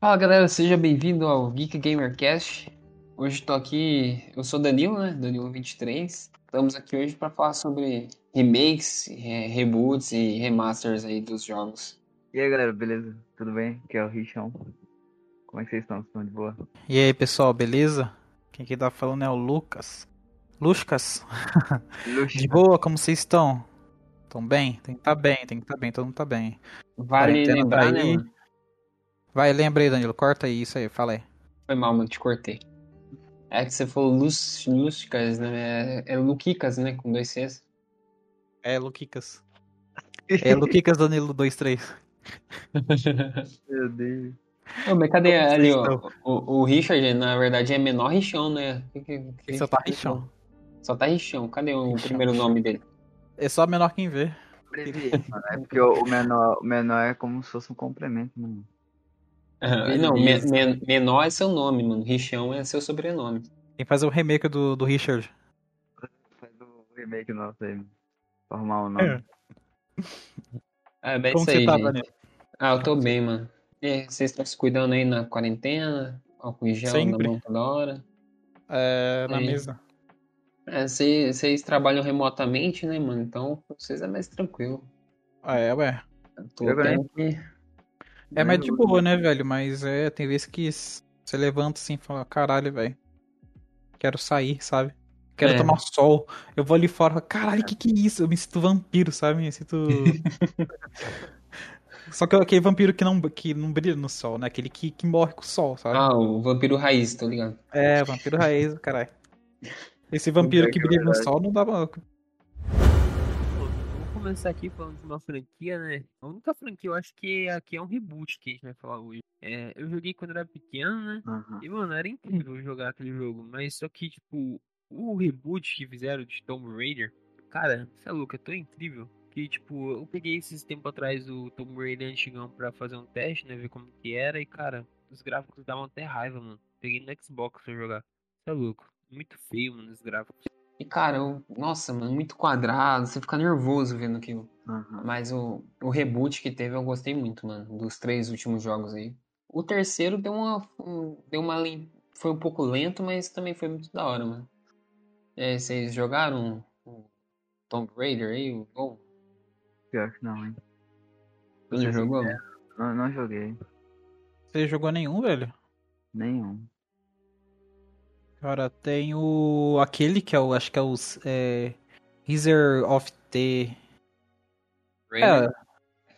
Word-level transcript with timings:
Fala 0.00 0.16
galera, 0.16 0.48
seja 0.48 0.76
bem-vindo 0.76 1.26
ao 1.26 1.50
Geek 1.50 1.78
Gamercast. 1.78 2.70
Hoje 3.16 3.42
tô 3.42 3.52
aqui, 3.52 4.22
eu 4.36 4.44
sou 4.44 4.60
Danilo, 4.60 4.98
né? 4.98 5.16
Danilo23. 5.20 6.04
Estamos 6.46 6.76
aqui 6.76 6.96
hoje 6.96 7.16
para 7.16 7.30
falar 7.30 7.52
sobre 7.52 8.08
remakes, 8.34 9.08
re- 9.10 9.48
reboots 9.48 10.12
e 10.12 10.38
remasters 10.38 11.04
aí 11.04 11.20
dos 11.20 11.42
jogos. 11.44 12.00
E 12.32 12.40
aí 12.40 12.48
galera, 12.48 12.72
beleza? 12.72 13.16
Tudo 13.36 13.52
bem? 13.52 13.80
Aqui 13.84 13.96
é 13.96 14.04
o 14.04 14.08
Richão. 14.08 14.52
Como 15.46 15.60
é 15.60 15.64
que 15.64 15.70
vocês 15.70 15.82
estão? 15.82 16.00
Estão 16.00 16.24
de 16.24 16.30
boa? 16.30 16.56
E 16.88 16.98
aí, 16.98 17.12
pessoal, 17.12 17.52
beleza? 17.52 18.12
Quem 18.52 18.64
aqui 18.64 18.76
tá 18.76 18.90
falando 18.90 19.24
é 19.24 19.28
o 19.28 19.34
Lucas. 19.34 20.06
Lucas, 20.60 21.24
de 22.28 22.46
boa, 22.48 22.78
como 22.78 22.98
vocês 22.98 23.18
estão? 23.20 23.64
Estão 24.24 24.46
bem? 24.46 24.74
Tem 24.82 24.94
que 24.94 25.00
estar 25.00 25.14
bem, 25.14 25.36
tem 25.46 25.58
que 25.58 25.64
estar 25.64 25.76
bem, 25.76 25.90
todo 25.92 26.04
mundo 26.04 26.14
tá 26.14 26.24
bem. 26.24 26.58
Vale 26.96 27.32
Quarentena 27.32 27.54
lembrar, 27.62 27.84
tá 27.86 27.92
né, 27.92 28.00
aí. 28.02 28.16
mano? 28.16 28.30
Vai, 29.38 29.52
lembra 29.52 29.84
aí, 29.84 29.88
Danilo, 29.88 30.12
corta 30.12 30.48
aí, 30.48 30.62
isso 30.62 30.76
aí, 30.78 30.88
fala 30.88 31.12
aí. 31.12 31.22
Foi 31.64 31.76
mal, 31.76 31.92
mano, 31.94 32.08
te 32.08 32.18
cortei. 32.18 32.58
É 33.48 33.64
que 33.64 33.72
você 33.72 33.86
falou 33.86 34.12
Lus, 34.12 34.66
Lusticas, 34.66 35.38
né? 35.38 36.00
É, 36.00 36.14
é 36.14 36.18
Luquicas, 36.18 36.76
né? 36.76 36.94
Com 36.94 37.12
dois 37.12 37.28
Cs. 37.30 37.64
É, 38.64 38.80
Luquicas. 38.80 39.40
É, 40.28 40.56
Luquicas 40.56 40.98
Danilo 40.98 41.32
23. 41.32 41.80
Meu 43.70 43.88
Deus. 43.90 44.34
Ô, 44.90 44.96
mas 44.96 45.08
cadê 45.08 45.38
Como 45.38 45.52
ali, 45.52 45.72
ó? 45.72 46.10
O, 46.24 46.62
o 46.62 46.64
Richard, 46.64 47.14
na 47.14 47.38
verdade, 47.38 47.72
é 47.72 47.78
menor 47.78 48.08
Richão, 48.08 48.52
né? 48.52 48.82
Que, 48.92 49.02
que, 49.02 49.24
que- 49.46 49.56
Só 49.56 49.68
tá 49.68 49.80
Richão. 49.86 50.28
Só 50.82 50.96
tá 50.96 51.06
Richão. 51.06 51.48
Cadê 51.48 51.74
o 51.74 51.92
Richão. 51.92 52.08
primeiro 52.08 52.34
nome 52.34 52.60
dele? 52.60 52.82
É 53.36 53.48
só 53.48 53.64
menor 53.68 53.94
quem 53.94 54.08
vê. 54.08 54.32
Mano, 55.28 55.44
é 55.52 55.58
porque 55.58 55.78
o 55.78 56.02
o 56.02 56.08
menor, 56.08 56.58
o 56.60 56.64
menor 56.64 57.02
é 57.04 57.14
como 57.14 57.40
se 57.40 57.50
fosse 57.52 57.70
um 57.70 57.74
complemento, 57.76 58.32
mano. 58.34 58.66
Ah, 59.60 59.96
não, 59.96 60.14
me- 60.14 60.24
Beleza. 60.24 60.48
men- 60.50 60.80
menor 60.86 61.24
é 61.24 61.30
seu 61.30 61.48
nome, 61.48 61.82
mano. 61.82 62.02
Richão 62.04 62.54
é 62.54 62.62
seu 62.64 62.80
sobrenome. 62.80 63.40
Tem 63.40 63.84
que 63.84 63.84
fazer 63.84 64.06
o 64.06 64.10
remake 64.10 64.48
do, 64.48 64.76
do 64.76 64.84
Richard. 64.84 65.28
Faz 66.38 66.52
o 66.60 66.84
remake 66.96 67.32
nosso 67.32 67.64
aí, 67.64 67.80
arrumar 68.50 68.84
o 68.84 68.88
nome. 68.90 69.24
Ah, 71.02 71.12
é 71.12 71.20
Como 71.20 71.26
isso 71.28 71.44
você 71.44 71.58
aí, 71.58 71.66
tá, 71.66 71.72
gente. 71.72 71.82
Danilo? 71.84 72.06
Ah, 72.58 72.72
eu 72.74 72.82
tô 72.82 72.96
bem, 72.96 73.20
mano. 73.20 73.48
E 73.80 73.86
aí, 73.86 74.04
vocês 74.04 74.30
estão 74.30 74.44
se 74.44 74.56
cuidando 74.56 74.92
aí 74.94 75.04
na 75.04 75.24
quarentena? 75.24 76.20
Álcool 76.40 76.66
em 76.68 76.74
gel 76.74 76.90
Sempre. 76.92 77.24
na 77.26 77.30
mão 77.32 77.40
toda 77.40 77.60
hora? 77.60 78.04
É, 78.68 79.26
na 79.28 79.38
Aí. 79.38 79.46
mesa. 79.46 79.78
É, 80.66 80.86
vocês, 80.86 81.62
trabalham 81.62 82.02
remotamente, 82.02 82.84
né, 82.86 82.98
mano? 82.98 83.22
Então, 83.22 83.62
pra 83.66 83.76
vocês 83.78 84.02
é 84.02 84.06
mais 84.06 84.28
tranquilo. 84.28 84.84
Ah, 85.42 85.56
é, 85.56 85.72
ué. 85.74 86.00
Tô 86.54 86.68
Eu 86.68 86.82
tendo 86.82 87.08
que... 87.08 87.40
É 88.34 88.44
mais 88.44 88.60
de 88.60 88.70
boa, 88.70 89.00
né, 89.00 89.16
velho? 89.16 89.44
Mas 89.44 89.82
é, 89.84 90.10
tem 90.10 90.26
vezes 90.26 90.46
que 90.46 90.70
você 90.70 91.36
levanta 91.36 91.80
assim 91.80 91.94
e 91.94 91.98
fala, 91.98 92.24
caralho, 92.24 92.72
velho. 92.72 92.96
Quero 93.98 94.18
sair, 94.18 94.62
sabe? 94.62 94.92
Quero 95.36 95.52
É. 95.52 95.56
tomar 95.56 95.78
sol. 95.78 96.26
Eu 96.56 96.64
vou 96.64 96.74
ali 96.74 96.88
fora, 96.88 97.20
caralho, 97.20 97.64
que 97.64 97.74
que 97.74 97.88
é 97.90 97.94
isso? 97.94 98.22
Eu 98.22 98.28
me 98.28 98.36
sinto 98.36 98.60
vampiro, 98.60 99.12
sabe? 99.12 99.40
Me 99.40 99.52
sinto. 99.52 99.86
Só 102.10 102.26
que 102.26 102.36
aquele 102.36 102.60
vampiro 102.60 102.94
que 102.94 103.04
não, 103.04 103.20
que 103.20 103.52
não 103.54 103.72
brilha 103.72 103.94
no 103.94 104.08
sol, 104.08 104.38
né? 104.38 104.46
Aquele 104.46 104.68
que, 104.68 104.90
que 104.90 105.06
morre 105.06 105.32
com 105.32 105.42
o 105.42 105.46
sol, 105.46 105.76
sabe? 105.76 105.96
Ah, 105.98 106.14
o 106.14 106.40
vampiro 106.40 106.76
raiz, 106.76 107.14
tô 107.14 107.28
ligado. 107.28 107.58
É, 107.72 108.02
vampiro 108.02 108.36
raiz, 108.38 108.74
caralho. 108.78 109.08
Esse 110.10 110.30
vampiro 110.30 110.70
que 110.70 110.72
que 110.72 110.78
é 110.78 110.82
brilha 110.88 111.04
no 111.04 111.14
sol 111.14 111.40
não 111.40 111.52
dá 111.52 111.66
pra. 111.66 111.88
Começar 114.18 114.50
aqui 114.50 114.68
falando 114.68 114.98
de 114.98 115.06
uma 115.06 115.20
franquia, 115.20 115.78
né? 115.78 116.04
A 116.20 116.26
única 116.26 116.52
franquia 116.52 116.90
eu 116.90 116.94
acho 116.94 117.14
que 117.14 117.48
aqui 117.50 117.76
é 117.76 117.80
um 117.80 117.86
reboot 117.86 118.40
que 118.40 118.50
a 118.50 118.52
gente 118.52 118.62
vai 118.62 118.74
falar 118.74 118.98
hoje. 118.98 119.20
É, 119.40 119.72
eu 119.76 119.88
joguei 119.88 120.12
quando 120.12 120.30
era 120.30 120.44
pequeno, 120.44 121.00
né? 121.00 121.22
Aham. 121.24 121.60
E, 121.62 121.68
mano, 121.68 121.92
era 121.92 122.08
incrível 122.08 122.60
jogar 122.60 122.88
aquele 122.88 123.12
jogo. 123.12 123.44
Mas 123.44 123.76
só 123.76 123.88
que, 123.88 124.10
tipo, 124.10 124.60
o 124.90 125.14
reboot 125.14 125.72
que 125.76 125.86
fizeram 125.86 126.24
de 126.24 126.42
Tomb 126.42 126.68
Raider, 126.76 127.14
cara, 127.48 127.88
você 127.94 128.08
é 128.08 128.12
louco, 128.12 128.34
é 128.34 128.38
tão 128.38 128.52
incrível. 128.52 129.08
Que, 129.30 129.48
tipo, 129.48 129.92
eu 129.92 130.06
peguei 130.06 130.36
esses 130.36 130.64
tempo 130.64 130.88
atrás 130.88 131.30
o 131.30 131.48
Tomb 131.52 131.76
Raider 131.76 132.10
antigão 132.10 132.50
pra 132.50 132.72
fazer 132.72 132.96
um 132.96 133.06
teste, 133.06 133.46
né? 133.46 133.54
Ver 133.54 133.68
como 133.68 133.86
que 134.02 134.14
era. 134.14 134.40
E, 134.40 134.44
cara, 134.44 134.84
os 135.12 135.22
gráficos 135.22 135.64
davam 135.64 135.84
até 135.84 136.02
raiva, 136.02 136.40
mano. 136.40 136.60
Peguei 136.80 136.98
no 137.00 137.22
Xbox 137.22 137.62
pra 137.62 137.72
jogar. 137.72 138.04
Você 138.42 138.50
é 138.50 138.52
louco. 138.52 138.92
Muito 139.08 139.38
feio, 139.48 139.74
mano, 139.74 139.92
os 139.92 140.02
gráficos. 140.02 140.44
E, 140.78 140.84
cara, 140.84 141.16
eu... 141.16 141.42
nossa, 141.48 141.92
mano, 141.92 142.12
muito 142.12 142.36
quadrado. 142.36 143.06
Você 143.06 143.20
fica 143.20 143.36
nervoso 143.36 143.98
vendo 143.98 144.16
aquilo. 144.18 144.48
Aham. 144.68 145.02
Mas 145.04 145.32
o, 145.32 145.64
o 145.82 145.90
reboot 145.90 146.40
que 146.40 146.50
teve 146.52 146.76
eu 146.76 146.82
gostei 146.84 147.14
muito, 147.14 147.46
mano, 147.46 147.76
dos 147.78 147.98
três 147.98 148.30
últimos 148.30 148.62
jogos 148.62 148.94
aí. 148.94 149.14
O 149.48 149.62
terceiro 149.62 150.18
deu 150.18 150.32
uma, 150.32 150.68
um- 150.78 151.16
deu 151.28 151.40
uma 151.40 151.56
foi 152.14 152.30
um 152.30 152.38
pouco 152.38 152.62
lento, 152.64 153.02
mas 153.02 153.28
também 153.28 153.54
foi 153.54 153.68
muito 153.68 153.90
da 153.92 154.04
hora, 154.06 154.24
mano. 154.24 154.48
É, 155.36 155.58
vocês 155.58 155.94
jogaram 155.94 156.64
o 156.84 157.04
Tomb 157.68 157.90
Raider 157.96 158.30
aí, 158.30 158.52
o 158.52 158.66
Gol? 158.74 159.00
Pior 159.90 160.12
que 160.12 160.24
não, 160.24 160.44
hein? 160.44 160.56
Você 161.70 161.84
já 161.84 161.92
jogou? 161.92 162.24
Não, 162.76 162.94
não 162.94 163.12
joguei. 163.12 163.56
Você 164.46 164.66
jogou 164.66 164.90
nenhum, 164.90 165.20
velho? 165.20 165.52
Nenhum. 166.12 166.66
Cara, 168.40 168.70
tem 168.70 169.14
o. 169.14 169.78
aquele 169.80 170.20
que 170.20 170.36
é 170.36 170.40
o. 170.40 170.54
Acho 170.54 170.70
que 170.70 170.78
é 170.78 170.82
o. 170.82 170.94
É, 171.24 171.72
of 172.86 173.12
the. 173.30 173.70
Raider? 175.10 175.50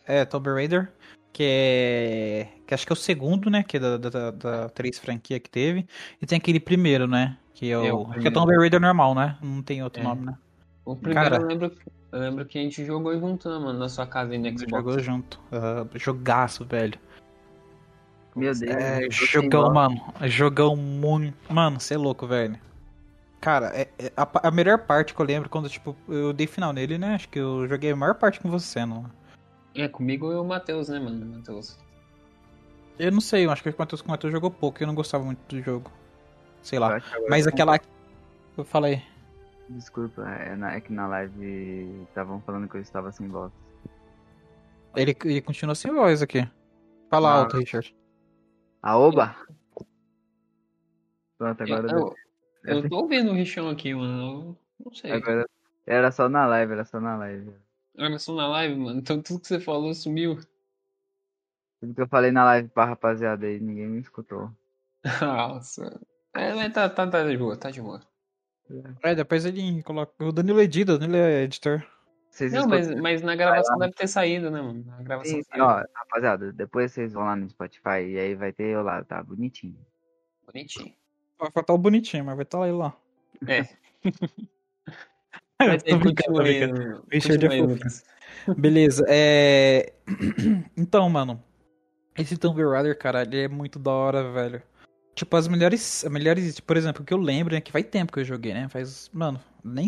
É, 0.07 0.19
é, 0.19 0.25
Tomb 0.25 0.49
Raider, 0.49 0.91
que 1.33 1.43
é. 1.43 2.47
Que 2.67 2.73
acho 2.73 2.85
que 2.85 2.91
é 2.91 2.95
o 2.95 2.97
segundo, 2.97 3.49
né? 3.49 3.63
Que 3.63 3.77
é 3.77 3.79
da, 3.79 3.97
da, 3.97 4.31
da 4.31 4.69
três 4.69 4.99
franquia 4.99 5.39
que 5.39 5.49
teve. 5.49 5.87
E 6.21 6.25
tem 6.25 6.37
aquele 6.37 6.59
primeiro, 6.59 7.07
né? 7.07 7.37
Que 7.53 7.71
é 7.71 7.77
o. 7.77 7.85
É, 7.85 7.93
o 7.93 8.11
acho 8.11 8.19
que 8.19 8.27
é. 8.27 8.31
Tomb 8.31 8.55
Raider 8.55 8.79
normal, 8.79 9.15
né? 9.15 9.37
Não 9.41 9.63
tem 9.63 9.81
outro 9.81 10.01
É. 10.01 10.03
nome, 10.03 10.25
né? 10.25 10.37
O 10.85 10.95
primeiro 10.95 11.29
cara- 11.29 11.41
eu 11.41 11.47
lembro, 11.47 11.71
eu 12.11 12.19
lembro 12.19 12.45
que 12.45 12.57
a 12.57 12.61
gente 12.61 12.83
jogou 12.85 13.17
junto, 13.19 13.49
né, 13.49 13.57
mano, 13.57 13.79
na 13.79 13.87
sua 13.87 14.05
casa 14.05 14.31
aí 14.33 14.37
no 14.37 14.47
Xbox. 14.49 14.71
Jogou 14.71 14.99
junto. 14.99 15.39
Ah, 15.51 15.85
jogaço, 15.95 16.65
velho. 16.65 16.99
Meu 18.35 18.53
Deus. 18.53 18.61
É, 18.61 19.09
jogão, 19.09 19.73
mano. 19.73 20.01
Jogão 20.23 20.75
muito. 20.75 21.37
Mano, 21.53 21.79
você 21.79 21.95
é 21.95 21.97
louco, 21.97 22.25
velho. 22.27 22.57
Cara, 23.41 23.67
é, 23.75 23.89
é 23.99 24.11
a, 24.15 24.47
a 24.47 24.51
melhor 24.51 24.79
parte 24.85 25.13
que 25.13 25.19
eu 25.21 25.25
lembro 25.25 25.49
quando, 25.49 25.67
tipo, 25.67 25.95
eu 26.07 26.31
dei 26.31 26.45
final 26.47 26.71
nele, 26.71 26.97
né? 26.97 27.15
Acho 27.15 27.27
que 27.27 27.39
eu 27.39 27.67
joguei 27.67 27.91
a 27.91 27.95
maior 27.95 28.15
parte 28.15 28.39
com 28.39 28.49
você, 28.49 28.85
não. 28.85 29.05
É, 29.75 29.87
comigo 29.87 30.31
e 30.31 30.35
o 30.35 30.43
Matheus, 30.43 30.89
né, 30.89 30.99
mano, 30.99 31.25
Matheus. 31.37 31.77
Eu 32.99 33.11
não 33.11 33.19
sei, 33.21 33.45
eu 33.45 33.51
acho 33.51 33.63
que 33.63 33.69
o 33.69 33.75
Matheus 33.77 34.01
com 34.01 34.09
o 34.09 34.11
Matheus 34.11 34.31
jogou 34.31 34.51
pouco, 34.51 34.81
eu 34.81 34.87
não 34.87 34.93
gostava 34.93 35.23
muito 35.23 35.39
do 35.47 35.61
jogo. 35.61 35.91
Sei 36.61 36.77
lá. 36.77 37.01
Mas 37.29 37.47
aquela. 37.47 37.79
Eu 38.55 38.63
falei. 38.63 39.01
Desculpa, 39.69 40.21
é, 40.29 40.55
na- 40.55 40.73
é 40.75 40.81
que 40.81 40.93
na 40.93 41.07
live 41.07 42.03
estavam 42.07 42.39
falando 42.41 42.67
que 42.67 42.75
eu 42.77 42.81
estava 42.81 43.11
sem 43.11 43.27
voz. 43.27 43.51
Ele, 44.95 45.15
ele 45.25 45.41
continua 45.41 45.73
sem 45.73 45.91
voz 45.91 46.21
aqui. 46.21 46.47
Fala 47.09 47.29
Ah. 47.31 47.33
alto, 47.39 47.57
Richard. 47.57 47.95
Aoba! 48.81 49.35
Pronto, 51.37 51.63
agora 51.63 51.87
Eu, 51.91 52.15
eu, 52.63 52.77
eu 52.83 52.89
tô 52.89 52.97
ouvindo 52.97 53.31
o 53.31 53.35
Richão 53.35 53.69
aqui, 53.69 53.93
mano, 53.93 54.57
eu 54.79 54.85
não 54.85 54.93
sei. 54.93 55.11
Agora 55.11 55.45
era 55.85 56.11
só 56.11 56.27
na 56.27 56.45
live, 56.45 56.73
era 56.73 56.85
só 56.85 56.99
na 56.99 57.17
live. 57.17 57.53
Olha 57.97 58.19
só 58.19 58.33
na 58.33 58.47
live, 58.47 58.75
mano, 58.75 58.99
então 58.99 59.21
tudo 59.21 59.41
que 59.41 59.47
você 59.47 59.59
falou 59.59 59.93
sumiu. 59.93 60.39
Tudo 61.79 61.95
que 61.95 62.01
eu 62.01 62.07
falei 62.07 62.31
na 62.31 62.43
live 62.45 62.69
pra 62.69 62.85
rapaziada 62.85 63.45
aí, 63.45 63.59
ninguém 63.59 63.87
me 63.87 63.99
escutou. 63.99 64.51
Nossa. 65.21 65.99
É, 66.33 66.53
mas 66.53 66.73
tá, 66.73 66.89
tá, 66.89 67.07
tá 67.07 67.23
de 67.23 67.37
boa, 67.37 67.57
tá 67.57 67.69
de 67.71 67.81
boa. 67.81 68.01
É, 69.03 69.13
depois 69.15 69.45
ele 69.45 69.83
coloca. 69.83 70.13
O 70.23 70.31
Danilo 70.31 70.61
edita, 70.61 70.93
o 70.93 70.97
Danilo 70.97 71.17
é 71.17 71.43
editor. 71.43 71.85
Vocês 72.31 72.53
Não, 72.53 72.65
mas, 72.65 72.89
mas 72.95 73.21
na 73.21 73.35
gravação 73.35 73.77
deve 73.77 73.93
ter 73.93 74.07
saído, 74.07 74.49
né, 74.49 74.61
mano? 74.61 74.85
Na 74.85 75.03
gravação 75.03 75.37
Sim, 75.37 75.59
ó, 75.59 75.83
rapaziada, 75.93 76.53
depois 76.53 76.93
vocês 76.93 77.11
vão 77.11 77.25
lá 77.25 77.35
no 77.35 77.49
Spotify 77.49 78.05
e 78.07 78.17
aí 78.17 78.35
vai 78.35 78.53
ter 78.53 78.67
eu 78.67 78.81
lá, 78.81 79.03
tá? 79.03 79.21
Bonitinho. 79.21 79.77
Bonitinho. 80.45 80.95
Vai 81.37 81.51
faltar 81.51 81.75
o 81.75 81.79
bonitinho, 81.79 82.23
mas 82.23 82.35
vai 82.35 82.43
estar 82.43 82.59
lá. 82.59 82.67
lá. 82.71 82.97
É. 83.47 83.63
Tô 86.25 86.41
aí, 86.41 86.63
aí. 87.49 87.61
Lucas. 87.61 88.03
Beleza, 88.57 89.05
é. 89.09 89.93
Então, 90.77 91.09
mano. 91.09 91.43
Esse 92.17 92.37
Tomb 92.37 92.63
Raider, 92.63 92.97
cara, 92.97 93.21
ele 93.23 93.43
é 93.43 93.47
muito 93.47 93.77
da 93.77 93.91
hora, 93.91 94.31
velho. 94.31 94.63
Tipo, 95.13 95.35
as 95.35 95.47
melhores. 95.47 96.05
As 96.05 96.11
melhores. 96.11 96.59
Por 96.59 96.77
exemplo, 96.77 97.03
o 97.03 97.05
que 97.05 97.13
eu 97.13 97.17
lembro, 97.17 97.53
né? 97.53 97.61
Que 97.61 97.71
faz 97.71 97.85
tempo 97.85 98.13
que 98.13 98.19
eu 98.19 98.25
joguei, 98.25 98.53
né? 98.53 98.69
Faz. 98.69 99.09
Mano, 99.13 99.39
nem. 99.63 99.87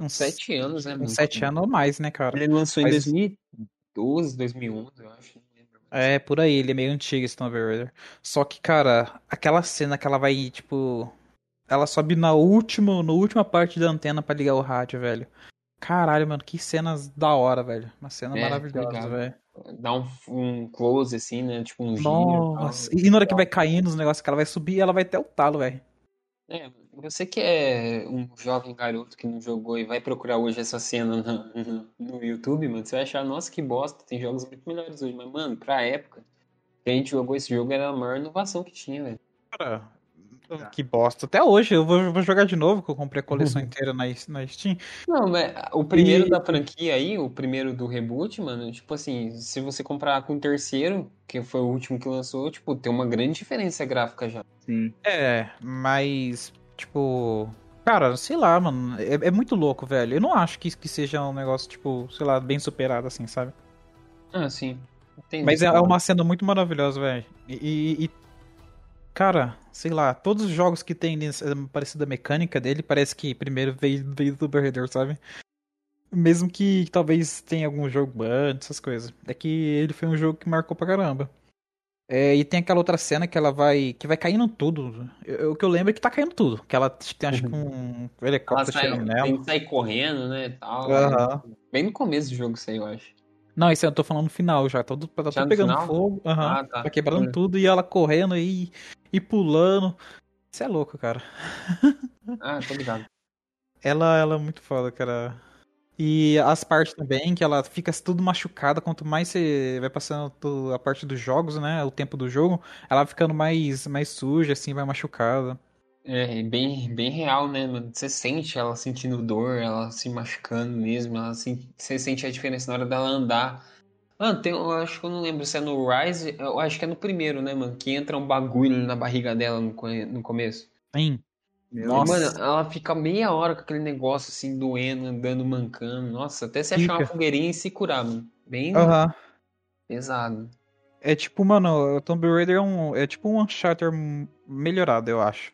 Uns 0.00 0.12
Sete 0.12 0.54
anos, 0.56 0.84
né, 0.84 0.92
mano? 0.92 1.04
Uns 1.04 1.12
sete 1.14 1.44
anos 1.44 1.62
ou 1.62 1.68
mais, 1.68 1.98
né, 2.00 2.10
cara? 2.10 2.36
Ele 2.36 2.52
lançou 2.52 2.80
em 2.82 2.86
Mas- 2.86 3.04
2012, 3.04 4.36
2011, 4.36 4.90
eu 4.98 5.10
acho. 5.10 5.38
É, 5.90 6.18
por 6.18 6.40
aí, 6.40 6.52
ele 6.54 6.72
é 6.72 6.74
meio 6.74 6.90
antigo 6.92 7.24
esse 7.24 7.36
Tomb 7.36 7.56
Raider. 7.56 7.92
Só 8.20 8.44
que, 8.44 8.60
cara, 8.60 9.20
aquela 9.30 9.62
cena 9.62 9.96
que 9.96 10.06
ela 10.06 10.18
vai, 10.18 10.50
tipo. 10.50 11.08
Ela 11.68 11.86
sobe 11.86 12.16
na 12.16 12.32
última, 12.34 13.00
na 13.02 13.12
última 13.12 13.44
parte 13.44 13.78
da 13.78 13.88
antena 13.88 14.20
pra 14.20 14.34
ligar 14.34 14.54
o 14.54 14.60
rádio, 14.60 14.98
velho. 14.98 15.26
Caralho, 15.80 16.26
mano, 16.26 16.42
que 16.44 16.58
cenas 16.58 17.08
da 17.08 17.32
hora, 17.34 17.62
velho. 17.62 17.90
Uma 18.00 18.10
cena 18.10 18.36
É, 18.36 18.42
maravilhosa, 18.42 18.88
obrigado. 18.88 19.10
velho. 19.10 19.34
Dá 19.78 19.92
um, 19.94 20.06
um 20.28 20.68
close 20.68 21.14
assim, 21.14 21.42
né? 21.42 21.62
Tipo 21.62 21.84
um 21.84 21.96
giro. 21.96 22.00
e 22.00 22.02
tal. 22.02 22.54
Nossa. 22.56 22.90
E 22.92 23.08
na 23.08 23.16
hora 23.18 23.26
que 23.26 23.34
vai 23.34 23.46
caindo 23.46 23.86
os 23.86 23.94
negócios 23.94 24.20
que 24.20 24.28
ela 24.28 24.36
vai 24.36 24.46
subir, 24.46 24.80
ela 24.80 24.92
vai 24.92 25.04
até 25.04 25.16
o 25.18 25.22
talo, 25.24 25.60
velho. 25.60 25.80
É, 26.48 26.70
você 26.92 27.24
que 27.24 27.40
é 27.40 28.06
um 28.06 28.28
jovem 28.36 28.74
garoto 28.74 29.16
que 29.16 29.26
não 29.26 29.40
jogou 29.40 29.78
e 29.78 29.84
vai 29.84 30.00
procurar 30.00 30.36
hoje 30.36 30.60
essa 30.60 30.78
cena 30.78 31.22
no, 31.22 31.64
no, 31.64 31.90
no 31.98 32.24
YouTube, 32.24 32.68
mano, 32.68 32.84
você 32.84 32.96
vai 32.96 33.02
achar, 33.04 33.24
nossa, 33.24 33.50
que 33.50 33.62
bosta, 33.62 34.04
tem 34.04 34.20
jogos 34.20 34.44
muito 34.44 34.62
melhores 34.68 35.00
hoje. 35.00 35.14
Mas, 35.14 35.30
mano, 35.30 35.56
pra 35.56 35.82
época 35.82 36.22
que 36.84 36.90
a 36.90 36.92
gente 36.92 37.10
jogou 37.10 37.34
esse 37.34 37.48
jogo, 37.48 37.72
era 37.72 37.88
a 37.88 37.92
maior 37.92 38.18
inovação 38.18 38.62
que 38.62 38.72
tinha, 38.72 39.02
velho. 39.02 39.20
Cara, 39.50 39.90
que 40.72 40.82
bosta. 40.82 41.26
Até 41.26 41.42
hoje, 41.42 41.74
eu 41.74 41.84
vou, 41.84 42.12
vou 42.12 42.22
jogar 42.22 42.44
de 42.44 42.56
novo, 42.56 42.82
que 42.82 42.90
eu 42.90 42.94
comprei 42.96 43.20
a 43.20 43.22
coleção 43.22 43.60
inteira 43.62 43.92
na, 43.92 44.04
na 44.28 44.46
Steam. 44.46 44.76
Não, 45.08 45.28
mas 45.28 45.52
o 45.72 45.84
primeiro 45.84 46.26
E- 46.26 46.30
da 46.30 46.40
franquia 46.40 46.94
aí, 46.94 47.18
o 47.18 47.28
primeiro 47.30 47.72
do 47.74 47.86
reboot, 47.86 48.40
mano, 48.40 48.70
tipo 48.72 48.92
assim, 48.94 49.30
se 49.32 49.60
você 49.60 49.82
comprar 49.82 50.22
com 50.22 50.36
o 50.36 50.40
terceiro, 50.40 51.10
que 51.26 51.42
foi 51.42 51.60
o 51.60 51.66
último 51.66 51.98
que 51.98 52.08
lançou, 52.08 52.50
tipo, 52.50 52.74
tem 52.76 52.90
uma 52.92 53.06
grande 53.06 53.32
diferença 53.38 53.84
gráfica 53.84 54.28
já. 54.28 54.44
Sim. 54.60 54.92
É, 55.04 55.48
mas, 55.60 56.52
tipo. 56.76 57.48
Cara, 57.84 58.16
sei 58.16 58.36
lá, 58.36 58.58
mano. 58.58 58.96
É, 58.98 59.28
é 59.28 59.30
muito 59.30 59.54
louco, 59.54 59.84
velho. 59.84 60.14
Eu 60.16 60.20
não 60.20 60.32
acho 60.34 60.58
que, 60.58 60.74
que 60.74 60.88
seja 60.88 61.22
um 61.22 61.34
negócio, 61.34 61.68
tipo, 61.68 62.08
sei 62.10 62.24
lá, 62.26 62.40
bem 62.40 62.58
superado, 62.58 63.06
assim, 63.06 63.26
sabe? 63.26 63.52
Ah, 64.32 64.48
sim. 64.48 64.78
Entendi. 65.18 65.44
Mas 65.44 65.62
é, 65.62 65.66
é 65.66 65.80
uma 65.80 66.00
cena 66.00 66.24
muito 66.24 66.44
maravilhosa, 66.44 66.98
velho. 67.00 67.24
E, 67.48 67.54
e- 67.54 68.04
e, 68.06 68.10
Cara, 69.14 69.56
sei 69.72 69.92
lá, 69.92 70.12
todos 70.12 70.44
os 70.44 70.50
jogos 70.50 70.82
que 70.82 70.94
tem 70.94 71.16
nessa 71.16 71.44
parecida 71.72 72.04
mecânica 72.04 72.60
dele, 72.60 72.82
parece 72.82 73.14
que 73.14 73.34
primeiro 73.34 73.72
veio, 73.72 74.04
veio 74.14 74.34
do 74.36 74.48
Raider, 74.48 74.88
sabe? 74.88 75.16
Mesmo 76.12 76.48
que 76.50 76.86
talvez 76.90 77.40
tenha 77.40 77.66
algum 77.66 77.88
jogo 77.88 78.22
antes, 78.24 78.66
essas 78.66 78.80
coisas. 78.80 79.12
É 79.26 79.32
que 79.34 79.48
ele 79.48 79.92
foi 79.92 80.08
um 80.08 80.16
jogo 80.16 80.38
que 80.38 80.48
marcou 80.48 80.76
pra 80.76 80.86
caramba. 80.86 81.30
É, 82.08 82.34
e 82.34 82.44
tem 82.44 82.60
aquela 82.60 82.78
outra 82.80 82.98
cena 82.98 83.26
que 83.26 83.38
ela 83.38 83.50
vai. 83.50 83.94
que 83.94 84.06
vai 84.06 84.16
caindo 84.16 84.46
tudo. 84.46 85.08
Eu- 85.24 85.52
o 85.52 85.56
que 85.56 85.64
eu 85.64 85.68
lembro 85.70 85.90
é 85.90 85.92
que 85.94 86.00
tá 86.00 86.10
caindo 86.10 86.34
tudo. 86.34 86.62
Que 86.64 86.76
ela 86.76 86.90
tem, 86.90 87.30
acho 87.30 87.42
que 87.42 87.54
um 87.54 88.10
Ela 88.20 88.28
helicóptero 88.28 88.72
sai, 88.72 88.82
chegando 88.82 89.06
tem 89.06 89.14
nela. 89.14 89.38
que 89.38 89.44
sair 89.44 89.60
correndo, 89.64 90.28
né, 90.28 90.50
tal. 90.50 90.90
Aham. 90.90 91.42
Bem 91.72 91.84
no 91.84 91.92
começo 91.92 92.28
do 92.30 92.36
jogo 92.36 92.54
isso 92.56 92.68
aí, 92.70 92.76
eu 92.76 92.84
acho. 92.84 93.12
Não, 93.56 93.70
isso 93.72 93.86
eu 93.86 93.92
tô 93.92 94.04
falando 94.04 94.24
no 94.24 94.30
final 94.30 94.68
já. 94.68 94.82
Tá 94.84 94.94
tudo, 94.94 95.06
tá 95.08 95.22
Já 95.24 95.30
tudo 95.30 95.42
no 95.44 95.48
pegando 95.48 95.68
final? 95.72 95.86
fogo. 95.86 96.20
aham. 96.26 96.46
Ah, 96.60 96.64
tá. 96.64 96.82
Tá 96.82 96.90
quebrando 96.90 97.28
Hum. 97.28 97.32
tudo 97.32 97.58
e 97.58 97.66
ela 97.66 97.82
correndo 97.82 98.36
e, 98.36 98.70
e 99.14 99.20
pulando. 99.20 99.96
Isso 100.52 100.62
é 100.64 100.68
louco, 100.68 100.98
cara. 100.98 101.22
Ah, 102.40 102.58
tô 102.66 102.74
ligado. 102.74 103.04
Ela, 103.82 104.16
ela 104.18 104.34
é 104.36 104.38
muito 104.38 104.62
foda, 104.62 104.90
cara. 104.90 105.40
E 105.98 106.38
as 106.40 106.64
partes 106.64 106.94
também, 106.94 107.34
que 107.34 107.44
ela 107.44 107.62
fica 107.62 107.92
tudo 107.92 108.22
machucada. 108.22 108.80
Quanto 108.80 109.04
mais 109.04 109.28
você 109.28 109.78
vai 109.80 109.90
passando 109.90 110.32
a 110.74 110.78
parte 110.78 111.06
dos 111.06 111.20
jogos, 111.20 111.58
né? 111.58 111.84
O 111.84 111.90
tempo 111.90 112.16
do 112.16 112.28
jogo, 112.28 112.62
ela 112.90 113.02
vai 113.04 113.06
ficando 113.06 113.34
mais, 113.34 113.86
mais 113.86 114.08
suja, 114.08 114.54
assim, 114.54 114.74
vai 114.74 114.84
machucada. 114.84 115.58
É, 116.04 116.42
bem, 116.42 116.94
bem 116.94 117.10
real, 117.10 117.48
né? 117.48 117.66
Você 117.92 118.08
sente 118.08 118.58
ela 118.58 118.76
sentindo 118.76 119.22
dor, 119.22 119.58
ela 119.58 119.90
se 119.90 120.08
machucando 120.10 120.76
mesmo, 120.76 121.16
ela 121.16 121.32
sen- 121.34 121.68
você 121.78 121.98
sente 121.98 122.26
a 122.26 122.30
diferença 122.30 122.70
na 122.70 122.78
hora 122.78 122.86
dela 122.86 123.08
andar. 123.08 123.66
Mano, 124.18 124.40
tem, 124.40 124.52
eu 124.52 124.70
acho 124.70 125.00
que 125.00 125.06
eu 125.06 125.10
não 125.10 125.20
lembro 125.20 125.44
se 125.44 125.56
é 125.56 125.60
no 125.60 125.88
Rise, 125.88 126.36
eu 126.38 126.60
acho 126.60 126.78
que 126.78 126.84
é 126.84 126.88
no 126.88 126.94
primeiro, 126.96 127.42
né, 127.42 127.52
mano? 127.52 127.76
Que 127.76 127.90
entra 127.90 128.16
um 128.16 128.26
bagulho 128.26 128.76
na 128.86 128.94
barriga 128.94 129.34
dela 129.34 129.60
no, 129.60 129.72
no 129.72 130.22
começo. 130.22 130.70
Sim. 130.94 131.18
Nossa. 131.72 132.12
Mano, 132.12 132.38
ela 132.38 132.70
fica 132.70 132.94
meia 132.94 133.32
hora 133.32 133.54
com 133.56 133.62
aquele 133.62 133.80
negócio 133.80 134.30
assim, 134.30 134.56
doendo, 134.56 135.06
andando, 135.06 135.44
mancando. 135.44 136.12
Nossa, 136.12 136.46
até 136.46 136.62
se 136.62 136.74
achar 136.74 136.98
uma 136.98 137.06
fogueirinha 137.06 137.50
e 137.50 137.54
se 137.54 137.70
curar, 137.70 138.04
mano. 138.04 138.28
Bem 138.46 138.76
Aham. 138.76 139.12
pesado. 139.88 140.48
É 141.00 141.16
tipo, 141.16 141.44
mano, 141.44 141.96
o 141.96 142.00
Tomb 142.00 142.26
Raider 142.28 142.56
é, 142.56 142.60
um, 142.60 142.94
é 142.94 143.06
tipo 143.06 143.28
um 143.28 143.40
Uncharted 143.42 143.90
melhorado, 144.46 145.10
eu 145.10 145.20
acho. 145.20 145.52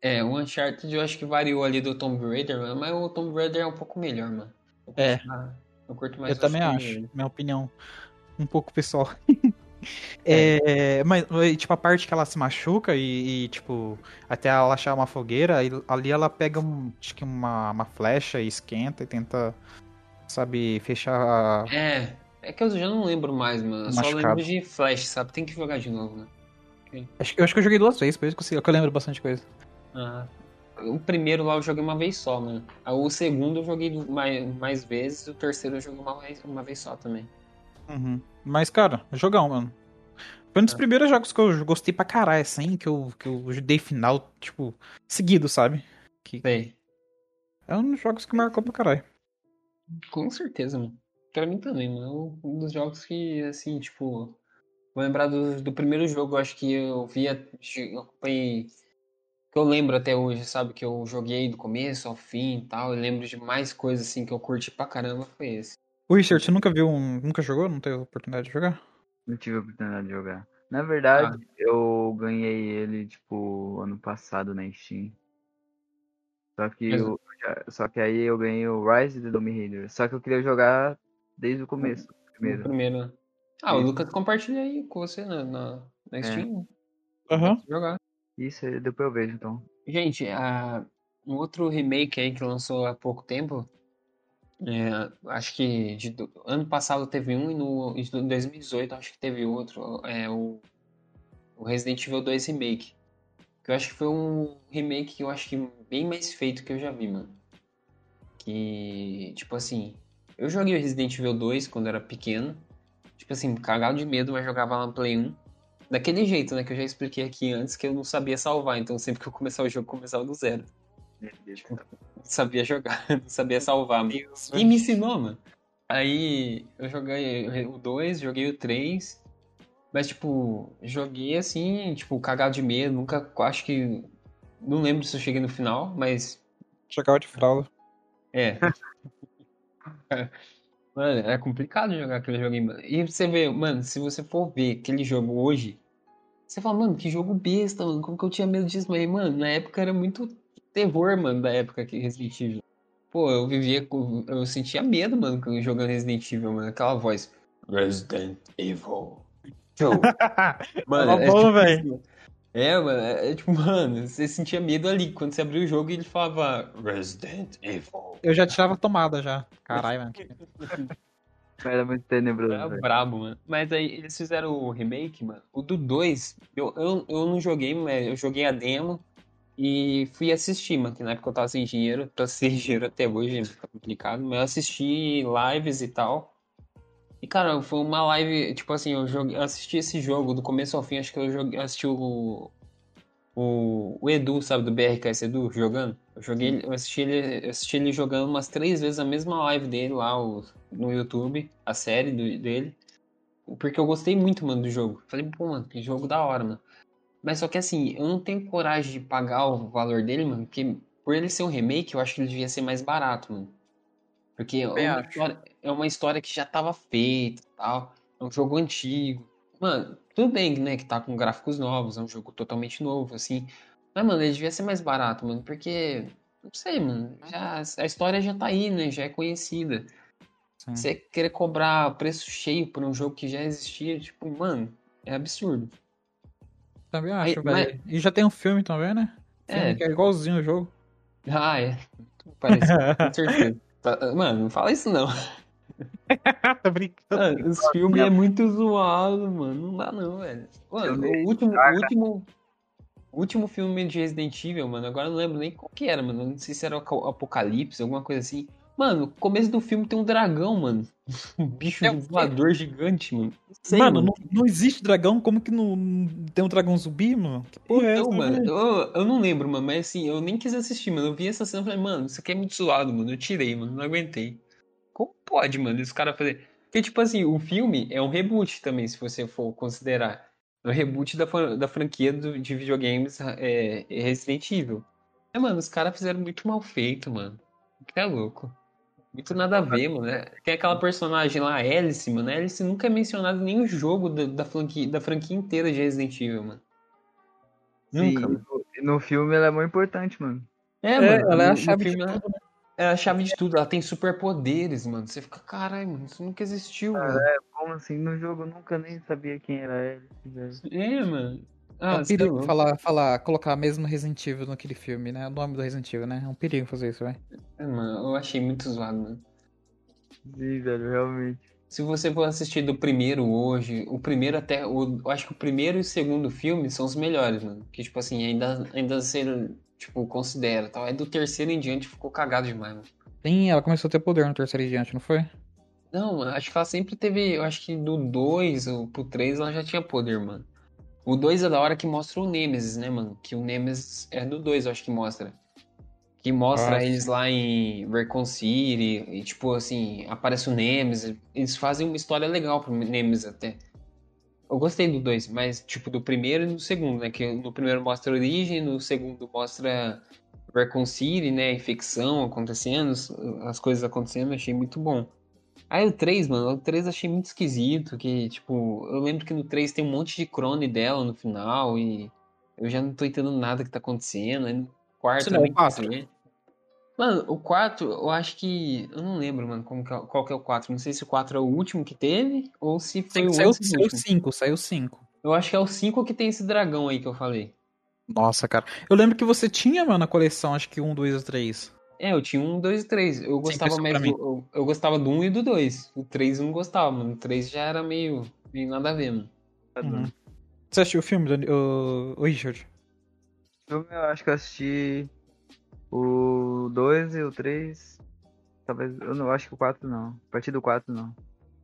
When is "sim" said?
230.56-230.76, 297.90-298.14, 320.24-320.60, 333.24-333.48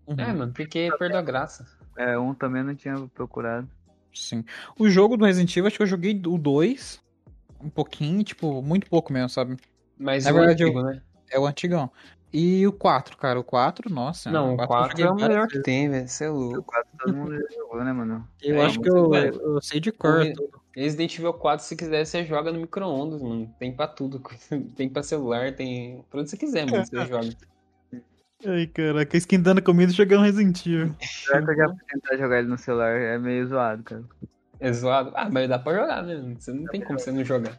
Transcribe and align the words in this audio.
Uhum. 0.07 0.17
É, 0.19 0.33
mano, 0.33 0.53
porque 0.53 0.91
perdeu 0.99 1.19
a 1.19 1.23
graça. 1.23 1.67
É, 1.97 2.19
um 2.19 2.35
também 2.35 2.63
eu 2.63 2.67
não 2.67 2.75
tinha 2.75 2.95
procurado. 3.15 3.69
Sim. 4.13 4.45
O 4.79 4.89
jogo 4.89 5.17
do 5.17 5.25
Resident 5.25 5.57
Evil, 5.57 5.67
acho 5.67 5.77
que 5.77 5.83
eu 5.83 5.87
joguei 5.87 6.21
o 6.27 6.39
2 6.39 7.03
um 7.61 7.71
pouquinho, 7.71 8.23
tipo, 8.23 8.61
muito 8.63 8.89
pouco 8.89 9.13
mesmo, 9.13 9.31
sabe? 9.31 9.57
Mas 9.99 10.25
Na 10.25 10.31
o 10.33 10.35
verdade, 10.35 10.65
antigo, 10.65 10.83
né? 10.83 11.03
É 11.31 11.39
o 11.39 11.47
antigão. 11.47 11.91
E 12.33 12.67
o 12.67 12.73
4, 12.73 13.17
cara, 13.17 13.39
o 13.39 13.45
4, 13.45 13.89
nossa. 13.93 14.29
Não, 14.29 14.57
o 14.57 14.61
eu 14.61 14.67
4 14.67 14.91
joguei 14.91 15.05
é 15.05 15.11
o 15.11 15.15
melhor 15.15 15.47
que 15.47 15.61
tem, 15.61 15.89
velho. 15.89 16.09
Você 16.09 16.25
é 16.25 16.31
O 16.31 16.35
louco. 16.35 16.63
4 16.65 16.91
todo 16.99 17.15
mundo 17.17 17.39
jogou, 17.55 17.85
né, 17.85 17.93
mano? 17.93 18.29
Eu 18.43 18.57
É, 18.57 18.67
acho 18.67 18.81
que 18.81 18.89
eu, 18.89 19.15
eu 19.15 19.63
sei 19.63 19.79
de 19.79 19.93
cor. 19.93 20.21
o-. 20.21 20.65
Resident 20.75 21.17
Evil 21.17 21.33
4, 21.33 21.65
se 21.65 21.77
quiser, 21.77 22.05
você 22.05 22.25
joga 22.25 22.51
no 22.51 22.59
micro-ondas, 22.59 23.23
mano. 23.23 23.49
Tem 23.61 23.73
pra 23.73 23.87
tudo. 23.87 24.21
Tem 24.75 24.89
pra 24.89 25.05
celular, 25.05 25.55
tem. 25.55 26.05
Pra 26.11 26.21
onde 26.21 26.31
você 26.31 26.37
quiser, 26.37 26.69
mano, 26.69 26.85
você 26.85 27.07
joga. 27.07 27.29
Ai, 28.47 28.67
caraca, 28.67 29.17
esquentando 29.17 29.63
comida 29.63 29.93
e 29.93 29.95
jogando 29.95 30.25
Resident 30.25 30.67
Evil. 30.67 30.95
Será 31.01 31.41
que 31.43 31.51
eu 31.53 31.57
já 31.57 31.69
fui 31.69 31.79
tentar 31.89 32.17
jogar 32.17 32.39
ele 32.41 32.49
no 32.49 32.59
celular? 32.59 32.91
É 33.01 33.17
meio 33.17 33.47
zoado, 33.47 33.83
cara. 33.85 34.05
É 34.59 34.73
zoado. 34.73 35.13
Ah, 35.15 35.31
mas 35.31 35.49
dá 35.49 35.59
pra 35.59 35.73
jogar, 35.73 36.03
né? 36.03 36.35
Você 36.39 36.53
não 36.53 36.65
tem 36.65 36.81
como 36.83 36.99
você 36.99 37.13
não 37.13 37.25
jogar. 37.25 37.59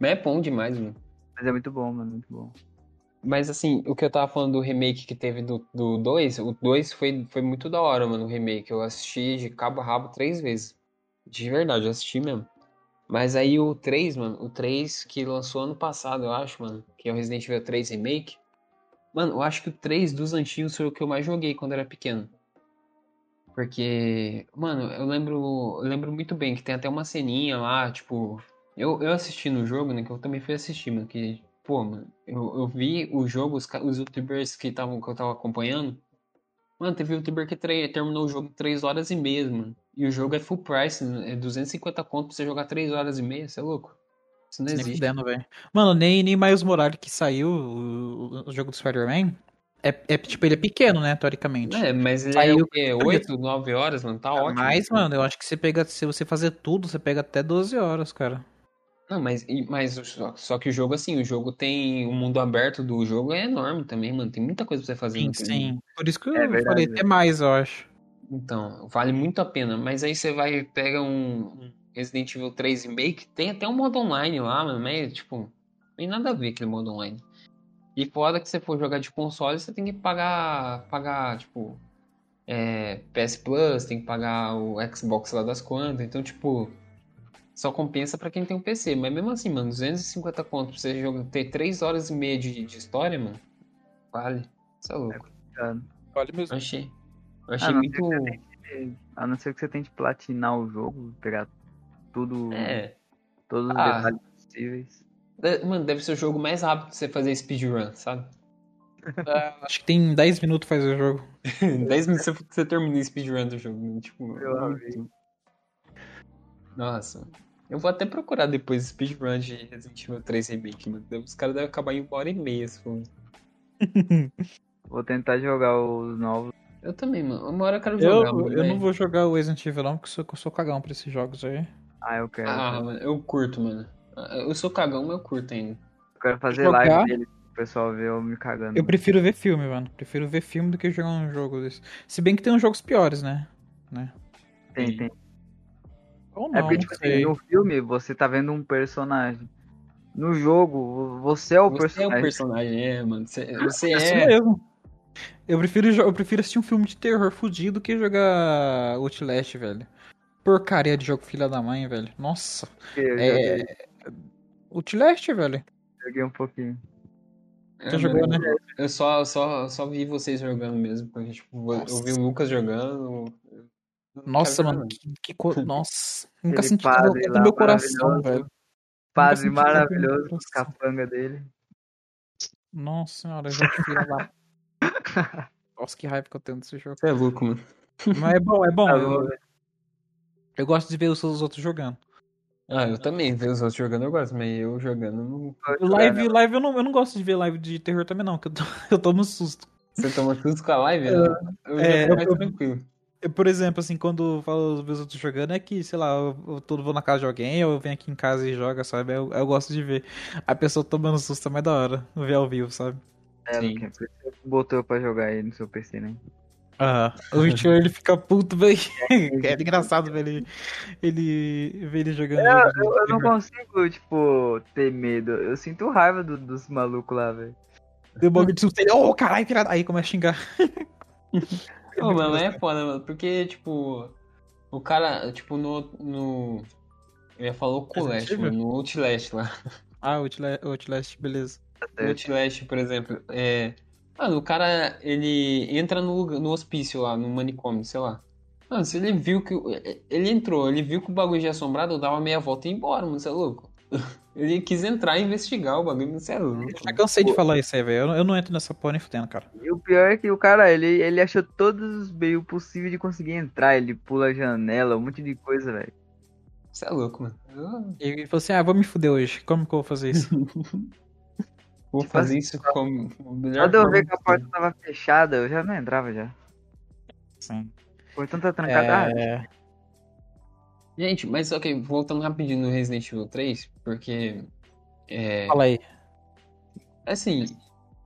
Mas 0.00 0.10
é 0.12 0.16
bom 0.16 0.40
demais, 0.40 0.76
mano. 0.78 0.94
Mas 1.36 1.46
é 1.46 1.52
muito 1.52 1.70
bom, 1.70 1.92
mano. 1.92 2.12
Muito 2.12 2.26
bom. 2.30 2.50
Mas 3.22 3.50
assim, 3.50 3.82
o 3.86 3.94
que 3.94 4.04
eu 4.04 4.10
tava 4.10 4.32
falando 4.32 4.52
do 4.52 4.60
remake 4.60 5.06
que 5.06 5.14
teve 5.14 5.42
do 5.42 5.66
2, 5.74 6.38
o 6.38 6.56
2 6.62 6.92
foi, 6.92 7.26
foi 7.28 7.42
muito 7.42 7.68
da 7.68 7.82
hora, 7.82 8.06
mano, 8.06 8.24
o 8.24 8.28
remake. 8.28 8.70
Eu 8.70 8.80
assisti 8.80 9.36
de 9.36 9.50
cabo 9.50 9.80
a 9.80 9.84
rabo 9.84 10.08
três 10.08 10.40
vezes. 10.40 10.76
De 11.26 11.50
verdade, 11.50 11.84
eu 11.84 11.90
assisti 11.90 12.20
mesmo. 12.20 12.46
Mas 13.08 13.36
aí 13.36 13.58
o 13.58 13.74
3, 13.74 14.16
mano, 14.16 14.36
o 14.40 14.48
3 14.48 15.04
que 15.04 15.24
lançou 15.24 15.62
ano 15.62 15.76
passado, 15.76 16.24
eu 16.24 16.32
acho, 16.32 16.62
mano, 16.62 16.84
que 16.98 17.08
é 17.08 17.12
o 17.12 17.16
Resident 17.16 17.44
Evil 17.44 17.64
3 17.64 17.90
Remake. 17.90 18.36
Mano, 19.14 19.32
eu 19.32 19.42
acho 19.42 19.62
que 19.62 19.70
o 19.70 19.72
3 19.72 20.12
dos 20.12 20.32
antigos 20.32 20.76
foi 20.76 20.86
o 20.86 20.92
que 20.92 21.02
eu 21.02 21.06
mais 21.06 21.24
joguei 21.24 21.54
quando 21.54 21.72
era 21.72 21.84
pequeno. 21.84 22.28
Porque, 23.54 24.46
mano, 24.54 24.92
eu 24.92 25.06
lembro, 25.06 25.80
eu 25.82 25.88
lembro 25.88 26.12
muito 26.12 26.34
bem 26.34 26.54
que 26.54 26.62
tem 26.62 26.74
até 26.74 26.88
uma 26.88 27.04
ceninha 27.04 27.56
lá, 27.56 27.90
tipo, 27.90 28.40
eu, 28.76 29.02
eu 29.02 29.12
assisti 29.12 29.48
no 29.48 29.64
jogo, 29.64 29.92
né, 29.92 30.02
que 30.02 30.10
eu 30.10 30.18
também 30.18 30.40
fui 30.40 30.54
assistir, 30.54 30.90
mano, 30.90 31.06
que, 31.06 31.42
pô, 31.64 31.82
mano, 31.82 32.06
eu, 32.26 32.54
eu 32.56 32.66
vi 32.66 33.08
o 33.12 33.26
jogo, 33.26 33.56
os, 33.56 33.66
os 33.82 33.98
youtubers 33.98 34.54
que, 34.54 34.70
tavam, 34.70 35.00
que 35.00 35.08
eu 35.08 35.14
tava 35.14 35.32
acompanhando, 35.32 35.96
mano, 36.78 36.94
teve 36.94 37.14
youtuber 37.14 37.46
que 37.46 37.56
terminou 37.56 38.24
o 38.24 38.28
jogo 38.28 38.48
em 38.48 38.52
3 38.52 38.84
horas 38.84 39.10
e 39.10 39.16
meia, 39.16 39.48
mano. 39.50 39.76
E 39.96 40.06
o 40.06 40.10
jogo 40.10 40.34
é 40.34 40.38
full 40.38 40.58
price, 40.58 41.02
é 41.24 41.34
250 41.34 42.04
conto 42.04 42.28
pra 42.28 42.36
você 42.36 42.44
jogar 42.44 42.66
3 42.66 42.92
horas 42.92 43.18
e 43.18 43.22
meia, 43.22 43.48
você 43.48 43.60
é 43.60 43.62
louco? 43.62 43.96
Isso 44.50 44.62
não 44.62 44.70
existe. 44.70 44.92
Fudendo, 44.92 45.24
Mano, 45.72 45.94
nem, 45.94 46.22
nem 46.22 46.36
Miles 46.36 46.62
Morales 46.62 46.98
que 47.00 47.10
saiu, 47.10 47.48
o, 47.48 48.48
o 48.48 48.52
jogo 48.52 48.70
do 48.70 48.76
Spider-Man, 48.76 49.34
é, 49.82 49.94
é, 50.08 50.18
tipo, 50.18 50.44
ele 50.44 50.54
é 50.54 50.58
pequeno, 50.58 51.00
né, 51.00 51.14
teoricamente. 51.14 51.76
É, 51.76 51.92
mas 51.92 52.26
ele 52.26 52.38
Aí, 52.38 52.50
é 52.50 52.54
o 52.54 52.66
quê? 52.66 52.92
8, 52.92 53.38
9 53.38 53.72
horas, 53.72 54.02
mano? 54.02 54.18
Tá 54.18 54.34
ótimo. 54.34 54.54
Mas, 54.54 54.88
mano, 54.90 55.14
eu 55.14 55.22
acho 55.22 55.38
que 55.38 55.46
você 55.46 55.56
pega, 55.56 55.84
se 55.84 56.04
você 56.04 56.24
fazer 56.24 56.50
tudo, 56.50 56.88
você 56.88 56.98
pega 56.98 57.20
até 57.20 57.42
12 57.42 57.76
horas, 57.78 58.12
cara. 58.12 58.44
Não, 59.08 59.20
mas, 59.20 59.46
mas 59.68 60.00
só 60.34 60.58
que 60.58 60.68
o 60.68 60.72
jogo, 60.72 60.94
assim, 60.94 61.20
o 61.20 61.24
jogo 61.24 61.52
tem. 61.52 62.06
O 62.06 62.12
mundo 62.12 62.40
aberto 62.40 62.82
do 62.82 63.06
jogo 63.06 63.32
é 63.32 63.44
enorme 63.44 63.84
também, 63.84 64.12
mano. 64.12 64.30
Tem 64.30 64.42
muita 64.42 64.64
coisa 64.64 64.82
pra 64.82 64.94
você 64.94 64.98
fazer. 64.98 65.20
Sim, 65.20 65.32
sim. 65.32 65.78
Por 65.96 66.08
isso 66.08 66.18
que 66.18 66.28
eu 66.28 66.36
é 66.36 66.62
falei 66.62 66.86
até 66.86 67.04
mais, 67.04 67.40
eu 67.40 67.52
acho. 67.52 67.88
Então, 68.30 68.88
vale 68.88 69.12
muito 69.12 69.40
a 69.40 69.44
pena. 69.44 69.76
Mas 69.76 70.02
aí 70.02 70.14
você 70.14 70.32
vai, 70.32 70.64
pega 70.64 71.00
um 71.00 71.72
Resident 71.94 72.34
Evil 72.34 72.50
3 72.50 72.84
Remake, 72.84 73.28
tem 73.28 73.50
até 73.50 73.68
um 73.68 73.72
modo 73.72 74.00
online 74.00 74.40
lá, 74.40 74.64
mano. 74.64 74.80
Mas, 74.80 75.12
tipo, 75.12 75.38
não 75.38 75.50
tem 75.96 76.08
nada 76.08 76.30
a 76.30 76.34
ver 76.34 76.48
aquele 76.48 76.68
modo 76.68 76.92
online. 76.92 77.22
E 77.96 78.04
fora 78.06 78.40
que 78.40 78.48
você 78.48 78.58
for 78.58 78.78
jogar 78.78 78.98
de 78.98 79.10
console, 79.10 79.58
você 79.58 79.72
tem 79.72 79.84
que 79.84 79.92
pagar, 79.92 80.86
pagar 80.88 81.38
tipo, 81.38 81.80
é, 82.46 82.96
PS 83.12 83.38
Plus, 83.38 83.84
tem 83.84 84.00
que 84.00 84.06
pagar 84.06 84.54
o 84.56 84.76
Xbox 84.94 85.32
lá 85.32 85.44
das 85.44 85.62
quantas. 85.62 86.04
Então, 86.04 86.22
tipo, 86.22 86.70
só 87.56 87.72
compensa 87.72 88.18
para 88.18 88.30
quem 88.30 88.44
tem 88.44 88.54
um 88.54 88.60
PC. 88.60 88.94
Mas 88.94 89.12
mesmo 89.12 89.30
assim, 89.30 89.48
mano, 89.48 89.70
250 89.70 90.44
conto 90.44 90.68
pra 90.68 90.78
você 90.78 91.00
jogar, 91.00 91.24
ter 91.24 91.46
3 91.46 91.80
horas 91.80 92.10
e 92.10 92.14
meia 92.14 92.38
de, 92.38 92.64
de 92.64 92.76
história, 92.76 93.18
mano, 93.18 93.40
vale. 94.12 94.44
Isso 94.80 94.92
é 94.92 94.96
louco. 94.96 95.26
É, 95.58 95.74
vale 96.14 96.32
mesmo. 96.32 96.52
Eu 96.52 96.58
achei. 96.58 96.90
Eu 97.48 97.54
achei 97.54 97.74
muito. 97.74 98.10
A 99.16 99.26
não 99.26 99.38
ser 99.38 99.54
que 99.54 99.60
você 99.60 99.68
tente 99.68 99.90
platinar 99.90 100.58
o 100.58 100.68
jogo, 100.68 101.14
pegar 101.20 101.48
tudo. 102.12 102.52
É. 102.52 102.94
Todos 103.48 103.70
os 103.70 103.76
ah. 103.76 103.96
detalhes 103.96 104.20
possíveis. 104.34 105.06
Mano, 105.64 105.84
deve 105.84 106.04
ser 106.04 106.12
o 106.12 106.16
jogo 106.16 106.38
mais 106.38 106.62
rápido 106.62 106.90
de 106.90 106.96
você 106.96 107.08
fazer 107.08 107.34
speedrun, 107.34 107.94
sabe? 107.94 108.26
Uh, 109.06 109.64
acho 109.64 109.80
que 109.80 109.86
tem 109.86 110.14
10 110.14 110.40
minutos 110.40 110.68
fazer 110.68 110.94
o 110.94 110.98
jogo. 110.98 111.28
10 111.88 112.06
minutos 112.06 112.26
você, 112.26 112.44
você 112.50 112.66
termina 112.66 112.98
o 112.98 113.04
speedrun 113.04 113.48
do 113.48 113.56
jogo. 113.56 113.78
Né? 113.78 114.00
Tipo, 114.00 114.26
muito... 114.26 115.10
Nossa. 116.76 117.26
Eu 117.68 117.78
vou 117.78 117.90
até 117.90 118.06
procurar 118.06 118.46
depois 118.46 118.84
speedrun 118.84 119.38
de 119.38 119.56
Resident 119.70 120.04
Evil 120.04 120.22
3 120.22 120.48
Remake, 120.48 120.88
mano. 120.88 121.04
Os 121.24 121.34
caras 121.34 121.54
devem 121.54 121.68
acabar 121.68 121.92
em 121.92 122.00
uma 122.00 122.16
hora 122.16 122.30
e 122.30 122.34
meia, 122.34 122.66
se 122.68 122.80
for. 122.80 123.02
vou 124.88 125.02
tentar 125.02 125.38
jogar 125.38 125.80
os 125.80 126.18
novos. 126.18 126.52
Eu 126.82 126.92
também, 126.92 127.22
mano. 127.22 127.48
Uma 127.50 127.64
hora 127.64 127.76
eu 127.78 127.80
quero 127.80 128.00
jogar. 128.00 128.28
Eu, 128.28 128.52
eu 128.52 128.64
não 128.64 128.78
vou 128.78 128.92
jogar 128.92 129.26
o 129.26 129.34
Resident 129.34 129.66
Evil 129.66 129.82
não, 129.82 129.96
porque 129.96 130.08
eu 130.08 130.12
sou, 130.12 130.26
eu 130.30 130.36
sou 130.36 130.52
cagão 130.52 130.80
pra 130.80 130.92
esses 130.92 131.12
jogos 131.12 131.44
aí. 131.44 131.66
Ah, 132.00 132.18
eu 132.18 132.28
quero. 132.28 132.48
Ah, 132.48 132.80
mano, 132.80 132.98
eu 133.00 133.18
curto, 133.20 133.60
mano. 133.60 133.86
Eu 134.16 134.54
sou 134.54 134.70
cagão, 134.70 135.02
mas 135.02 135.12
eu 135.12 135.20
curto 135.20 135.52
ainda. 135.52 135.76
Eu 136.14 136.20
quero 136.20 136.38
fazer 136.38 136.64
Jogar... 136.64 136.86
live 136.86 137.04
dele 137.04 137.24
o 137.24 137.54
pessoal 137.56 137.92
ver 137.92 138.08
eu 138.08 138.22
me 138.22 138.36
cagando. 138.36 138.78
Eu 138.78 138.84
prefiro 138.84 139.20
ver 139.20 139.32
filme, 139.32 139.66
mano. 139.66 139.90
Prefiro 139.96 140.28
ver 140.28 140.40
filme 140.40 140.70
do 140.70 140.78
que 140.78 140.90
jogar 140.90 141.08
um 141.08 141.32
jogo 141.32 141.60
desse. 141.60 141.80
Se 142.06 142.22
bem 142.22 142.36
que 142.36 142.42
tem 142.42 142.52
uns 142.52 142.62
jogos 142.62 142.80
piores, 142.80 143.22
né? 143.22 143.48
né? 143.90 144.12
Tem, 144.72 144.96
tem. 144.96 145.10
Ou 146.36 146.50
não, 146.50 146.58
é 146.58 146.62
porque, 146.62 146.78
tipo 146.78 146.94
assim, 146.94 147.22
no 147.22 147.34
filme 147.34 147.80
você 147.80 148.14
tá 148.14 148.28
vendo 148.28 148.52
um 148.52 148.62
personagem. 148.62 149.48
No 150.14 150.34
jogo, 150.34 151.18
você 151.20 151.56
é 151.56 151.60
o 151.60 151.70
você 151.70 151.78
personagem. 151.78 152.10
Você 152.10 152.16
é 152.16 152.18
o 152.18 152.22
personagem, 152.22 152.86
é, 152.86 153.02
mano. 153.02 153.26
Você, 153.26 153.58
você 153.58 153.92
é. 153.92 154.22
é... 154.22 154.26
mesmo. 154.26 154.60
Eu 155.48 155.58
prefiro, 155.58 155.88
eu 155.88 156.12
prefiro 156.12 156.40
assistir 156.40 156.58
um 156.58 156.62
filme 156.62 156.84
de 156.84 156.96
terror 156.96 157.30
fudido 157.30 157.72
do 157.72 157.80
que 157.80 157.96
jogar 157.96 158.96
Outlast, 158.96 159.56
velho. 159.56 159.86
Porcaria 160.44 160.96
de 160.96 161.06
jogo 161.06 161.24
filha 161.24 161.48
da 161.48 161.62
mãe, 161.62 161.88
velho. 161.88 162.12
Nossa. 162.18 162.68
é, 162.96 163.86
Outlast, 164.70 165.26
velho. 165.32 165.64
Joguei 166.04 166.22
um 166.22 166.30
pouquinho. 166.30 166.78
É, 167.78 167.90
Você 167.90 167.98
jogou, 167.98 168.26
né? 168.26 168.38
Eu 168.76 168.88
só, 168.88 169.24
só, 169.24 169.68
só 169.68 169.86
vi 169.86 170.04
vocês 170.04 170.40
jogando 170.40 170.76
mesmo, 170.76 171.08
porque 171.08 171.30
tipo, 171.30 171.72
eu 171.72 172.02
vi 172.02 172.12
o 172.12 172.20
Lucas 172.20 172.48
jogando. 172.48 173.32
Nossa, 174.24 174.62
mano, 174.62 174.86
que, 174.88 175.12
que 175.22 175.34
co... 175.34 175.52
Nossa, 175.62 176.28
nunca 176.42 176.60
Aquele 176.60 176.68
senti 176.68 176.82
padre 176.82 177.28
no 177.28 177.42
meu 177.42 177.52
coração, 177.52 178.22
velho. 178.22 178.46
Padre 179.12 179.50
maravilhoso, 179.50 180.38
capanga 180.52 181.06
dele. 181.06 181.44
Nossa 182.72 183.22
senhora, 183.22 183.50
já 183.50 183.68
filha 183.68 184.06
lá. 184.08 184.30
Nossa, 185.78 185.96
que 185.96 186.06
raiva 186.06 186.28
que 186.28 186.36
eu 186.36 186.40
tenho 186.40 186.58
desse 186.58 186.78
jogo. 186.78 186.96
Você 186.98 187.08
é 187.08 187.12
louco, 187.12 187.44
mano. 187.44 187.60
Mas 188.18 188.34
é 188.34 188.40
bom, 188.40 188.64
é 188.64 188.70
bom. 188.70 188.86
Tá 188.86 188.96
eu, 188.96 189.28
eu 190.56 190.66
gosto 190.66 190.88
de 190.88 190.96
ver 190.96 191.08
os 191.08 191.22
outros 191.24 191.62
jogando. 191.62 191.96
Ah, 192.68 192.88
eu 192.88 192.98
também, 192.98 193.34
ver 193.34 193.48
os 193.48 193.62
outros 193.62 193.76
jogando 193.76 194.04
eu 194.04 194.10
gosto, 194.10 194.34
mas 194.34 194.58
eu 194.58 194.78
jogando 194.80 195.22
não. 195.22 195.56
Live, 195.80 196.28
live 196.28 196.54
eu 196.54 196.60
não, 196.60 196.76
eu 196.76 196.82
não 196.82 196.92
gosto 196.92 197.16
de 197.16 197.22
ver 197.22 197.36
live 197.36 197.58
de 197.58 197.78
terror 197.78 198.04
também, 198.04 198.24
não, 198.24 198.38
que 198.38 198.48
eu, 198.48 198.52
tô, 198.52 198.62
eu 198.90 198.98
tomo 198.98 199.24
susto. 199.24 199.68
Você 199.94 200.10
toma 200.10 200.34
susto 200.34 200.62
com 200.62 200.72
a 200.72 200.76
live? 200.76 201.06
Eu, 201.06 201.24
eu 201.66 201.78
é, 201.78 202.08
mais 202.08 202.28
eu, 202.28 202.36
tranquilo. 202.36 202.84
Por 203.34 203.46
exemplo, 203.46 203.80
assim, 203.80 203.96
quando 203.96 204.36
eu 204.38 204.42
falo 204.42 204.82
ver 204.82 204.92
os 204.92 205.00
outros 205.00 205.20
jogando, 205.20 205.52
é 205.52 205.58
que, 205.58 205.82
sei 205.82 205.98
lá, 205.98 206.14
eu, 206.14 206.36
eu 206.48 206.60
tô, 206.60 206.82
vou 206.82 206.92
na 206.92 207.02
casa 207.02 207.20
de 207.20 207.26
alguém, 207.26 207.64
ou 207.64 207.72
eu 207.72 207.80
venho 207.80 207.94
aqui 207.94 208.10
em 208.10 208.14
casa 208.14 208.48
e 208.48 208.54
joga, 208.54 208.84
sabe? 208.84 209.12
Eu, 209.12 209.32
eu 209.32 209.46
gosto 209.46 209.72
de 209.72 209.82
ver. 209.82 210.04
A 210.46 210.54
pessoa 210.54 210.84
tomando 210.84 211.18
susto 211.18 211.48
é 211.48 211.50
mais 211.50 211.64
da 211.64 211.72
hora, 211.72 212.06
ver 212.14 212.34
ao 212.34 212.48
vivo, 212.48 212.70
sabe? 212.70 212.98
É, 213.48 213.60
Sim. 213.60 213.74
Porque 213.74 213.90
você 213.90 214.08
botou 214.44 214.82
pra 214.82 215.00
jogar 215.00 215.26
aí 215.26 215.42
no 215.42 215.52
seu 215.52 215.68
PC, 215.68 216.00
né? 216.00 216.14
Aham. 216.78 217.12
O 217.32 217.38
Witcher 217.38 217.72
ele 217.72 217.88
fica 217.88 218.16
puto, 218.16 218.56
velho. 218.56 218.76
É 219.44 219.52
engraçado 219.54 220.12
ver 220.12 220.26
ele, 220.26 220.46
ele, 221.02 221.86
ver 221.86 222.00
ele 222.00 222.12
jogando. 222.12 222.40
É, 222.40 222.70
eu, 222.76 222.96
eu, 222.96 223.06
não 223.08 223.20
consigo, 223.20 223.88
tipo, 223.88 224.60
ter 224.74 224.92
medo. 224.92 225.32
Eu 225.32 225.56
sinto 225.56 225.88
raiva 225.90 226.22
do, 226.22 226.36
dos 226.36 226.68
malucos 226.68 227.16
lá, 227.16 227.32
velho. 227.32 227.56
Deu 228.16 228.30
bagulho 228.30 228.54
de 228.54 228.60
susto. 228.60 228.78
Ele, 228.78 228.92
ô, 228.92 229.08
oh, 229.08 229.14
caralho, 229.14 229.46
pirata. 229.46 229.70
Aí 229.70 229.84
começa 229.84 230.06
a 230.06 230.10
xingar. 230.10 230.38
Ô, 232.00 232.12
mano, 232.12 232.36
é 232.36 232.52
foda, 232.52 232.84
mano. 232.84 233.00
Porque, 233.00 233.46
tipo, 233.46 234.08
o 234.70 234.80
cara, 234.80 235.32
tipo, 235.32 235.56
no. 235.56 235.90
no... 235.98 236.62
Eu 237.38 237.46
ia 237.46 237.54
falar 237.54 237.76
o 237.76 237.88
mano, 238.38 238.50
no 238.52 238.70
Outlast 238.70 239.32
lá. 239.34 239.52
Ah, 240.00 240.14
Outlast, 240.16 240.64
Outlast 240.64 241.20
beleza. 241.20 241.60
No 241.98 242.08
Outlast, 242.08 242.64
por 242.64 242.78
exemplo, 242.78 243.20
é 243.28 243.74
Mano, 244.18 244.38
o 244.38 244.42
cara, 244.42 244.98
ele 245.02 245.68
entra 245.76 246.00
no, 246.00 246.24
no 246.40 246.50
hospício 246.50 247.02
lá, 247.02 247.16
no 247.16 247.28
manicômio, 247.28 247.84
sei 247.84 248.00
lá. 248.00 248.22
Mano, 248.68 248.84
se 248.84 248.96
ele 248.96 249.12
viu 249.12 249.44
que. 249.44 249.54
Ele 250.08 250.30
entrou, 250.30 250.68
ele 250.68 250.82
viu 250.82 251.02
que 251.02 251.10
o 251.10 251.14
bagulho 251.14 251.40
já 251.40 251.50
assombrado, 251.50 251.98
dava 251.98 252.20
meia 252.20 252.40
volta 252.40 252.66
e 252.66 252.70
ia 252.70 252.76
embora, 252.76 253.04
mano, 253.04 253.20
você 253.20 253.28
é 253.28 253.32
louco? 253.32 253.65
Ele 254.36 254.60
quis 254.60 254.84
entrar 254.84 255.18
e 255.18 255.22
investigar 255.22 255.80
o 255.80 255.84
bagulho, 255.84 256.12
você 256.12 256.34
é 256.34 256.38
louco. 256.38 256.62
Eu 256.64 256.68
já 256.84 256.92
cansei 256.92 257.24
de 257.24 257.34
falar 257.34 257.58
isso 257.58 257.74
aí, 257.74 257.82
velho. 257.82 258.12
Eu, 258.12 258.22
não 258.22 258.36
entro 258.36 258.52
nessa 258.52 258.74
porra 258.74 258.92
nem 258.92 259.00
fudendo, 259.00 259.26
cara. 259.26 259.46
E 259.62 259.72
o 259.72 259.78
pior 259.78 260.10
é 260.10 260.16
que 260.18 260.30
o 260.30 260.36
cara, 260.36 260.70
ele, 260.70 260.86
ele 260.86 261.22
achou 261.22 261.42
todos 261.42 262.02
os 262.02 262.12
meios 262.12 262.44
possíveis 262.44 262.92
de 262.92 262.98
conseguir 262.98 263.32
entrar. 263.32 263.78
Ele 263.78 263.94
pula 263.94 264.26
a 264.26 264.34
janela, 264.34 264.94
um 264.94 265.00
monte 265.00 265.22
de 265.22 265.34
coisa, 265.36 265.72
velho. 265.72 265.92
Você 266.70 266.84
é 266.84 266.90
louco, 266.90 267.22
mano. 267.22 267.96
E 267.98 268.08
ele 268.08 268.26
falou 268.26 268.36
assim: 268.36 268.52
ah, 268.52 268.62
vou 268.62 268.74
me 268.74 268.84
fuder 268.84 269.10
hoje. 269.10 269.40
Como 269.40 269.64
que 269.64 269.74
eu 269.74 269.78
vou 269.78 269.84
fazer 269.84 270.10
isso? 270.10 270.28
Vou 271.92 272.02
tipo 272.02 272.12
fazer 272.12 272.36
assim, 272.36 272.38
isso 272.38 272.58
como 272.58 273.10
o 273.20 273.34
melhor. 273.34 273.70
Quando 273.70 273.74
eu 273.76 273.90
vi 273.90 274.04
que 274.04 274.12
a 274.12 274.18
porta 274.18 274.46
tava 274.52 274.74
fechada, 274.82 275.36
eu 275.36 275.48
já 275.48 275.62
não 275.62 275.74
entrava 275.74 276.12
já. 276.12 276.30
Sim. 277.38 277.70
Por 278.14 278.28
tanta 278.28 278.52
trancada. 278.52 279.18
É... 279.18 279.46
Gente, 280.98 281.26
mas 281.26 281.52
ok, 281.52 281.80
voltando 281.80 282.22
rapidinho 282.22 282.62
no 282.62 282.70
Resident 282.70 283.06
Evil 283.12 283.26
3, 283.26 283.70
porque. 283.84 284.42
É... 285.08 285.46
Fala 285.46 285.64
aí. 285.64 285.78
Assim, 287.04 287.44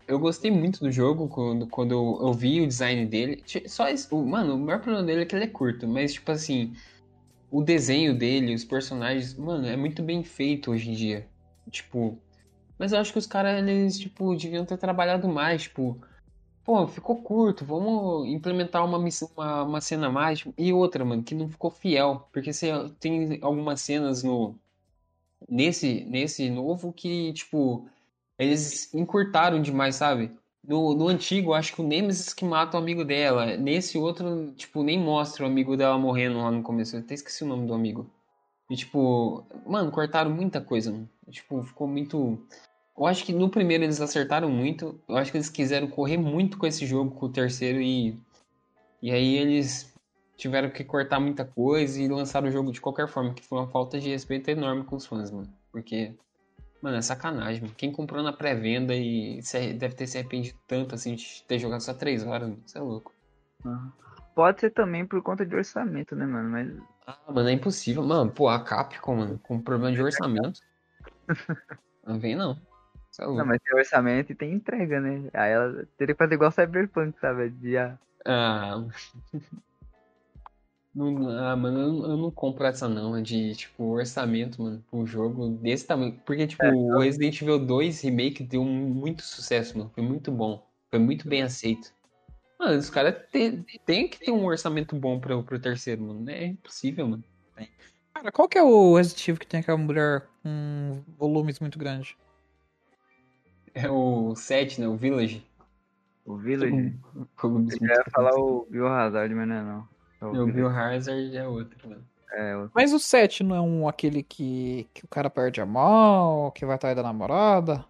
eu 0.07 0.19
gostei 0.19 0.51
muito 0.51 0.81
do 0.81 0.91
jogo 0.91 1.29
quando, 1.29 1.67
quando 1.67 1.93
eu, 1.93 2.19
eu 2.21 2.33
vi 2.33 2.61
o 2.61 2.67
design 2.67 3.07
dele. 3.07 3.43
Só 3.67 3.89
isso, 3.89 4.15
mano, 4.25 4.57
o 4.57 4.59
maior 4.59 4.81
problema 4.81 5.07
dele 5.07 5.23
é 5.23 5.25
que 5.25 5.35
ele 5.35 5.45
é 5.45 5.49
curto, 5.49 5.87
mas 5.87 6.13
tipo 6.13 6.31
assim, 6.33 6.75
o 7.51 7.63
desenho 7.63 8.17
dele, 8.17 8.55
os 8.55 8.65
personagens, 8.65 9.35
mano, 9.35 9.67
é 9.67 9.77
muito 9.77 10.03
bem 10.03 10.23
feito 10.23 10.73
hoje 10.73 10.91
em 10.91 10.95
dia. 10.95 11.29
Tipo, 11.71 12.21
mas 12.81 12.93
eu 12.93 12.99
acho 12.99 13.13
que 13.13 13.19
os 13.19 13.27
caras, 13.27 13.59
eles, 13.59 13.99
tipo, 13.99 14.35
deviam 14.35 14.65
ter 14.65 14.79
trabalhado 14.79 15.29
mais, 15.29 15.65
tipo. 15.65 16.01
Pô, 16.71 16.87
ficou 16.87 17.17
curto, 17.17 17.65
vamos 17.65 18.29
implementar 18.29 18.85
uma, 18.85 18.97
uma, 18.97 19.63
uma 19.65 19.81
cena 19.81 20.07
a 20.07 20.11
mais. 20.11 20.45
E 20.57 20.73
outra, 20.73 21.05
mano, 21.05 21.25
que 21.25 21.35
não 21.35 21.49
ficou 21.49 21.69
fiel. 21.69 22.29
Porque 22.33 22.53
você 22.53 22.71
tem 23.01 23.41
algumas 23.43 23.81
cenas 23.81 24.23
no. 24.23 24.55
Nesse, 25.49 26.05
nesse 26.05 26.49
novo 26.49 26.93
que, 26.93 27.33
tipo, 27.33 27.89
eles 28.39 28.93
encurtaram 28.95 29.61
demais, 29.61 29.97
sabe? 29.97 30.31
No, 30.63 30.95
no 30.95 31.09
antigo, 31.09 31.55
acho 31.55 31.75
que 31.75 31.81
o 31.81 31.87
Nemesis 31.87 32.33
que 32.33 32.45
mata 32.45 32.77
o 32.77 32.81
amigo 32.81 33.05
dela. 33.05 33.57
Nesse 33.57 33.99
outro, 33.99 34.53
tipo, 34.53 34.85
nem 34.85 34.99
mostra 34.99 35.45
o 35.45 35.47
amigo 35.49 35.77
dela 35.77 35.99
morrendo 35.99 36.39
lá 36.39 36.53
no 36.53 36.63
começo. 36.63 36.95
Eu 36.95 37.01
até 37.01 37.15
esqueci 37.15 37.43
o 37.43 37.49
nome 37.49 37.67
do 37.67 37.75
amigo. 37.75 38.09
E, 38.71 38.77
tipo, 38.77 39.45
mano, 39.67 39.91
cortaram 39.91 40.31
muita 40.31 40.61
coisa, 40.61 40.93
mano. 40.93 41.11
Tipo, 41.31 41.65
ficou 41.65 41.89
muito. 41.89 42.47
Eu 43.01 43.07
acho 43.07 43.25
que 43.25 43.33
no 43.33 43.49
primeiro 43.49 43.83
eles 43.83 43.99
acertaram 43.99 44.51
muito. 44.51 45.01
Eu 45.09 45.17
acho 45.17 45.31
que 45.31 45.39
eles 45.39 45.49
quiseram 45.49 45.89
correr 45.89 46.19
muito 46.19 46.59
com 46.59 46.67
esse 46.67 46.85
jogo, 46.85 47.13
com 47.13 47.27
o 47.27 47.33
terceiro, 47.33 47.81
e. 47.81 48.21
E 49.01 49.11
aí 49.11 49.37
eles 49.37 49.95
tiveram 50.37 50.69
que 50.69 50.85
cortar 50.85 51.19
muita 51.19 51.43
coisa 51.43 51.99
e 51.99 52.07
lançaram 52.09 52.49
o 52.49 52.51
jogo 52.51 52.71
de 52.71 52.79
qualquer 52.79 53.09
forma, 53.09 53.33
que 53.33 53.43
foi 53.43 53.59
uma 53.59 53.69
falta 53.69 53.99
de 53.99 54.11
respeito 54.11 54.51
enorme 54.51 54.85
com 54.85 54.97
os 54.97 55.07
fãs, 55.07 55.31
mano. 55.31 55.51
Porque. 55.73 56.15
Mano, 56.83 56.99
é 56.99 57.01
sacanagem, 57.01 57.63
mano. 57.63 57.75
Quem 57.75 57.91
comprou 57.91 58.23
na 58.23 58.35
pré-venda 58.35 58.95
e 58.95 59.41
deve 59.79 59.95
ter 59.95 60.07
se 60.07 60.19
arrependido 60.19 60.59
tanto, 60.67 60.95
assim, 60.95 61.15
de 61.15 61.43
ter 61.49 61.59
jogado 61.59 61.81
só 61.81 61.95
três 61.95 62.23
horas, 62.27 62.51
mano. 62.51 62.63
Isso 62.67 62.77
é 62.77 62.83
louco. 62.83 63.15
Aham. 63.65 63.93
Pode 64.35 64.61
ser 64.61 64.71
também 64.71 65.07
por 65.07 65.23
conta 65.23 65.47
de 65.47 65.57
orçamento, 65.57 66.15
né, 66.15 66.27
mano? 66.27 66.51
Mas 66.51 66.71
Ah, 67.07 67.33
mano, 67.33 67.49
é 67.49 67.53
impossível. 67.53 68.03
Mano, 68.03 68.31
pô, 68.31 68.47
a 68.47 68.63
Capcom, 68.63 69.17
mano, 69.17 69.39
com 69.39 69.59
problema 69.59 69.95
de 69.95 70.03
orçamento. 70.03 70.61
Não 72.07 72.19
vem, 72.19 72.35
não. 72.35 72.59
É. 73.19 73.25
Não, 73.27 73.45
mas 73.45 73.61
tem 73.63 73.75
orçamento 73.77 74.33
e 74.33 74.35
tem 74.35 74.53
entrega, 74.53 75.01
né? 75.01 75.29
Aí 75.35 75.53
ela 75.53 75.87
teria 75.99 76.15
que 76.15 76.19
fazer 76.19 76.35
igual 76.35 76.51
Cyberpunk, 76.53 77.19
sabe? 77.21 77.51
De, 77.51 77.77
ah, 77.77 77.99
Ah, 78.25 78.85
não, 80.95 81.29
ah, 81.39 81.57
mano, 81.57 81.81
eu, 81.81 81.93
não- 81.93 82.11
eu 82.11 82.17
não 82.17 82.31
compro 82.31 82.65
essa 82.67 82.89
não, 82.89 83.21
de, 83.23 83.55
tipo, 83.55 83.85
orçamento, 83.85 84.63
mano, 84.63 84.85
pra 84.91 84.99
um 84.99 85.07
jogo 85.07 85.49
desse 85.49 85.87
tamanho. 85.87 86.21
Porque, 86.25 86.47
tipo, 86.47 86.65
o 86.67 86.99
Resident 87.01 87.41
Evil 87.43 87.59
2 87.65 88.01
Remake 88.01 88.43
deu 88.45 88.65
muito 88.65 89.23
sucesso, 89.23 89.77
mano. 89.79 89.91
Foi 89.95 90.03
muito 90.03 90.31
bom. 90.31 90.65
Foi 90.91 90.99
muito 90.99 91.29
bem 91.29 91.43
aceito. 91.43 91.93
Mano, 92.59 92.77
os 92.79 92.91
caras 92.91 93.15
têm 93.31 93.65
tem 93.87 94.07
que 94.09 94.19
ter 94.19 94.31
um 94.31 94.45
orçamento 94.45 94.95
bom 94.95 95.19
pro, 95.19 95.43
pro 95.43 95.59
terceiro, 95.59 96.03
mano. 96.03 96.29
É 96.29 96.45
impossível, 96.47 97.09
mano. 97.09 97.25
Cara, 98.13 98.31
qual 98.33 98.49
que 98.49 98.59
é 98.59 98.63
o 98.63 98.97
Resident 98.97 99.29
Evil 99.29 99.41
que 99.41 99.47
tem 99.47 99.61
aquela 99.61 99.79
mulher 99.79 100.27
com 100.43 101.01
volumes 101.17 101.59
muito 101.61 101.79
grandes? 101.79 102.15
É 103.75 103.89
o 103.91 104.35
7, 104.35 104.81
né? 104.81 104.89
O 104.89 104.97
Village. 104.97 105.47
o 106.25 106.37
Village. 106.37 106.99
Volumes 107.41 107.77
Eu 107.81 107.89
ia 107.89 108.05
falar 108.13 108.35
o 108.35 108.67
Biohazard, 108.71 109.35
mas 109.35 109.49
não 109.49 109.55
é 109.55 109.63
não. 109.63 109.89
É 110.21 110.25
o 110.25 110.29
O 110.29 110.33
Village. 110.33 110.53
Biohazard 110.53 111.37
é 111.37 111.49
outro, 111.49 111.89
mano. 111.89 112.05
É, 112.33 112.57
o- 112.57 112.71
Mas 112.75 112.93
o 112.93 112.99
7 113.01 113.43
não 113.43 113.57
é 113.57 113.61
um 113.61 113.89
aquele 113.89 114.23
que, 114.23 114.89
que 114.95 115.05
o 115.05 115.09
cara 115.09 115.29
perde 115.29 115.61
a 115.61 115.67
mão, 115.67 116.51
que 116.53 116.65
vai 116.65 116.77
atrás 116.77 116.95
da 116.95 117.03
namorada? 117.03 117.85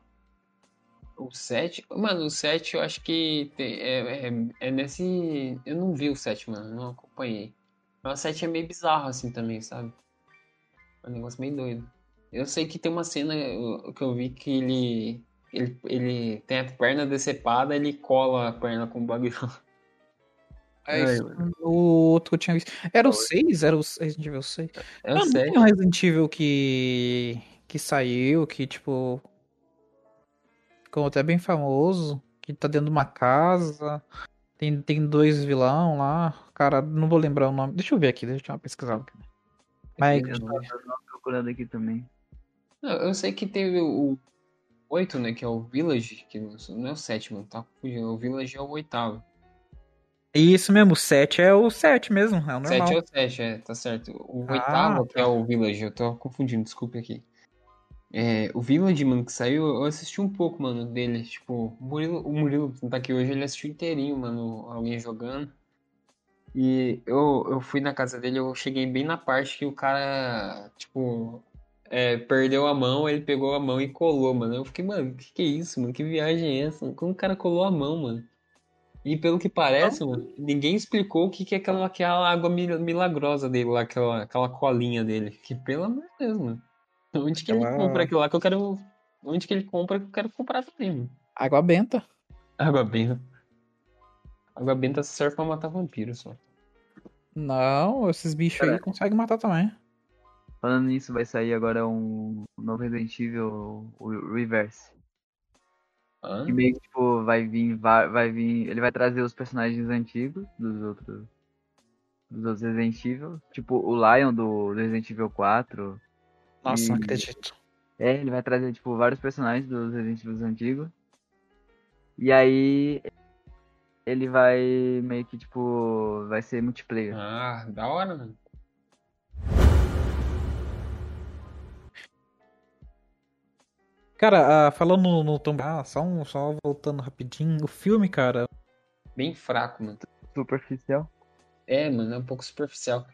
O 1.19 1.31
7, 1.31 1.85
mano, 1.90 2.25
o 2.25 2.31
7 2.31 2.77
eu 2.77 2.81
acho 2.83 3.03
que 3.03 3.53
tem- 3.57 3.75
é, 3.79 4.29
é, 4.29 4.33
é 4.61 4.71
nesse. 4.71 5.61
Eu 5.66 5.77
não 5.77 5.95
vi 5.95 6.09
o 6.09 6.16
7, 6.16 6.51
mano, 6.51 6.75
não 6.75 6.90
acompanhei. 6.93 7.53
Mas 8.03 8.21
o 8.21 8.23
7 8.23 8.47
é 8.47 8.49
meio 8.49 8.66
bizarro 8.66 9.09
assim 9.09 9.31
também, 9.31 9.61
sabe? 9.61 9.93
É 11.05 11.09
um 11.09 11.12
negócio 11.12 11.38
meio 11.40 11.55
doido. 11.55 11.90
Eu 12.33 12.47
sei 12.47 12.66
que 12.66 12.79
tem 12.79 12.90
uma 12.90 13.05
cena 13.05 13.35
que 13.95 14.03
eu 14.03 14.14
vi 14.14 14.31
que 14.31 14.51
ele. 14.51 15.23
Ele, 15.52 15.76
ele 15.84 16.42
tem 16.46 16.60
a 16.60 16.64
perna 16.64 17.04
decepada, 17.04 17.74
ele 17.74 17.92
cola 17.92 18.48
a 18.48 18.52
perna 18.52 18.86
com 18.86 19.00
o 19.00 19.04
bagulho. 19.04 19.34
É 20.86 21.14
isso. 21.14 21.24
O 21.60 22.12
outro 22.12 22.30
que 22.30 22.34
eu 22.34 22.38
tinha 22.38 22.54
visto. 22.54 22.72
Era 22.92 23.08
o 23.08 23.12
6? 23.12 23.62
Era 23.62 23.76
o 23.76 23.80
Resident 23.80 24.26
Evil 24.26 24.42
6? 24.42 24.70
É 25.04 25.12
o 25.12 25.18
Mano, 25.18 25.24
não 25.26 25.32
7. 25.32 25.50
tem 25.52 25.58
um 25.60 25.64
Resident 25.64 26.02
Evil 26.02 26.28
que. 26.28 27.40
que 27.68 27.78
saiu, 27.78 28.46
que 28.46 28.66
tipo. 28.66 29.20
Ficou 30.84 31.06
até 31.06 31.22
bem 31.22 31.38
famoso. 31.38 32.20
Que 32.40 32.52
tá 32.52 32.66
dentro 32.66 32.86
de 32.86 32.90
uma 32.90 33.04
casa. 33.04 34.02
Tem, 34.58 34.80
tem 34.82 35.06
dois 35.06 35.44
vilão 35.44 35.98
lá. 35.98 36.34
Cara, 36.54 36.82
não 36.82 37.08
vou 37.08 37.18
lembrar 37.18 37.48
o 37.48 37.52
nome. 37.52 37.74
Deixa 37.74 37.94
eu 37.94 37.98
ver 37.98 38.08
aqui, 38.08 38.26
deixa 38.26 38.42
eu 38.42 38.48
dar 38.48 38.54
uma 38.54 38.58
pesquisada. 38.58 39.02
aqui. 39.02 39.12
Mas, 39.98 40.22
eu 40.22 40.40
tô 40.40 40.60
procurando 41.06 41.48
aqui 41.48 41.66
também. 41.66 42.08
Não, 42.82 42.92
eu 42.92 43.14
sei 43.14 43.32
que 43.32 43.46
teve 43.46 43.80
o 43.80 44.18
8, 44.90 45.18
né? 45.18 45.33
Que 45.33 45.44
é 45.44 45.48
o 45.48 45.61
Village, 45.61 46.26
que 46.29 46.40
não 46.40 46.88
é 46.88 46.92
o 46.92 46.96
sétimo, 46.96 47.44
tá. 47.48 47.64
O 47.83 48.16
Village 48.16 48.57
é 48.57 48.61
o 48.61 48.68
oitavo. 48.68 49.22
Isso 50.35 50.72
mesmo, 50.72 50.92
o 50.92 50.96
7 50.96 51.40
é 51.42 51.53
o 51.55 51.70
7 51.70 52.12
mesmo, 52.12 52.38
é 52.38 52.57
o 52.57 52.61
normal. 52.61 52.87
7 52.88 52.94
é 52.94 52.98
o 52.98 53.07
7, 53.07 53.42
é, 53.42 53.59
tá 53.59 53.74
certo. 53.74 54.12
O 54.29 54.44
Ah, 54.48 54.53
oitavo, 54.53 55.07
que 55.07 55.14
tá. 55.14 55.20
é 55.20 55.24
o 55.24 55.44
Village, 55.44 55.83
eu 55.83 55.90
tô 55.90 56.14
confundindo, 56.16 56.62
desculpe 56.64 56.98
aqui. 56.98 57.22
É, 58.12 58.50
o 58.55 58.61
Village, 58.61 59.05
mano, 59.05 59.24
que 59.24 59.33
saiu, 59.33 59.64
eu 59.66 59.85
assisti 59.85 60.20
um 60.20 60.29
pouco, 60.29 60.62
mano, 60.62 60.85
dele. 60.85 61.22
Tipo, 61.22 61.76
o 61.81 61.85
Murilo, 61.85 62.20
o 62.20 62.33
Murilo 62.33 62.72
que 62.72 62.88
tá 62.88 62.96
aqui 62.96 63.12
hoje, 63.12 63.31
ele 63.31 63.44
assistiu 63.44 63.70
inteirinho, 63.70 64.16
mano, 64.16 64.66
alguém 64.70 64.98
jogando. 64.98 65.53
E 66.55 67.00
eu, 67.07 67.46
eu 67.48 67.61
fui 67.61 67.81
na 67.81 67.94
casa 67.94 68.18
dele, 68.18 68.38
eu 68.38 68.53
cheguei 68.55 68.85
bem 68.87 69.05
na 69.05 69.16
parte 69.16 69.59
que 69.59 69.66
o 69.66 69.72
cara, 69.72 70.70
tipo, 70.76 71.42
é, 71.90 72.16
perdeu 72.16 72.66
a 72.66 72.72
mão, 72.74 73.09
ele 73.09 73.20
pegou 73.20 73.55
a 73.55 73.61
mão 73.61 73.81
e 73.81 73.88
colou, 73.88 74.33
mano. 74.33 74.55
Eu 74.55 74.64
fiquei, 74.64 74.85
mano, 74.85 75.14
que 75.14 75.33
que 75.33 75.42
é 75.42 75.46
isso, 75.46 75.81
mano? 75.81 75.92
Que 75.92 76.05
viagem 76.05 76.61
é 76.62 76.66
essa? 76.66 76.90
Como 76.92 77.12
o 77.12 77.14
cara 77.14 77.35
colou 77.37 77.64
a 77.64 77.70
mão, 77.70 77.96
mano? 78.03 78.24
E 79.05 79.16
pelo 79.16 79.38
que 79.38 79.48
parece, 79.48 80.05
mano, 80.05 80.31
ninguém 80.38 80.74
explicou 80.76 81.26
o 81.26 81.31
que, 81.31 81.44
que 81.44 81.55
é 81.55 81.59
aquela, 81.59 81.87
aquela 81.87 82.31
água 82.31 82.48
mil- 82.50 82.79
milagrosa 82.81 83.48
dele 83.48 83.70
lá, 83.70 83.81
aquela, 83.81 84.22
aquela 84.22 84.48
colinha 84.48 85.03
dele. 85.03 85.31
Que 85.31 85.55
pelo 85.55 85.85
amor 85.85 86.03
de 86.05 86.26
Deus, 86.26 86.38
mano. 86.38 86.62
Onde 87.14 87.42
que 87.44 87.50
ele 87.50 87.64
Aquela- 87.64 87.79
compra 87.79 88.03
aquilo 88.05 88.20
lá 88.20 88.29
que 88.29 88.37
eu 88.37 88.40
quero. 88.40 88.79
Onde 89.24 89.46
que 89.48 89.53
ele 89.55 89.64
compra 89.64 89.98
que 89.98 90.07
eu 90.07 90.11
quero 90.12 90.31
comprar 90.31 90.62
também, 90.64 90.90
mano? 90.94 91.11
Água 91.35 91.61
benta. 91.62 92.05
Água 92.59 92.85
benta. 92.85 93.20
Água 94.55 94.74
benta 94.74 95.03
serve 95.03 95.35
pra 95.35 95.44
matar 95.44 95.68
vampiro 95.68 96.14
só. 96.14 96.37
Não, 97.35 98.11
esses 98.11 98.35
bichos 98.35 98.61
aí 98.62 98.68
Cara. 98.70 98.81
conseguem 98.83 99.16
matar 99.16 99.38
também. 99.38 99.72
Falando 100.61 100.88
nisso, 100.88 101.12
vai 101.12 101.25
sair 101.25 101.55
agora 101.55 101.87
um 101.87 102.44
novo 102.59 102.83
Resident 102.83 103.18
Evil 103.18 103.90
o 103.99 104.35
Reverse. 104.35 104.92
Hã? 106.23 106.44
Que 106.44 106.53
meio 106.53 106.75
que, 106.75 106.81
tipo, 106.81 107.25
vai 107.25 107.46
vir, 107.46 107.77
vai, 107.77 108.09
vai 108.09 108.31
vir. 108.31 108.68
Ele 108.68 108.81
vai 108.81 108.92
trazer 108.92 109.23
os 109.23 109.33
personagens 109.33 109.88
antigos 109.88 110.46
dos 110.59 110.83
outros. 110.83 111.25
Dos 112.31 112.44
outros 112.44 112.61
Resident 112.62 113.05
Evil. 113.07 113.40
Tipo, 113.53 113.77
o 113.77 113.96
Lion 113.96 114.35
do, 114.35 114.75
do 114.75 114.75
Resident 114.75 115.09
Evil 115.11 115.31
4. 115.31 115.99
Nossa, 116.62 116.85
E- 116.85 116.88
não 116.88 116.96
acredito. 116.96 117.55
É, 117.99 118.14
ele 118.16 118.31
vai 118.31 118.42
trazer, 118.42 118.73
tipo, 118.73 118.96
vários 118.96 119.20
personagens 119.20 119.66
dos 119.66 119.94
Resident 119.94 120.23
Evil 120.25 120.46
antigos. 120.46 120.88
E 122.18 122.31
aí. 122.31 123.03
Ele 124.05 124.29
vai 124.29 124.61
meio 125.03 125.25
que, 125.25 125.38
tipo. 125.38 126.27
Vai 126.29 126.42
ser 126.42 126.62
multiplayer. 126.62 127.16
Ah, 127.16 127.64
da 127.68 127.88
hora, 127.88 128.14
mano. 128.14 128.37
Cara, 134.20 134.66
ah, 134.68 134.70
falando 134.70 135.02
no, 135.04 135.24
no 135.24 135.38
Tomb 135.38 135.62
ah, 135.62 135.83
só, 135.83 136.02
um, 136.02 136.22
só 136.26 136.54
voltando 136.62 137.00
rapidinho, 137.00 137.64
o 137.64 137.66
filme, 137.66 138.06
cara, 138.06 138.44
Bem 139.16 139.35
fraco, 139.35 139.83
mano. 139.83 139.98
Superficial. 140.35 141.11
É, 141.66 141.88
mano, 141.88 142.12
é 142.14 142.18
um 142.18 142.26
pouco 142.26 142.44
superficial. 142.44 143.06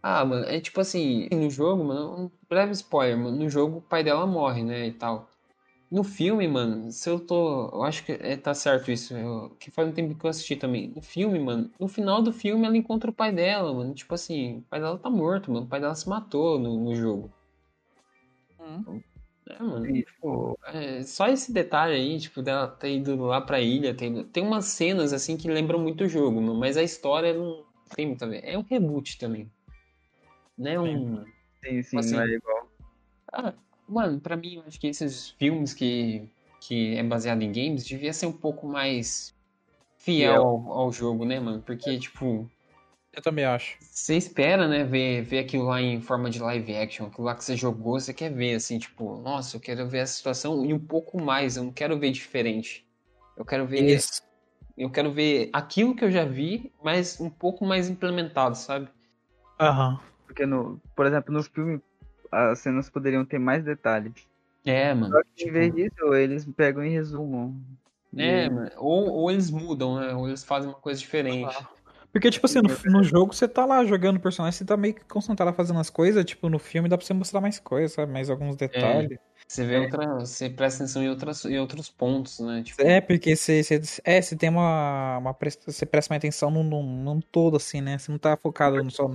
Ah, 0.00 0.24
mano, 0.24 0.44
é 0.46 0.60
tipo 0.60 0.80
assim, 0.80 1.28
no 1.32 1.50
jogo, 1.50 1.82
mano, 1.82 2.26
um 2.26 2.30
breve 2.48 2.70
spoiler, 2.70 3.18
mano, 3.18 3.36
no 3.36 3.50
jogo 3.50 3.78
o 3.78 3.82
pai 3.82 4.04
dela 4.04 4.28
morre, 4.28 4.62
né, 4.62 4.86
e 4.86 4.92
tal. 4.92 5.28
No 5.90 6.04
filme, 6.04 6.46
mano, 6.46 6.92
se 6.92 7.10
eu 7.10 7.18
tô, 7.18 7.70
eu 7.70 7.82
acho 7.82 8.04
que 8.04 8.12
é, 8.12 8.36
tá 8.36 8.54
certo 8.54 8.92
isso, 8.92 9.12
eu- 9.16 9.50
que 9.58 9.72
faz 9.72 9.88
um 9.88 9.92
tempo 9.92 10.14
que 10.14 10.24
eu 10.24 10.30
assisti 10.30 10.54
também. 10.54 10.92
No 10.94 11.02
filme, 11.02 11.40
mano, 11.40 11.68
no 11.80 11.88
final 11.88 12.22
do 12.22 12.32
filme 12.32 12.64
ela 12.64 12.76
encontra 12.76 13.10
o 13.10 13.14
pai 13.14 13.32
dela, 13.32 13.74
mano, 13.74 13.92
tipo 13.92 14.14
assim, 14.14 14.58
o 14.58 14.62
pai 14.62 14.78
dela 14.80 14.98
tá 15.00 15.10
morto, 15.10 15.50
mano, 15.50 15.66
o 15.66 15.68
pai 15.68 15.80
dela 15.80 15.96
se 15.96 16.08
matou 16.08 16.60
no, 16.60 16.78
no 16.78 16.94
jogo. 16.94 17.28
É, 19.46 19.62
mano, 19.62 19.92
tipo, 19.92 20.58
é, 20.64 21.02
só 21.02 21.28
esse 21.28 21.52
detalhe 21.52 21.94
aí, 21.94 22.18
tipo, 22.18 22.40
dela 22.40 22.66
ter 22.66 22.96
ido 22.96 23.16
lá 23.16 23.40
pra 23.40 23.60
ilha, 23.60 23.94
tem, 23.94 24.24
tem 24.24 24.42
umas 24.42 24.66
cenas, 24.66 25.12
assim, 25.12 25.36
que 25.36 25.48
lembram 25.50 25.78
muito 25.78 26.04
o 26.04 26.08
jogo, 26.08 26.40
mano, 26.40 26.58
mas 26.58 26.76
a 26.76 26.82
história 26.82 27.34
não 27.34 27.62
tem 27.94 28.06
muito 28.06 28.24
a 28.24 28.28
ver. 28.28 28.40
É 28.42 28.56
um 28.56 28.62
reboot 28.62 29.18
também. 29.18 29.50
Não 30.56 30.70
é 30.70 30.80
um... 30.80 31.24
Sim, 31.62 31.82
sim, 31.82 31.98
Assim, 31.98 32.14
não 32.14 32.22
é 32.22 32.26
igual. 32.28 32.68
Ah, 33.32 33.54
mano, 33.86 34.20
pra 34.20 34.36
mim, 34.36 34.54
eu 34.56 34.62
acho 34.66 34.80
que 34.80 34.86
esses 34.86 35.30
filmes 35.30 35.74
que, 35.74 36.26
que 36.60 36.96
é 36.96 37.02
baseado 37.02 37.42
em 37.42 37.52
games 37.52 37.84
devia 37.84 38.12
ser 38.12 38.26
um 38.26 38.32
pouco 38.32 38.66
mais 38.66 39.34
fiel 39.98 40.42
ao, 40.42 40.72
ao 40.72 40.92
jogo, 40.92 41.24
né, 41.24 41.38
mano? 41.38 41.60
Porque, 41.62 41.98
tipo, 41.98 42.50
eu 43.16 43.22
também 43.22 43.44
acho. 43.44 43.76
você 43.80 44.16
espera, 44.16 44.66
né, 44.68 44.84
ver, 44.84 45.22
ver 45.22 45.40
aquilo 45.40 45.64
lá 45.64 45.80
em 45.80 46.00
forma 46.00 46.28
de 46.30 46.38
live 46.40 46.74
action, 46.76 47.06
aquilo 47.06 47.24
lá 47.24 47.34
que 47.34 47.44
você 47.44 47.56
jogou, 47.56 47.98
você 48.00 48.12
quer 48.12 48.30
ver, 48.32 48.54
assim, 48.54 48.78
tipo, 48.78 49.18
nossa, 49.20 49.56
eu 49.56 49.60
quero 49.60 49.86
ver 49.88 49.98
essa 49.98 50.14
situação 50.14 50.64
e 50.64 50.72
um 50.72 50.78
pouco 50.78 51.20
mais, 51.22 51.56
eu 51.56 51.64
não 51.64 51.72
quero 51.72 51.98
ver 51.98 52.10
diferente. 52.10 52.86
Eu 53.36 53.44
quero 53.44 53.66
ver 53.66 53.78
Eles, 53.78 54.22
Eu 54.76 54.90
quero 54.90 55.12
ver 55.12 55.50
aquilo 55.52 55.94
que 55.94 56.04
eu 56.04 56.10
já 56.10 56.24
vi, 56.24 56.72
mas 56.82 57.20
um 57.20 57.30
pouco 57.30 57.64
mais 57.64 57.88
implementado, 57.88 58.56
sabe? 58.56 58.88
Aham. 59.60 60.00
Porque, 60.26 60.46
no, 60.46 60.80
por 60.96 61.06
exemplo, 61.06 61.32
no 61.32 61.42
filme, 61.42 61.80
as 62.30 62.58
cenas 62.58 62.90
poderiam 62.90 63.24
ter 63.24 63.38
mais 63.38 63.62
detalhes. 63.64 64.12
É, 64.64 64.92
mano. 64.94 65.14
Só 65.14 65.22
que 65.22 65.28
em 65.42 65.46
tipo, 65.46 65.52
vez 65.52 65.74
disso, 65.74 66.14
eles 66.14 66.44
pegam 66.56 66.84
e 66.84 66.88
resumam. 66.88 67.54
é, 68.16 68.46
E- 68.46 68.50
mano. 68.50 68.70
Ou, 68.78 69.08
ou 69.10 69.30
eles 69.30 69.50
mudam, 69.50 70.00
né? 70.00 70.14
Ou 70.14 70.26
eles 70.26 70.42
fazem 70.42 70.70
uma 70.70 70.78
coisa 70.78 70.98
diferente. 70.98 71.54
Porque, 72.14 72.30
tipo 72.30 72.46
assim, 72.46 72.60
no, 72.60 72.68
no 72.92 73.02
jogo 73.02 73.34
você 73.34 73.48
tá 73.48 73.66
lá 73.66 73.84
jogando 73.84 74.18
o 74.18 74.20
personagem, 74.20 74.56
você 74.56 74.64
tá 74.64 74.76
meio 74.76 74.94
que 74.94 75.04
concentrado 75.04 75.52
fazendo 75.56 75.80
as 75.80 75.90
coisas, 75.90 76.24
tipo, 76.24 76.48
no 76.48 76.60
filme 76.60 76.88
dá 76.88 76.96
pra 76.96 77.04
você 77.04 77.12
mostrar 77.12 77.40
mais 77.40 77.58
coisas, 77.58 77.92
sabe? 77.92 78.12
Mais 78.12 78.30
alguns 78.30 78.54
detalhes. 78.54 79.18
Você 79.48 79.64
vê 79.64 79.78
outra. 79.78 80.20
Você 80.20 80.48
presta 80.48 80.84
atenção 80.84 81.02
em, 81.02 81.08
outras, 81.08 81.44
em 81.44 81.58
outros 81.58 81.90
pontos, 81.90 82.38
né? 82.38 82.62
Tipo, 82.62 82.82
É, 82.82 83.00
porque 83.00 83.34
você, 83.34 83.64
você, 83.64 83.80
é, 84.04 84.22
você 84.22 84.36
tem 84.36 84.48
uma, 84.48 85.18
uma 85.18 85.36
você 85.66 85.84
presta 85.84 86.12
mais 86.12 86.20
atenção 86.20 86.52
num, 86.52 86.62
num, 86.62 86.82
num 87.02 87.20
todo, 87.20 87.56
assim, 87.56 87.80
né? 87.80 87.98
Você 87.98 88.12
não 88.12 88.18
tá 88.18 88.36
focado 88.36 88.80
no 88.80 88.92
só 88.92 89.08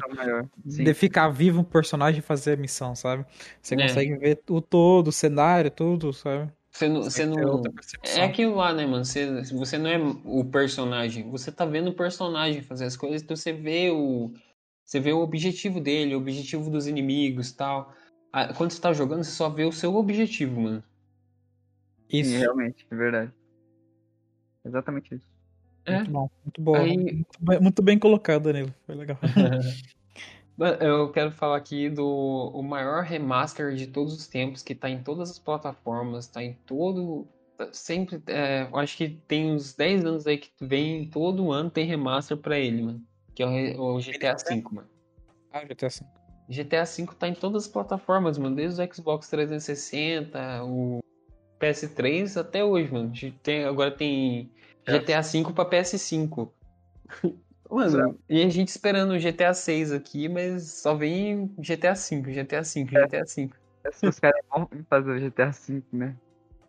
de 0.66 0.94
ficar 0.94 1.30
vivo 1.30 1.62
um 1.62 1.64
personagem 1.64 2.20
e 2.20 2.22
fazer 2.22 2.54
a 2.54 2.58
missão, 2.58 2.96
sabe? 2.96 3.26
Você 3.62 3.76
É. 3.76 3.82
consegue 3.82 4.18
ver 4.18 4.42
o 4.50 4.62
todo, 4.62 5.08
o 5.08 5.12
cenário, 5.12 5.72
tudo, 5.72 6.12
sabe? 6.14 6.52
Você 6.88 7.26
não. 7.26 7.62
Você 7.74 7.98
Tem 7.98 8.16
não 8.16 8.24
é 8.24 8.26
aquilo 8.26 8.56
lá, 8.56 8.74
né, 8.74 8.86
mano? 8.86 9.04
Você, 9.04 9.42
você 9.54 9.78
não 9.78 9.90
é 9.90 9.98
o 10.24 10.46
personagem. 10.46 11.30
Você 11.30 11.52
tá 11.52 11.66
vendo 11.66 11.90
o 11.90 11.94
personagem 11.96 12.62
fazer 12.62 12.86
as 12.86 12.96
coisas, 12.96 13.22
então 13.22 13.36
você 13.36 13.52
vê 13.52 13.90
o. 13.92 14.32
Você 14.86 15.00
vê 15.00 15.12
o 15.14 15.20
objetivo 15.20 15.80
dele, 15.80 16.16
o 16.16 16.20
objetivo 16.20 16.70
dos 16.70 16.88
inimigos 16.88 17.52
tal. 17.52 17.94
Ah, 18.32 18.54
Quando 18.54 18.72
você 18.72 18.82
tá 18.82 18.94
jogando, 18.94 19.24
você 19.24 19.32
só 19.32 19.50
vê 19.50 19.66
o 19.66 19.72
seu 19.72 19.96
objetivo, 19.96 20.62
mano. 20.62 20.84
Isso. 22.10 22.32
Sim, 22.32 22.38
realmente, 22.40 22.86
é 22.90 22.96
verdade. 22.96 23.32
Exatamente 24.66 25.16
isso. 25.16 25.26
É. 25.86 25.96
Muito 25.98 26.12
bom, 26.12 26.30
muito 26.44 26.62
bom. 26.62 26.76
Aí- 26.76 26.98
Muito, 26.98 27.40
bem, 27.40 27.60
muito 27.60 27.82
bem 27.82 28.00
colocado, 28.00 28.44
Danilo. 28.44 28.74
Foi 28.86 28.96
legal. 28.96 29.18
Eu 30.82 31.10
quero 31.12 31.32
falar 31.32 31.58
aqui 31.58 31.90
do 31.90 32.06
o 32.54 32.62
maior 32.62 33.04
remaster 33.04 33.74
de 33.76 33.88
todos 33.88 34.14
os 34.14 34.28
tempos, 34.28 34.62
que 34.62 34.76
tá 34.76 34.90
em 34.90 35.02
todas 35.02 35.32
as 35.32 35.40
plataformas, 35.40 36.28
tá 36.28 36.44
em 36.44 36.54
todo. 36.66 37.26
tá 37.58 37.70
Sempre. 37.72 38.22
é, 38.28 38.68
acho 38.74 38.98
que 38.98 39.10
tem 39.28 39.52
uns 39.52 39.74
10 39.74 40.06
anos 40.06 40.28
aí 40.28 40.38
que 40.38 40.52
vem, 40.60 41.10
todo 41.10 41.52
ano 41.52 41.70
tem 41.70 41.86
remaster 41.86 42.36
pra 42.36 42.60
ele, 42.60 42.84
mano. 42.84 43.02
Que 43.34 43.44
é 43.44 43.46
o, 43.78 43.96
o 43.96 44.00
GTA 44.00 44.36
V, 44.36 44.64
mano. 44.70 44.90
Ah, 45.52 45.64
GTA 45.64 45.88
V. 45.88 46.06
GTA 46.50 46.84
V 46.84 47.08
tá 47.18 47.28
em 47.30 47.34
todas 47.34 47.64
as 47.64 47.70
plataformas, 47.70 48.38
mano. 48.38 48.56
Desde 48.56 48.82
o 48.82 48.94
Xbox 48.94 49.30
360, 49.30 50.64
o 50.66 51.00
PS3 51.60 52.40
até 52.40 52.66
hoje, 52.66 52.92
mano. 52.92 53.14
Tem, 53.42 53.64
agora 53.64 53.92
tem 53.92 54.52
GTA 54.86 55.22
V 55.22 55.54
pra 55.54 55.66
PS5. 55.66 56.50
Mano, 57.70 58.20
e 58.28 58.42
a 58.44 58.50
gente 58.50 58.70
esperando 58.70 59.12
o 59.12 59.20
GTA 59.20 59.54
6 59.54 59.92
aqui, 59.92 60.28
mas 60.28 60.72
só 60.82 60.96
vem 60.96 61.48
GTA 61.60 61.94
V, 61.94 62.22
GTA 62.34 62.62
V, 62.64 62.84
GTA 62.86 63.24
V. 63.26 63.50
Os 64.08 64.20
caras 64.20 64.42
vão 64.50 64.68
fazer 64.90 65.12
o 65.12 65.20
GTA 65.20 65.52
V, 65.52 65.84
né? 65.94 66.16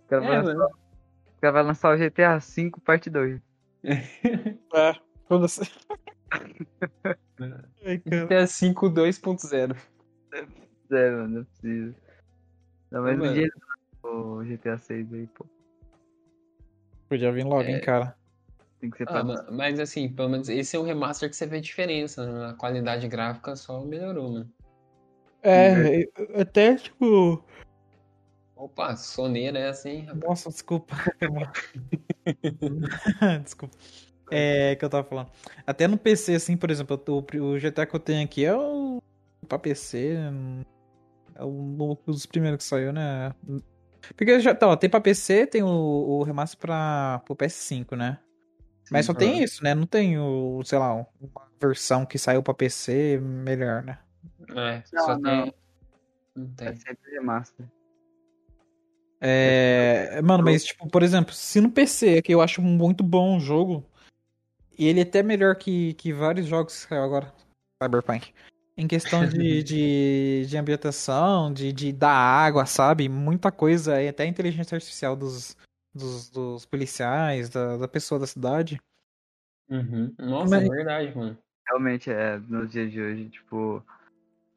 O 0.05 0.09
cara, 0.09 0.23
vai 0.23 0.35
É, 0.37 0.39
lançar, 0.43 0.55
mano. 0.55 0.67
o 0.67 1.41
cara 1.41 1.53
vai 1.53 1.63
lançar 1.63 1.95
o 1.95 1.99
GTA 1.99 2.39
V 2.39 2.71
parte 2.85 3.09
2. 3.11 3.41
É, 4.75 4.95
quando 5.27 5.49
você... 5.49 5.63
GTA 8.05 8.45
V 8.47 8.75
2.0. 8.91 9.77
É, 10.33 11.11
mano, 11.11 11.29
não 11.29 11.45
precisa. 11.45 11.95
Não, 12.91 13.03
mas 13.03 13.19
Mano. 13.19 13.33
um 14.05 14.39
o 14.39 14.45
GTA 14.45 14.77
6 14.77 15.13
aí, 15.15 15.27
pô. 15.29 15.47
Podia 17.09 17.33
vir 17.33 17.45
logo, 17.45 17.63
É. 17.63 17.73
hein, 17.73 17.81
cara. 17.81 18.15
Tem 18.81 18.91
que 18.91 18.97
ser 18.97 19.05
Ah, 19.09 19.25
pra 19.25 19.51
mas 19.51 19.79
assim, 19.79 20.09
pelo 20.09 20.31
menos 20.31 20.49
esse 20.49 20.75
é 20.75 20.79
um 20.79 20.85
remaster 20.85 21.29
que 21.29 21.37
você 21.37 21.47
vê 21.47 21.61
diferença. 21.61 22.27
né? 22.27 22.51
A 22.51 22.55
qualidade 22.55 23.07
gráfica 23.09 23.55
só 23.55 23.85
melhorou, 23.85 24.33
mano. 24.33 24.51
É, 25.43 26.07
até, 26.41 26.77
tipo... 26.77 27.43
Opa, 28.57 28.97
soneira 28.97 29.59
é 29.59 29.69
assim, 29.69 30.01
rapaz. 30.01 30.23
Nossa, 30.23 30.51
desculpa. 30.51 30.97
desculpa. 33.43 33.77
É, 34.31 34.77
que 34.77 34.85
eu 34.85 34.91
tava 34.91 35.07
falando. 35.07 35.31
Até 35.67 35.89
no 35.89 35.99
PC, 35.99 36.35
assim, 36.35 36.57
por 36.57 36.71
exemplo, 36.71 37.03
o, 37.09 37.19
o 37.19 37.59
GTA 37.59 37.87
que 37.87 37.97
eu 37.97 38.01
tenho 38.01 38.25
aqui 38.25 38.45
é 38.45 38.55
o 38.55 39.03
pra 39.49 39.59
PC. 39.59 40.17
É 41.35 41.45
um 41.45 41.97
dos 42.07 42.27
primeiros 42.27 42.59
que 42.59 42.65
saiu, 42.65 42.93
né? 42.93 43.35
Porque 44.17 44.41
já 44.41 44.55
tá, 44.55 44.69
ó, 44.69 44.77
tem 44.77 44.89
pra 44.89 45.01
PC, 45.01 45.47
tem 45.47 45.63
o, 45.63 45.69
o 45.69 46.23
remaster 46.23 46.59
pra, 46.59 47.23
pro 47.25 47.35
PS5, 47.35 47.97
né? 47.97 48.19
Mas 48.91 49.07
só 49.07 49.15
tem 49.15 49.35
aham. 49.35 49.45
isso, 49.45 49.63
né? 49.63 49.75
Não 49.75 49.87
tem 49.87 50.19
o, 50.19 50.63
sei 50.65 50.79
lá, 50.79 50.95
uma 50.95 51.07
versão 51.61 52.05
que 52.05 52.19
saiu 52.19 52.43
pra 52.43 52.53
PC 52.53 53.19
melhor, 53.21 53.83
né? 53.83 53.99
É, 54.51 54.83
Não, 54.93 55.05
só 55.05 55.19
não. 55.19 55.43
tem. 55.45 55.55
Não 56.35 56.47
É 56.59 56.73
tem. 56.73 56.77
sempre 56.77 57.11
remaster. 57.13 57.67
É, 59.21 60.21
mano, 60.23 60.43
mas 60.43 60.65
tipo, 60.65 60.89
por 60.89 61.03
exemplo, 61.03 61.35
se 61.35 61.61
no 61.61 61.71
PC, 61.71 62.19
é 62.19 62.23
que 62.23 62.33
eu 62.33 62.41
acho 62.41 62.63
muito 62.63 63.05
bom 63.05 63.37
o 63.37 63.41
jogo, 63.41 63.85
e 64.79 64.87
ele 64.89 65.01
é 65.01 65.03
até 65.03 65.23
melhor 65.23 65.57
que, 65.57 65.93
que 65.95 66.11
vários 66.13 66.47
jogos 66.47 66.75
que 66.75 66.89
saiu 66.89 67.03
agora, 67.03 67.33
Cyberpunk. 67.83 68.33
Em 68.79 68.89
questão 68.89 69.29
de, 69.29 69.63
de, 69.63 70.47
de 70.49 70.57
ambientação, 70.57 71.53
de, 71.53 71.71
de 71.71 71.93
da 71.93 72.11
água, 72.11 72.65
sabe? 72.65 73.11
Muita 73.11 73.53
coisa, 73.53 74.03
e 74.03 74.09
até 74.09 74.23
a 74.23 74.27
inteligência 74.27 74.75
artificial 74.75 75.15
dos, 75.15 75.55
dos, 75.95 76.31
dos 76.31 76.65
policiais, 76.67 77.49
da, 77.49 77.77
da 77.77 77.89
pessoa 77.89 78.19
da 78.19 78.27
cidade. 78.27 78.81
Uhum. 79.69 80.15
Nossa, 80.19 80.57
Mas- 80.57 80.65
é 80.65 80.69
verdade, 80.69 81.17
mano. 81.17 81.39
Realmente, 81.69 82.11
é, 82.11 82.39
nos 82.39 82.71
dias 82.71 82.91
de 82.91 83.01
hoje, 83.01 83.29
tipo... 83.29 83.83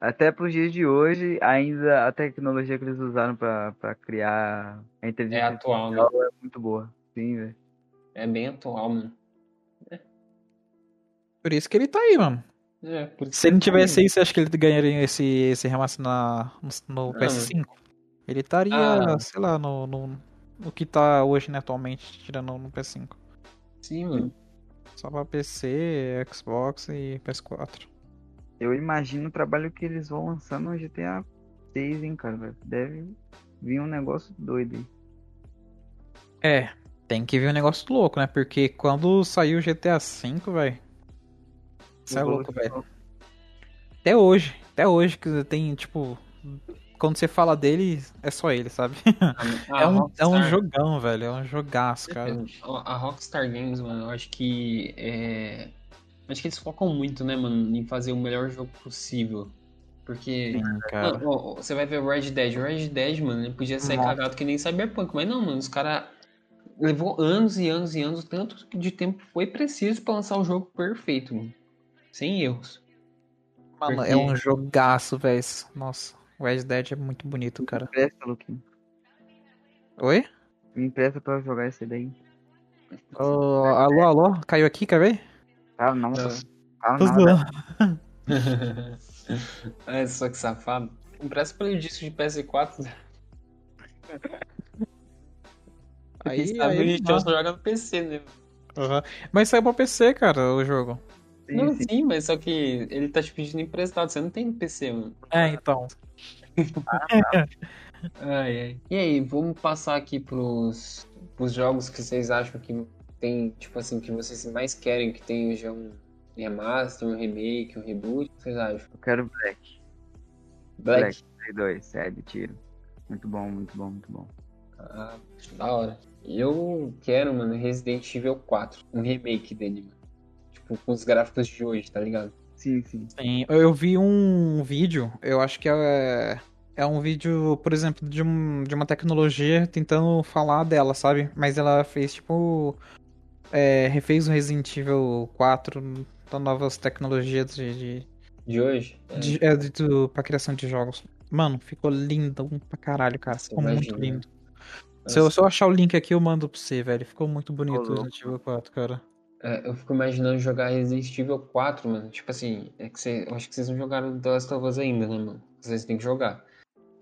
Até 0.00 0.30
pros 0.30 0.52
dias 0.52 0.72
de 0.72 0.84
hoje, 0.84 1.38
ainda 1.40 2.06
a 2.06 2.12
tecnologia 2.12 2.78
que 2.78 2.84
eles 2.84 2.98
usaram 2.98 3.34
pra, 3.34 3.72
pra 3.80 3.94
criar 3.94 4.82
a 5.00 5.08
inteligência 5.08 5.44
É 5.44 5.48
atual, 5.48 5.90
né? 5.90 5.98
é 5.98 6.28
muito 6.42 6.60
boa. 6.60 6.92
Sim, 7.14 7.36
velho. 7.36 7.56
É 8.14 8.26
bem 8.26 8.48
atual, 8.48 8.90
mano. 8.90 9.12
Por 11.42 11.52
isso 11.52 11.68
que 11.68 11.76
ele 11.76 11.86
tá 11.88 11.98
aí, 11.98 12.18
mano. 12.18 12.42
É, 12.82 13.06
por 13.06 13.28
isso 13.28 13.40
Se 13.40 13.46
ele 13.46 13.52
não 13.54 13.58
eu 13.58 13.62
tivesse 13.62 14.00
aí, 14.00 14.08
você 14.10 14.20
acha 14.20 14.34
que 14.34 14.40
ele 14.40 14.50
ganharia 14.50 15.02
esse, 15.02 15.24
esse 15.24 15.68
remaster 15.68 16.02
na, 16.04 16.52
no, 16.62 16.94
no 16.94 17.10
Ah, 17.10 17.18
PS5? 17.20 17.64
Ele 18.28 18.40
estaria, 18.40 18.74
Ah. 18.76 19.18
sei 19.18 19.40
lá, 19.40 19.58
no, 19.58 19.86
no, 19.86 20.20
no 20.58 20.72
que 20.72 20.86
tá 20.86 21.24
hoje, 21.24 21.50
né, 21.50 21.58
atualmente, 21.58 22.18
tirando 22.20 22.56
no 22.56 22.70
PS5. 22.70 23.16
Sim, 23.82 24.06
mano. 24.06 24.32
Só 24.96 25.10
pra 25.10 25.24
PC, 25.24 26.24
Xbox 26.32 26.88
e 26.88 27.20
PS4. 27.24 27.88
Eu 28.60 28.72
imagino 28.72 29.28
o 29.28 29.32
trabalho 29.32 29.70
que 29.70 29.84
eles 29.84 30.08
vão 30.08 30.26
lançar 30.26 30.60
no 30.60 30.76
GTA 30.78 31.24
6, 31.72 32.02
hein, 32.02 32.16
cara. 32.16 32.36
velho. 32.36 32.56
Deve 32.64 33.08
vir 33.60 33.80
um 33.80 33.86
negócio 33.86 34.34
doido 34.38 34.76
aí. 34.76 34.86
É, 36.42 36.72
tem 37.08 37.26
que 37.26 37.38
vir 37.38 37.48
um 37.48 37.52
negócio 37.52 37.86
louco, 37.92 38.20
né? 38.20 38.26
Porque 38.26 38.68
quando 38.68 39.24
saiu 39.24 39.58
o 39.58 39.62
GTA 39.62 39.98
V, 39.98 40.52
velho. 40.52 40.78
Você 42.04 42.18
é 42.18 42.22
louco, 42.22 42.52
velho. 42.52 42.84
Até 44.00 44.16
hoje, 44.16 44.54
até 44.72 44.86
hoje 44.86 45.18
que 45.18 45.44
tem, 45.44 45.74
tipo. 45.74 46.16
Quando 47.04 47.18
você 47.18 47.28
fala 47.28 47.54
dele, 47.54 48.02
é 48.22 48.30
só 48.30 48.50
ele, 48.50 48.70
sabe? 48.70 48.96
A, 49.20 49.34
é, 49.82 49.86
um, 49.86 50.10
é 50.18 50.26
um 50.26 50.42
jogão, 50.44 50.98
velho. 50.98 51.24
É 51.24 51.32
um 51.32 51.44
jogaço, 51.44 52.08
cara. 52.08 52.34
A 52.62 52.96
Rockstar 52.96 53.50
Games, 53.52 53.78
mano, 53.78 54.04
eu 54.04 54.10
acho 54.10 54.30
que 54.30 54.94
é... 54.96 55.68
Acho 56.26 56.40
que 56.40 56.48
eles 56.48 56.56
focam 56.56 56.88
muito, 56.88 57.22
né, 57.22 57.36
mano, 57.36 57.76
em 57.76 57.84
fazer 57.84 58.12
o 58.12 58.16
melhor 58.16 58.48
jogo 58.48 58.70
possível. 58.82 59.50
Porque 60.06 60.54
Sim, 60.54 60.78
cara. 60.88 61.20
Ó, 61.22 61.52
ó, 61.52 61.54
você 61.56 61.74
vai 61.74 61.84
ver 61.84 62.00
o 62.00 62.08
Red 62.08 62.30
Dead. 62.30 62.56
O 62.56 62.62
Red 62.62 62.88
Dead, 62.88 63.20
mano, 63.20 63.44
ele 63.44 63.52
podia 63.52 63.78
ser 63.78 63.96
Nossa. 63.96 64.08
cagado 64.08 64.34
que 64.34 64.44
nem 64.46 64.56
Cyberpunk. 64.56 65.14
Mas 65.14 65.28
não, 65.28 65.42
mano, 65.42 65.58
os 65.58 65.68
caras 65.68 66.04
levou 66.80 67.20
anos 67.20 67.58
e 67.58 67.68
anos 67.68 67.94
e 67.94 68.00
anos, 68.00 68.20
o 68.20 68.26
tanto 68.26 68.66
de 68.78 68.90
tempo 68.90 69.22
foi 69.34 69.46
preciso 69.46 70.00
pra 70.00 70.14
lançar 70.14 70.38
o 70.38 70.44
jogo 70.44 70.70
perfeito, 70.74 71.34
mano. 71.34 71.52
Sem 72.10 72.40
erros. 72.40 72.82
Mano, 73.78 73.96
Porque- 73.96 74.10
é 74.10 74.16
um 74.16 74.34
jogaço, 74.34 75.18
velho. 75.18 75.44
Nossa, 75.74 76.14
Red 76.40 76.64
Dead 76.64 76.92
é 76.92 76.96
muito 76.96 77.26
bonito, 77.26 77.62
Me 77.62 77.66
cara. 77.66 77.84
empresta, 77.84 78.26
Luquinho. 78.26 78.62
Oi? 79.98 80.24
Me 80.74 80.86
empresta 80.86 81.20
pra 81.20 81.40
jogar 81.40 81.68
esse 81.68 81.86
daí. 81.86 82.10
Ô, 83.18 83.64
alô, 83.64 84.00
alô? 84.02 84.40
Caiu 84.46 84.66
aqui, 84.66 84.86
quer 84.86 84.98
ver? 84.98 85.20
Ah, 85.78 85.94
não. 85.94 86.10
Não. 86.10 86.28
Ah, 86.82 86.98
Tô 86.98 87.06
zoando. 87.06 88.00
é 89.86 90.06
só 90.06 90.28
que 90.28 90.36
safado. 90.36 90.90
Empresta 91.22 91.56
pelo 91.56 91.78
disco 91.78 92.04
de 92.04 92.10
PS4. 92.10 92.86
Aí, 96.24 96.60
Aí, 96.60 96.78
aí 96.80 96.98
só 97.06 97.18
joga 97.18 97.52
no 97.52 97.58
PC, 97.58 98.02
né? 98.02 98.20
Aham. 98.76 99.02
Mas 99.32 99.48
saiu 99.48 99.62
pra 99.62 99.72
PC, 99.72 100.14
cara, 100.14 100.52
o 100.54 100.64
jogo. 100.64 100.98
Sim, 101.46 101.56
não, 101.56 101.72
sim. 101.74 101.84
sim, 101.88 102.04
mas 102.04 102.24
só 102.24 102.36
que 102.36 102.50
ele 102.90 103.08
tá 103.08 103.22
te 103.22 103.32
pedindo 103.32 103.60
emprestado. 103.60 104.08
Você 104.08 104.20
não 104.20 104.30
tem 104.30 104.46
no 104.46 104.54
PC, 104.54 104.92
mano. 104.92 105.16
É, 105.30 105.48
então. 105.48 105.86
Ai, 108.20 108.60
ai. 108.60 108.80
E 108.90 108.96
aí, 108.96 109.20
vamos 109.20 109.58
passar 109.58 109.96
aqui 109.96 110.20
pros, 110.20 111.08
pros 111.36 111.54
jogos 111.54 111.88
que 111.88 112.02
vocês 112.02 112.30
acham 112.30 112.60
que 112.60 112.86
tem, 113.18 113.50
tipo 113.58 113.78
assim, 113.78 113.98
que 113.98 114.12
vocês 114.12 114.44
mais 114.52 114.74
querem 114.74 115.10
que 115.10 115.22
tenha 115.22 115.56
já 115.56 115.72
um 115.72 115.92
remaster, 116.36 117.08
um 117.08 117.16
remake, 117.16 117.78
um 117.78 117.82
reboot? 117.82 118.30
O 118.30 118.36
que 118.36 118.42
vocês 118.42 118.56
acham? 118.58 118.88
Eu 118.92 119.00
quero 119.00 119.30
Black. 119.40 119.80
Black? 120.78 121.24
Play 121.38 121.52
2, 121.54 121.94
é, 121.94 122.10
de 122.10 122.22
tiro. 122.22 122.54
Muito 123.08 123.26
bom, 123.26 123.50
muito 123.50 123.76
bom, 123.76 123.90
muito 123.90 124.12
bom. 124.12 124.28
Ah, 124.78 125.18
da 125.52 125.72
hora. 125.72 125.98
Eu 126.24 126.94
quero, 127.02 127.32
mano, 127.32 127.54
Resident 127.54 128.14
Evil 128.14 128.36
4. 128.36 128.84
Um 128.92 129.00
remake 129.00 129.54
dele, 129.54 129.82
mano. 129.82 130.03
Tipo, 130.64 130.78
com 130.84 130.92
os 130.92 131.04
gráficos 131.04 131.46
de 131.46 131.64
hoje, 131.64 131.90
tá 131.90 132.00
ligado? 132.00 132.32
Sim, 132.56 132.82
sim. 132.82 133.06
Sim, 133.20 133.44
eu 133.48 133.72
vi 133.74 133.98
um 133.98 134.62
vídeo, 134.62 135.12
eu 135.20 135.40
acho 135.40 135.60
que 135.60 135.68
é, 135.68 136.40
é 136.76 136.86
um 136.86 137.00
vídeo, 137.00 137.56
por 137.62 137.72
exemplo, 137.72 138.08
de, 138.08 138.22
um, 138.22 138.64
de 138.64 138.74
uma 138.74 138.86
tecnologia 138.86 139.66
tentando 139.66 140.22
falar 140.22 140.64
dela, 140.64 140.94
sabe? 140.94 141.28
Mas 141.36 141.58
ela 141.58 141.84
fez 141.84 142.14
tipo. 142.14 142.76
é, 143.52 143.88
refez 143.88 144.26
o 144.28 144.30
Resident 144.30 144.74
Evil 144.76 145.28
4 145.36 145.82
com 146.30 146.38
novas 146.38 146.76
tecnologias 146.78 147.54
de, 147.54 147.74
de, 147.78 148.06
De 148.46 148.60
hoje? 148.60 148.98
É. 149.10 149.18
de, 149.18 149.44
é, 149.44 149.56
de, 149.56 149.70
do- 149.70 150.08
pra 150.08 150.22
criação 150.22 150.54
de 150.54 150.66
jogos. 150.68 151.04
Mano, 151.30 151.58
ficou 151.58 151.90
lindo 151.90 152.48
pra 152.68 152.78
caralho, 152.78 153.18
cara. 153.18 153.38
Ficou 153.38 153.62
muito 153.62 153.84
imagina. 153.90 153.98
lindo. 153.98 154.28
Se 155.06 155.18
eu, 155.18 155.30
se 155.30 155.38
eu 155.38 155.44
achar 155.44 155.66
o 155.66 155.70
link 155.70 155.94
aqui, 155.94 156.14
eu 156.14 156.20
mando 156.20 156.48
pra 156.48 156.58
você, 156.58 156.82
velho. 156.82 157.04
Ficou 157.04 157.28
muito 157.28 157.52
bonito 157.52 157.78
o. 157.82 157.90
Resident 157.90 158.20
Evil 158.22 158.38
4, 158.38 158.72
cara. 158.72 159.02
É, 159.44 159.68
eu 159.68 159.74
fico 159.74 159.92
imaginando 159.92 160.38
jogar 160.38 160.70
Resident 160.70 161.18
Evil 161.18 161.38
4, 161.38 161.86
mano. 161.86 162.08
Tipo 162.08 162.30
assim, 162.30 162.72
é 162.78 162.88
que 162.88 162.98
cê, 162.98 163.26
eu 163.28 163.34
acho 163.34 163.46
que 163.46 163.54
vocês 163.54 163.68
não 163.68 163.76
jogaram 163.76 164.18
The 164.18 164.30
Last 164.30 164.54
of 164.54 164.66
Us 164.66 164.78
ainda, 164.78 165.06
né, 165.06 165.18
mano? 165.18 165.42
Vocês 165.60 165.84
têm 165.84 165.98
que 165.98 166.02
jogar. 166.02 166.42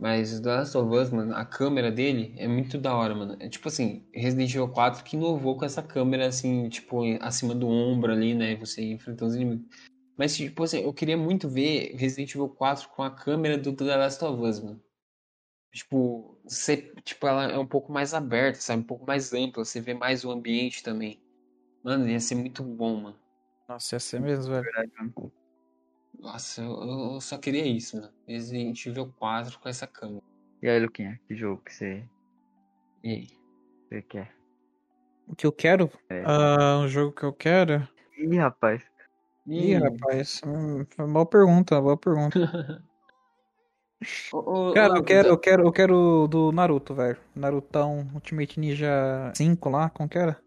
Mas 0.00 0.40
The 0.40 0.48
Last 0.48 0.76
of 0.76 0.92
Us, 0.92 1.10
mano, 1.10 1.36
a 1.36 1.44
câmera 1.44 1.92
dele 1.92 2.34
é 2.36 2.48
muito 2.48 2.78
da 2.78 2.96
hora, 2.96 3.14
mano. 3.14 3.36
É 3.38 3.48
tipo 3.48 3.68
assim, 3.68 4.04
Resident 4.12 4.50
Evil 4.50 4.68
4 4.68 5.04
que 5.04 5.16
inovou 5.16 5.56
com 5.56 5.64
essa 5.64 5.84
câmera, 5.84 6.26
assim, 6.26 6.68
tipo, 6.68 7.02
acima 7.20 7.54
do 7.54 7.68
ombro 7.68 8.10
ali, 8.10 8.34
né? 8.34 8.56
Você 8.56 8.82
enfrentando 8.82 9.30
os 9.30 9.36
inimigos. 9.36 9.64
Mas, 10.16 10.36
tipo 10.36 10.64
assim, 10.64 10.80
eu 10.80 10.92
queria 10.92 11.16
muito 11.16 11.48
ver 11.48 11.94
Resident 11.94 12.34
Evil 12.34 12.48
4 12.48 12.88
com 12.88 13.04
a 13.04 13.10
câmera 13.10 13.56
do 13.56 13.72
The 13.72 13.96
Last 13.96 14.24
of 14.24 14.42
Us, 14.42 14.58
mano. 14.58 14.82
Tipo, 15.72 16.36
você, 16.44 16.92
tipo, 17.04 17.24
ela 17.24 17.52
é 17.52 17.58
um 17.58 17.66
pouco 17.66 17.92
mais 17.92 18.12
aberta, 18.12 18.60
sabe? 18.60 18.82
Um 18.82 18.86
pouco 18.86 19.06
mais 19.06 19.32
ampla, 19.32 19.64
você 19.64 19.80
vê 19.80 19.94
mais 19.94 20.24
o 20.24 20.30
ambiente 20.32 20.82
também. 20.82 21.22
Mano, 21.82 22.08
ia 22.08 22.20
ser 22.20 22.34
muito 22.36 22.62
bom, 22.62 22.96
mano. 23.00 23.18
Nossa, 23.68 23.96
ia 23.96 24.00
ser 24.00 24.20
mesmo, 24.20 24.52
velho. 24.52 24.62
Verdade, 24.64 24.92
mano. 24.98 25.32
Nossa, 26.18 26.62
eu, 26.62 26.70
eu- 27.14 27.20
só 27.20 27.38
queria 27.38 27.66
isso, 27.66 27.96
mano. 27.96 28.12
Resident 28.26 28.86
Evil 28.86 29.12
4 29.18 29.58
com 29.58 29.68
essa 29.68 29.86
câmera. 29.86 30.22
E 30.62 30.68
aí, 30.68 30.78
Luquinha, 30.78 31.20
que 31.26 31.34
jogo 31.34 31.62
que 31.64 31.72
você, 31.74 32.04
E 33.02 33.08
aí? 33.10 33.28
você 33.88 34.02
quer? 34.02 34.34
O 35.26 35.34
que 35.34 35.46
eu 35.46 35.52
quero? 35.52 35.90
É. 36.08 36.22
Ah, 36.24 36.78
um 36.78 36.88
jogo 36.88 37.12
que 37.12 37.24
eu 37.24 37.32
quero? 37.32 37.88
Ih, 38.16 38.36
rapaz. 38.36 38.82
Ih, 39.46 39.74
rapaz. 39.74 40.40
hum, 40.46 40.84
foi 40.88 41.04
uma 41.04 41.14
boa 41.14 41.26
pergunta, 41.26 41.80
boa 41.80 41.96
pergunta. 41.96 42.38
Cara, 44.74 44.96
eu 44.98 45.04
quero, 45.04 45.28
eu 45.28 45.38
quero, 45.38 45.62
eu 45.66 45.72
quero 45.72 46.26
do 46.28 46.50
Naruto, 46.52 46.94
velho. 46.94 47.18
Narutão 47.34 48.08
Ultimate 48.14 48.58
Ninja 48.58 49.32
5 49.34 49.68
lá, 49.68 49.90
como 49.90 50.08
que 50.08 50.18
era? 50.18 50.40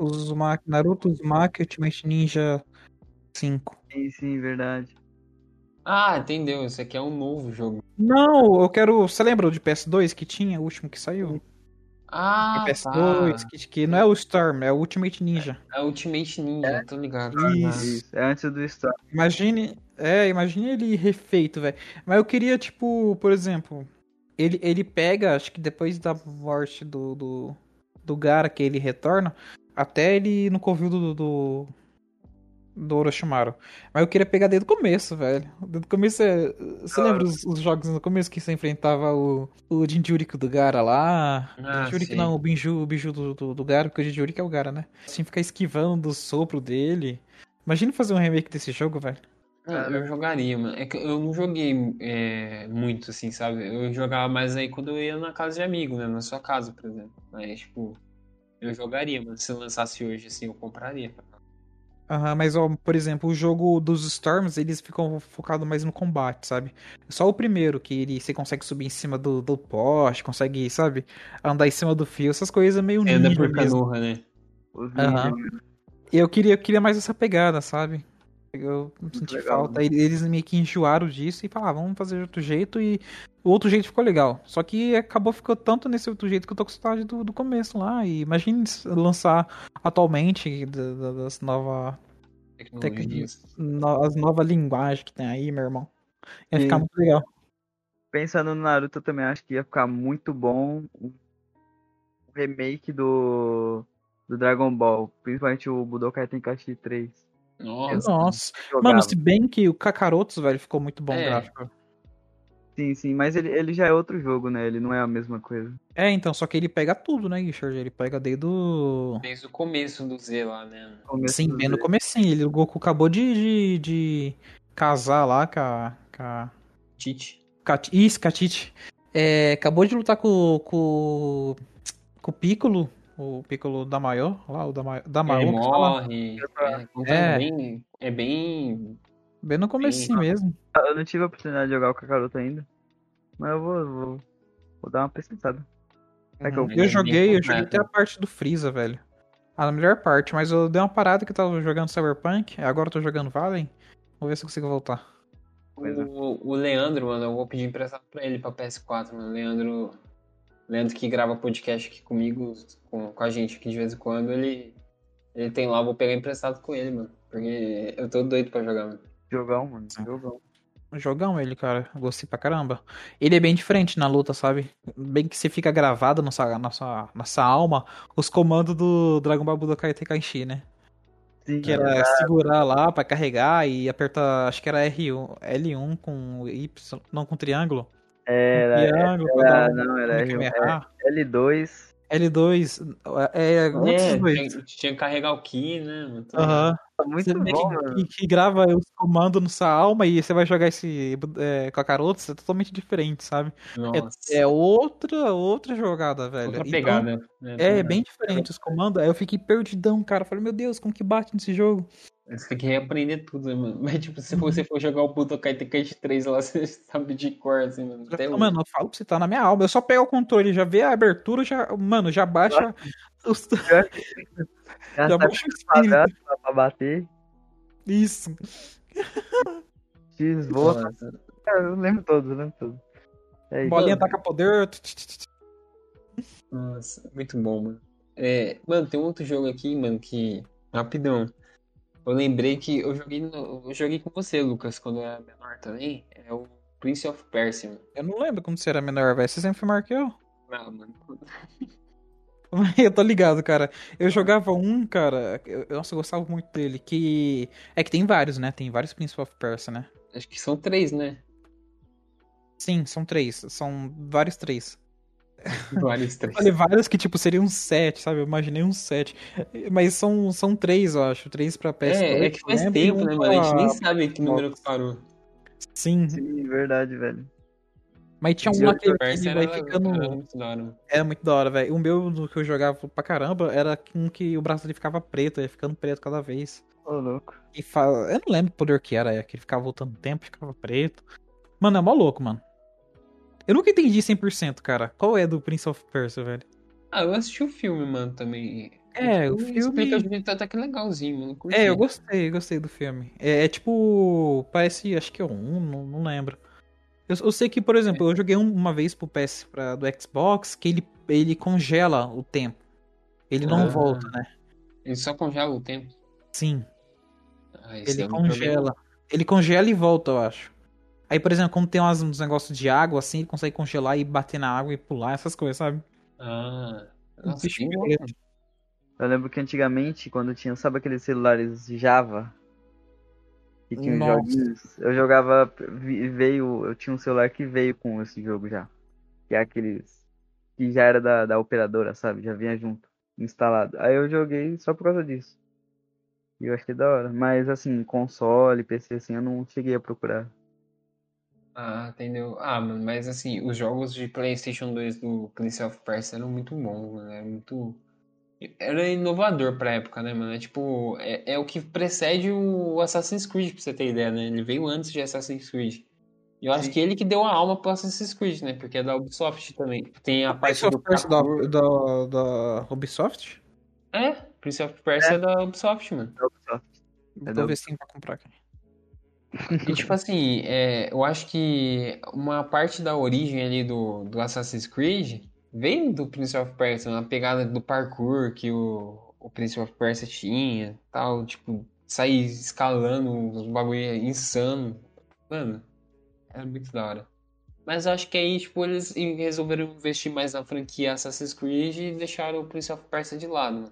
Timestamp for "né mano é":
360.02-360.38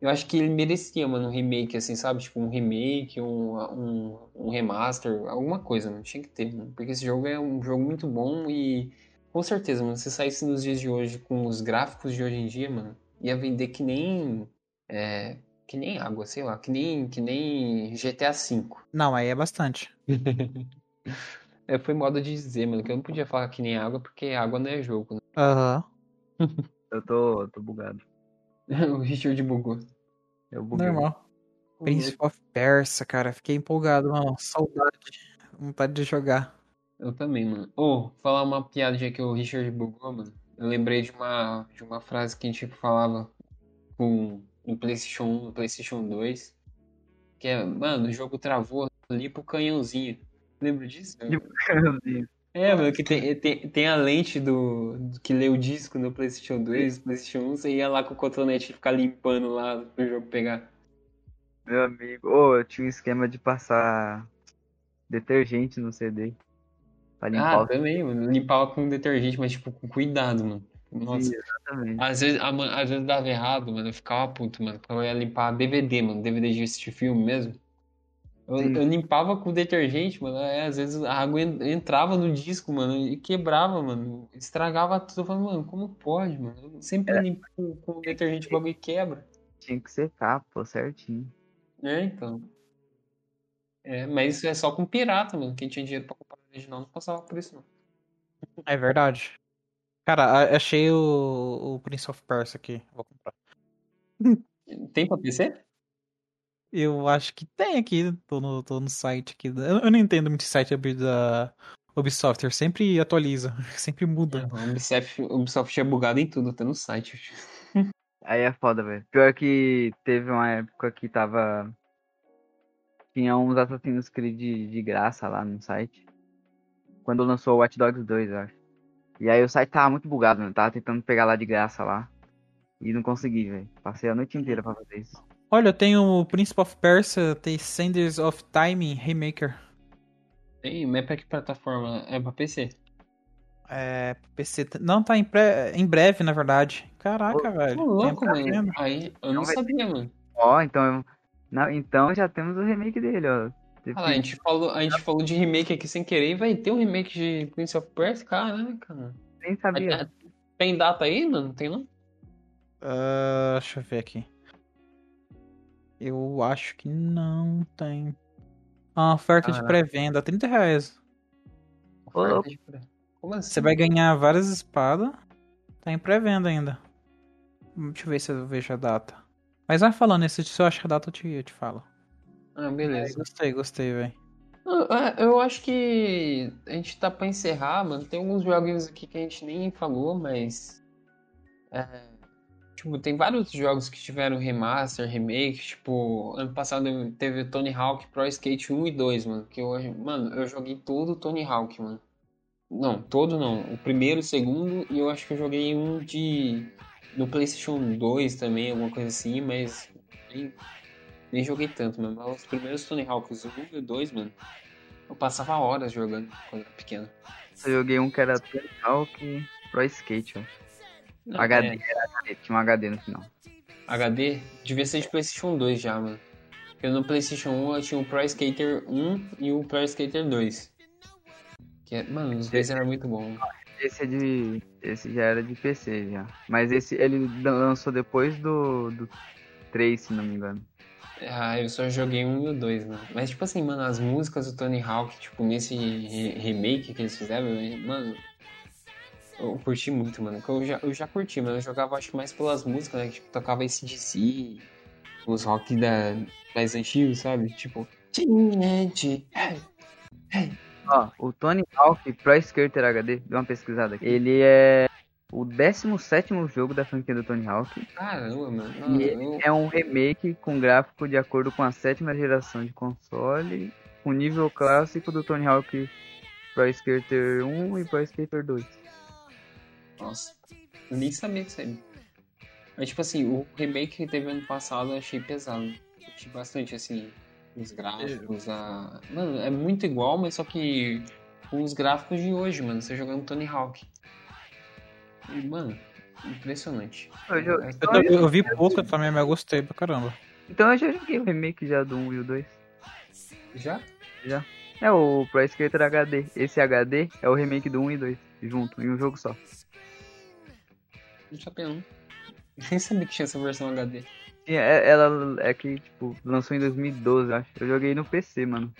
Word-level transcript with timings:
Eu 0.00 0.08
acho 0.08 0.26
que 0.26 0.38
ele 0.38 0.48
merecia, 0.48 1.06
mano, 1.06 1.28
um 1.28 1.30
remake, 1.30 1.76
assim, 1.76 1.94
sabe? 1.94 2.22
Tipo, 2.22 2.40
um 2.40 2.48
remake, 2.48 3.20
um, 3.20 3.58
um, 3.58 4.18
um 4.34 4.48
remaster, 4.48 5.28
alguma 5.28 5.58
coisa, 5.58 5.90
mano. 5.90 6.02
Tinha 6.02 6.22
que 6.22 6.30
ter, 6.30 6.54
mano. 6.54 6.72
Porque 6.74 6.92
esse 6.92 7.04
jogo 7.04 7.26
é 7.26 7.38
um 7.38 7.62
jogo 7.62 7.84
muito 7.84 8.06
bom 8.06 8.48
e, 8.48 8.90
com 9.32 9.42
certeza, 9.42 9.82
mano, 9.82 9.96
se 9.96 10.10
saísse 10.10 10.44
nos 10.44 10.62
dias 10.62 10.80
de 10.80 10.88
hoje 10.88 11.18
com 11.18 11.46
os 11.46 11.60
gráficos 11.60 12.14
de 12.14 12.22
hoje 12.22 12.36
em 12.36 12.46
dia, 12.46 12.70
mano, 12.70 12.96
ia 13.20 13.36
vender 13.36 13.68
que 13.68 13.82
nem. 13.82 14.48
É, 14.88 15.36
que 15.66 15.76
nem 15.76 15.98
água, 15.98 16.26
sei 16.26 16.42
lá, 16.42 16.58
que 16.58 16.70
nem, 16.70 17.08
que 17.08 17.20
nem 17.20 17.94
GTA 17.94 18.32
V. 18.32 18.64
Não, 18.92 19.14
aí 19.14 19.28
é 19.28 19.34
bastante. 19.34 19.94
É, 21.66 21.78
foi 21.78 21.94
modo 21.94 22.20
de 22.20 22.32
dizer, 22.32 22.66
mano, 22.66 22.82
que 22.82 22.90
eu 22.90 22.96
não 22.96 23.02
podia 23.02 23.24
falar 23.24 23.48
que 23.48 23.62
nem 23.62 23.76
água 23.76 24.00
porque 24.00 24.30
água 24.30 24.58
não 24.58 24.68
é 24.68 24.82
jogo, 24.82 25.14
né? 25.14 25.20
Aham. 25.36 25.84
Eu 26.90 27.00
tô, 27.00 27.46
tô 27.46 27.62
bugado. 27.62 28.00
O 28.92 28.98
Richard 28.98 29.40
bugou. 29.44 29.78
Eu 30.50 30.64
buguei. 30.64 30.88
Normal. 30.88 31.24
Prince 31.78 32.16
of 32.18 32.36
Persia, 32.52 33.06
cara. 33.06 33.32
Fiquei 33.32 33.54
empolgado, 33.54 34.10
mano. 34.10 34.34
Saudade. 34.36 34.98
Vontade 35.58 35.92
de 35.92 36.02
jogar. 36.02 36.59
Eu 37.00 37.12
também, 37.12 37.46
mano. 37.46 37.68
Ô, 37.74 38.10
falar 38.22 38.42
uma 38.42 38.62
piada 38.62 38.96
já 38.98 39.10
que 39.10 39.22
o 39.22 39.32
Richard 39.32 39.70
bugou, 39.70 40.12
mano. 40.12 40.32
Eu 40.58 40.66
lembrei 40.66 41.00
de 41.00 41.10
uma, 41.12 41.66
de 41.74 41.82
uma 41.82 42.00
frase 42.00 42.36
que 42.36 42.46
a 42.46 42.52
gente 42.52 42.66
falava 42.66 43.30
com, 43.96 44.42
no 44.66 44.76
PlayStation 44.76 45.24
1, 45.24 45.44
no 45.46 45.52
PlayStation 45.52 46.06
2. 46.06 46.54
Que 47.38 47.48
é, 47.48 47.64
mano, 47.64 48.08
o 48.08 48.12
jogo 48.12 48.36
travou 48.36 48.90
ali 49.08 49.30
pro 49.30 49.42
canhãozinho. 49.42 50.18
Lembra 50.60 50.86
disso? 50.86 51.16
É, 52.52 52.74
mano, 52.74 52.92
que 52.92 53.02
tem, 53.02 53.34
tem, 53.36 53.68
tem 53.70 53.88
a 53.88 53.96
lente 53.96 54.38
do, 54.38 54.98
do 54.98 55.20
que 55.20 55.32
lê 55.32 55.48
o 55.48 55.56
disco 55.56 55.98
no 55.98 56.12
PlayStation 56.12 56.62
2, 56.62 56.98
PlayStation 56.98 57.46
1, 57.52 57.56
você 57.56 57.76
ia 57.76 57.88
lá 57.88 58.02
com 58.02 58.12
o 58.12 58.16
cotonete 58.16 58.72
e 58.72 58.74
ficar 58.74 58.90
limpando 58.90 59.48
lá 59.48 59.78
pro 59.78 60.06
jogo 60.06 60.26
pegar. 60.26 60.68
Meu 61.64 61.84
amigo, 61.84 62.28
ô, 62.28 62.56
eu 62.56 62.64
tinha 62.64 62.84
um 62.84 62.88
esquema 62.88 63.28
de 63.28 63.38
passar 63.38 64.28
detergente 65.08 65.78
no 65.78 65.92
CD. 65.92 66.34
Pra 67.20 67.28
limpar 67.28 67.52
Ah, 67.58 67.62
o 67.62 67.66
também, 67.68 68.02
mano. 68.02 68.32
Limpava 68.32 68.66
com 68.72 68.88
detergente, 68.88 69.38
mas 69.38 69.52
tipo, 69.52 69.70
com 69.70 69.86
cuidado, 69.86 70.42
mano. 70.44 70.64
Nossa. 70.90 71.26
CD, 71.26 71.36
exatamente. 71.36 72.02
Às 72.02 72.20
vezes, 72.22 72.40
a 72.40 72.48
às 72.80 72.90
vezes 72.90 73.06
dava 73.06 73.28
errado, 73.28 73.70
mano. 73.70 73.88
Eu 73.88 73.92
ficava 73.92 74.32
puto, 74.32 74.62
mano. 74.62 74.80
Quando 74.84 75.00
eu 75.00 75.04
ia 75.04 75.12
limpar 75.12 75.52
DVD, 75.52 76.02
mano. 76.02 76.22
DVD 76.22 76.50
de 76.50 76.62
assistir 76.62 76.90
filme 76.90 77.22
mesmo. 77.22 77.52
Eu, 78.48 78.58
Sim. 78.58 78.74
eu 78.74 78.88
limpava 78.88 79.36
com 79.36 79.52
detergente, 79.52 80.20
mano. 80.20 80.38
é, 80.38 80.66
às 80.66 80.76
vezes 80.78 81.00
a 81.04 81.12
água 81.12 81.40
en- 81.40 81.70
entrava 81.70 82.16
no 82.16 82.32
disco, 82.32 82.72
mano, 82.72 82.96
e 83.06 83.16
quebrava, 83.16 83.80
mano. 83.80 84.28
Estragava 84.34 84.98
tudo. 84.98 85.20
Eu 85.20 85.24
falava, 85.24 85.44
mano, 85.44 85.64
como 85.64 85.90
pode, 85.90 86.36
mano? 86.38 86.56
Eu 86.74 86.82
sempre 86.82 87.20
limpo 87.20 87.46
com, 87.54 87.76
com 87.76 88.00
detergente, 88.00 88.48
o 88.48 88.50
bagulho 88.50 88.74
quebra. 88.74 89.24
Tinha 89.60 89.78
que 89.78 89.92
secar, 89.92 90.42
pô, 90.52 90.64
certinho. 90.64 91.30
É, 91.82 92.02
então. 92.02 92.42
É, 93.84 94.06
mas 94.06 94.38
isso 94.38 94.46
é 94.48 94.54
só 94.54 94.72
com 94.72 94.84
pirata, 94.84 95.38
mano. 95.38 95.54
Quem 95.54 95.68
tinha 95.68 95.84
dinheiro 95.84 96.06
pra 96.06 96.16
comprar 96.16 96.39
original 96.50 96.80
não 96.80 96.88
passava 96.88 97.22
por 97.22 97.38
isso, 97.38 97.54
não. 97.54 97.64
É 98.66 98.76
verdade. 98.76 99.32
Cara, 100.06 100.56
achei 100.56 100.90
o, 100.90 101.74
o 101.76 101.80
Prince 101.80 102.10
of 102.10 102.22
Persia 102.22 102.56
aqui. 102.58 102.82
Vou 102.92 103.04
comprar. 103.04 103.34
Tem 104.92 105.06
pra 105.06 105.18
PC? 105.18 105.62
Eu 106.72 107.08
acho 107.08 107.34
que 107.34 107.44
tem 107.46 107.78
aqui. 107.78 108.12
Tô 108.28 108.40
no, 108.40 108.62
tô 108.62 108.78
no 108.78 108.88
site 108.88 109.32
aqui. 109.32 109.50
da- 109.50 109.66
Eu, 109.66 109.78
eu 109.80 109.90
não 109.90 109.98
entendo 109.98 110.30
muito 110.30 110.44
site 110.44 110.76
da 110.76 111.52
Ubisoft. 111.96 112.44
ele 112.44 112.52
Sempre 112.54 113.00
atualiza. 113.00 113.52
Sempre 113.76 114.06
muda. 114.06 114.48
O 114.52 114.70
Ubisoft, 114.70 115.20
Ubisoft 115.20 115.80
é 115.80 115.84
bugado 115.84 116.20
em 116.20 116.28
tudo, 116.30 116.50
até 116.50 116.62
no 116.62 116.74
site. 116.74 117.20
Aí 118.22 118.42
é 118.42 118.52
foda, 118.52 118.82
velho. 118.84 119.04
Pior 119.10 119.34
que 119.34 119.90
teve 120.04 120.30
uma 120.30 120.48
época 120.48 120.92
que 120.92 121.08
tava. 121.08 121.74
Tinha 123.12 123.36
uns 123.36 123.56
Assassin's 123.56 124.08
Creed 124.08 124.38
de, 124.38 124.68
de 124.68 124.82
graça 124.82 125.26
lá 125.28 125.44
no 125.44 125.60
site. 125.60 126.06
Quando 127.04 127.24
lançou 127.24 127.54
o 127.56 127.58
Watch 127.58 127.78
Dogs 127.78 128.04
2, 128.04 128.30
eu 128.30 128.38
acho. 128.38 128.54
E 129.18 129.28
aí 129.28 129.42
o 129.42 129.48
site 129.48 129.70
tava 129.70 129.90
muito 129.90 130.08
bugado, 130.08 130.40
mano. 130.40 130.54
Tava 130.54 130.70
tentando 130.70 131.02
pegar 131.02 131.24
lá 131.24 131.36
de 131.36 131.44
graça 131.44 131.84
lá. 131.84 132.08
E 132.80 132.92
não 132.92 133.02
consegui, 133.02 133.50
velho. 133.50 133.68
Passei 133.82 134.08
a 134.08 134.14
noite 134.14 134.38
inteira 134.38 134.62
pra 134.62 134.74
fazer 134.74 134.98
isso. 135.00 135.22
Olha, 135.50 135.68
eu 135.68 135.72
tenho 135.72 136.02
o 136.02 136.24
Prince 136.24 136.54
of 136.56 136.76
Persia, 136.76 137.34
tem 137.34 137.58
Senders 137.58 138.18
of 138.18 138.42
Time 138.52 138.94
Remaker. 138.94 139.54
Tem, 140.62 140.86
mas 140.86 141.04
pra 141.04 141.16
que 141.16 141.26
plataforma? 141.26 142.04
É 142.08 142.20
pra 142.20 142.32
PC? 142.32 142.70
É, 143.68 144.16
PC. 144.34 144.66
Não, 144.80 145.02
tá 145.02 145.16
em, 145.16 145.24
pré- 145.24 145.72
em 145.74 145.86
breve, 145.86 146.24
na 146.24 146.32
verdade. 146.32 146.90
Caraca, 146.98 147.48
Ô, 147.48 147.52
velho. 147.52 147.80
Ô, 147.80 147.84
louco, 147.84 148.24
mano. 148.24 148.72
Aí, 148.78 149.12
eu 149.22 149.28
não 149.28 149.34
Não 149.34 149.44
vai 149.44 149.54
sabia, 149.54 149.86
mano. 149.86 150.10
Ó, 150.34 150.60
então. 150.62 151.04
Não, 151.50 151.70
então 151.70 152.14
já 152.14 152.28
temos 152.28 152.56
o 152.56 152.62
remake 152.62 153.00
dele, 153.00 153.26
ó. 153.28 153.50
Ah 153.96 154.06
a 154.06 154.12
gente 154.12 154.36
falou, 154.36 154.70
a 154.70 154.82
gente 154.82 155.00
falou 155.00 155.22
de 155.22 155.34
remake 155.34 155.72
aqui 155.72 155.88
sem 155.88 156.04
querer 156.04 156.30
e 156.30 156.34
vai 156.34 156.54
ter 156.54 156.70
um 156.70 156.78
remake 156.78 157.12
de 157.12 157.46
Prince 157.54 157.76
of 157.76 157.86
Persia? 157.94 158.26
Caraca, 158.26 158.94
mano. 158.94 159.14
Nem 159.40 159.56
sabia. 159.56 160.06
tá- 160.06 160.10
Tem 160.58 160.76
data 160.76 161.04
aí, 161.04 161.26
mano? 161.28 161.48
Não 161.48 161.54
tem 161.54 161.68
não? 161.68 161.88
Ah, 162.82 163.58
deixa 163.58 163.80
eu 163.80 163.84
ver 163.84 163.98
aqui. 163.98 164.26
Eu 165.98 166.42
acho 166.42 166.76
que 166.76 166.88
não 166.88 167.66
tem. 167.76 168.14
Ah, 168.94 169.14
oferta 169.14 169.50
de 169.52 169.58
Caraca. 169.60 169.66
pré-venda, 169.66 170.22
30 170.22 170.46
reais. 170.46 170.98
Louco. 172.14 172.48
de 172.48 172.58
Como 173.20 173.34
assim? 173.34 173.50
Você 173.50 173.60
vai 173.60 173.74
ganhar 173.74 174.14
várias 174.16 174.48
espadas. 174.48 175.10
Tá 175.80 175.92
em 175.92 175.98
pré-venda 175.98 176.48
ainda. 176.48 176.78
Hum, 177.76 177.90
Deixa 177.92 178.06
eu 178.06 178.10
ver 178.10 178.18
se 178.20 178.32
eu 178.32 178.46
vejo 178.46 178.72
a 178.72 178.76
data. 178.76 179.14
Mas 179.68 179.80
vai 179.80 179.92
falando, 179.92 180.28
se 180.28 180.42
se 180.42 180.60
eu 180.60 180.66
achar 180.66 180.86
a 180.86 180.88
data 180.88 181.08
eu 181.08 181.12
te, 181.12 181.28
eu 181.28 181.42
te 181.42 181.52
falo. 181.52 181.82
Ah, 182.60 182.66
É, 182.66 182.70
beleza. 182.70 183.16
gostei, 183.16 183.52
gostei, 183.52 183.92
velho. 183.92 184.12
Eu, 184.66 184.86
eu 185.18 185.40
acho 185.40 185.62
que 185.62 186.52
a 186.66 186.72
gente 186.72 186.98
tá 186.98 187.10
pra 187.10 187.26
encerrar, 187.26 187.84
mano. 187.84 188.04
Tem 188.04 188.20
alguns 188.20 188.44
joguinhos 188.44 188.86
aqui 188.86 189.06
que 189.06 189.16
a 189.16 189.20
gente 189.22 189.44
nem 189.44 189.70
falou, 189.70 190.14
mas. 190.14 190.84
é, 191.72 191.86
tipo, 192.76 192.98
tem 192.98 193.16
vários 193.16 193.50
jogos 193.50 193.88
que 193.88 193.98
tiveram 193.98 194.36
remaster, 194.38 195.08
remake. 195.08 195.58
Tipo, 195.58 196.36
ano 196.36 196.52
passado 196.52 196.84
teve 197.18 197.40
o 197.40 197.50
Tony 197.50 197.72
Hawk 197.72 198.06
Pro 198.08 198.26
Skate 198.26 198.72
1 198.72 198.86
e 198.86 198.90
2, 198.90 199.24
mano. 199.24 199.46
Que 199.46 199.62
eu, 199.62 199.72
mano, 199.94 200.34
eu 200.34 200.46
joguei 200.46 200.76
todo 200.76 201.12
o 201.12 201.16
Tony 201.16 201.42
Hawk, 201.42 201.80
mano. 201.80 202.00
Não, 202.70 203.02
todo 203.02 203.38
não. 203.38 203.62
O 203.72 203.78
primeiro, 203.78 204.20
o 204.20 204.22
segundo, 204.22 204.86
e 204.90 204.98
eu 204.98 205.08
acho 205.08 205.26
que 205.26 205.32
eu 205.32 205.38
joguei 205.38 205.74
um 205.74 205.98
de. 205.98 206.66
No 207.16 207.26
PlayStation 207.26 207.96
2 207.96 208.36
também, 208.36 208.70
alguma 208.70 208.90
coisa 208.90 209.08
assim, 209.08 209.40
mas. 209.40 209.88
Nem, 211.32 211.44
joguei 211.44 211.68
tanto, 211.68 212.00
mano. 212.00 212.16
Mas 212.16 212.36
os 212.38 212.46
primeiros 212.46 212.84
Tony 212.84 213.06
Hawks, 213.06 213.44
o 213.44 213.48
1 213.48 213.52
e 213.72 213.78
o 213.78 213.82
2, 213.82 214.12
mano. 214.12 214.32
Eu 215.08 215.16
passava 215.16 215.56
horas 215.56 215.92
jogando 215.92 216.28
quando 216.48 216.62
era 216.62 216.70
pequeno. 216.70 217.08
Eu 217.64 217.72
joguei 217.72 217.98
um 217.98 218.10
que 218.10 218.20
era 218.20 218.38
Tony 218.38 218.70
Hawk 218.82 219.46
Pro 219.70 219.82
Skate, 219.84 220.38
ó. 220.38 220.42
Não, 221.26 221.40
HD, 221.40 221.66
é, 221.66 221.72
HD, 221.72 222.34
tinha 222.42 222.56
um 222.56 222.60
HD 222.60 222.90
no 222.90 222.98
final. 222.98 223.24
HD 223.86 224.40
devia 224.64 224.86
ser 224.86 225.00
de 225.00 225.08
PlayStation 225.08 225.56
2 225.56 225.80
já, 225.80 225.98
mano. 226.00 226.18
Porque 226.70 226.88
no 226.88 227.04
PlayStation 227.04 227.50
1 227.50 227.76
eu 227.76 227.82
tinha 227.82 228.00
o 228.00 228.04
Pro 228.04 228.22
Skater 228.22 228.84
1 228.88 229.28
e 229.38 229.52
o 229.52 229.62
Pro 229.64 229.82
Skater 229.82 230.26
2. 230.26 230.72
Que, 231.84 231.96
é- 231.96 232.02
mano, 232.04 232.38
os 232.38 232.48
dois 232.48 232.70
eram 232.70 232.86
muito 232.86 233.06
bons. 233.06 233.38
Esse 233.80 234.04
é 234.04 234.06
de. 234.06 234.62
Esse 234.80 235.12
já 235.12 235.22
era 235.24 235.42
de 235.42 235.54
PC 235.54 236.10
já. 236.10 236.26
Mas 236.48 236.70
esse 236.72 236.94
ele 236.94 237.28
lançou 237.42 237.92
depois 237.92 238.38
do, 238.38 238.90
do 238.90 239.08
3, 239.72 240.00
se 240.00 240.12
não 240.12 240.24
me 240.24 240.36
engano. 240.36 240.64
Ah, 241.28 241.60
eu 241.60 241.68
só 241.68 241.88
joguei 241.88 242.24
um 242.24 242.44
e 242.44 242.48
o 242.48 242.54
dois, 242.54 242.84
mano. 242.84 243.00
Mas, 243.14 243.30
tipo 243.30 243.44
assim, 243.44 243.62
mano, 243.62 243.82
as 243.82 243.98
músicas 243.98 244.50
do 244.50 244.56
Tony 244.56 244.80
Hawk, 244.80 245.18
tipo, 245.20 245.44
nesse 245.44 245.74
re- 245.74 246.38
remake 246.38 246.94
que 246.94 247.02
eles 247.02 247.16
fizeram, 247.16 247.46
mano, 247.86 248.16
eu 249.38 249.58
curti 249.64 249.90
muito, 249.90 250.22
mano. 250.22 250.42
Eu 250.46 250.64
já, 250.64 250.80
eu 250.82 250.94
já 250.94 251.06
curti, 251.06 251.40
mano. 251.40 251.56
Eu 251.56 251.60
jogava, 251.60 251.96
acho 251.96 252.10
que 252.10 252.16
mais 252.16 252.32
pelas 252.32 252.64
músicas, 252.64 253.00
né? 253.00 253.08
Tipo, 253.10 253.26
tocava 253.32 253.64
esse 253.64 253.84
DC, 253.84 254.56
os 255.26 255.44
rock 255.44 255.76
da, 255.76 256.16
mais 256.54 256.74
antigos, 256.74 257.18
sabe? 257.18 257.50
Tipo. 257.50 257.86
Ó, 260.86 261.08
o 261.18 261.32
Tony 261.32 261.62
Hawk 261.76 262.12
Pro 262.14 262.34
Skater 262.36 262.84
HD, 262.84 263.16
deu 263.16 263.38
uma 263.38 263.44
pesquisada 263.44 263.94
aqui. 263.94 264.04
Ele 264.04 264.40
é 264.42 264.86
o 265.32 265.44
17 265.44 266.34
jogo 266.48 266.74
da 266.74 266.84
franquia 266.84 267.14
do 267.14 267.22
Tony 267.22 267.46
Hawk. 267.46 267.86
Caramba, 267.94 268.50
mano. 268.50 269.00
E 269.00 269.08
eu, 269.08 269.38
é 269.42 269.52
um 269.52 269.68
remake 269.68 270.34
com 270.40 270.58
gráfico 270.58 271.08
de 271.08 271.16
acordo 271.16 271.52
com 271.52 271.62
a 271.62 271.72
sétima 271.72 272.14
geração 272.14 272.64
de 272.64 272.72
console, 272.72 273.72
com 274.02 274.12
nível 274.12 274.50
clássico 274.50 275.12
do 275.12 275.22
Tony 275.22 275.46
Hawk 275.46 275.88
Pro 276.54 276.68
Skater 276.68 277.44
1 277.44 277.78
e 277.78 277.84
Pro 277.84 278.02
Skater 278.02 278.44
2. 278.44 278.66
Nossa, 280.00 280.34
eu 280.90 280.96
nem 280.96 281.12
sabia 281.12 281.44
disso 281.44 281.60
aí. 281.60 281.78
Mas, 282.76 282.88
tipo 282.88 283.00
assim, 283.02 283.26
o 283.26 283.46
remake 283.56 283.98
que 283.98 284.06
teve 284.06 284.30
ano 284.30 284.42
passado 284.46 284.90
eu 284.90 284.98
achei 284.98 285.20
pesado. 285.20 285.72
Curti 286.02 286.28
bastante, 286.30 286.74
assim, 286.74 287.10
os 287.54 287.72
gráficos, 287.72 288.48
a... 288.48 289.00
Mano, 289.10 289.38
é 289.38 289.50
muito 289.50 289.84
igual, 289.84 290.16
mas 290.16 290.34
só 290.34 290.44
que 290.44 291.04
com 291.50 291.62
os 291.62 291.72
gráficos 291.72 292.20
de 292.20 292.32
hoje, 292.32 292.62
mano, 292.62 292.80
você 292.80 292.96
jogando 292.96 293.24
Tony 293.24 293.46
Hawk. 293.46 293.86
E, 295.28 295.46
mano, 295.46 295.76
impressionante. 296.24 297.10
Eu 297.28 297.36
É- 297.36 297.70
Eu, 297.92 298.02
eu- 298.02 298.20
eu 298.20 298.28
vi 298.28 298.42
pouco 298.42 298.82
também, 298.82 299.10
mas 299.10 299.20
eu 299.20 299.26
gostei 299.26 299.62
pra 299.62 299.74
caramba. 299.74 300.12
Então 300.48 300.72
eu 300.72 300.78
já 300.78 300.90
joguei 300.92 301.18
o 301.18 301.24
remake 301.24 301.66
já 301.66 301.84
do 301.84 301.96
1 301.96 302.12
e 302.12 302.18
o 302.18 302.24
2. 302.24 302.44
Já? 304.24 304.44
É 304.80 304.90
o 304.90 305.26
Pro 305.30 305.42
Skater 305.44 305.82
HD. 305.82 306.24
Esse 306.34 306.60
HD 306.60 307.08
é 307.22 307.28
o 307.28 307.34
remake 307.34 307.68
do 307.68 307.80
1 307.80 307.90
e 307.90 307.96
2, 307.96 308.18
junto, 308.42 308.80
em 308.82 308.90
um 308.90 308.96
jogo 308.98 309.16
só. 309.16 309.36
Não 311.30 311.38
sabia 311.38 311.68
não. 311.68 311.84
Nem 312.70 312.78
sabia 312.78 313.06
que 313.06 313.12
tinha 313.12 313.24
essa 313.24 313.38
versão 313.38 313.68
HD. 313.70 314.02
É- 314.46 314.88
ela 314.90 315.36
é 315.40 315.54
que, 315.54 315.78
tipo, 315.78 316.16
lançou 316.24 316.56
em 316.56 316.60
2012, 316.60 317.30
eu 317.30 317.36
acho. 317.36 317.48
Eu 317.60 317.68
joguei 317.68 317.94
no 317.94 318.04
PC, 318.04 318.44
mano. 318.46 318.72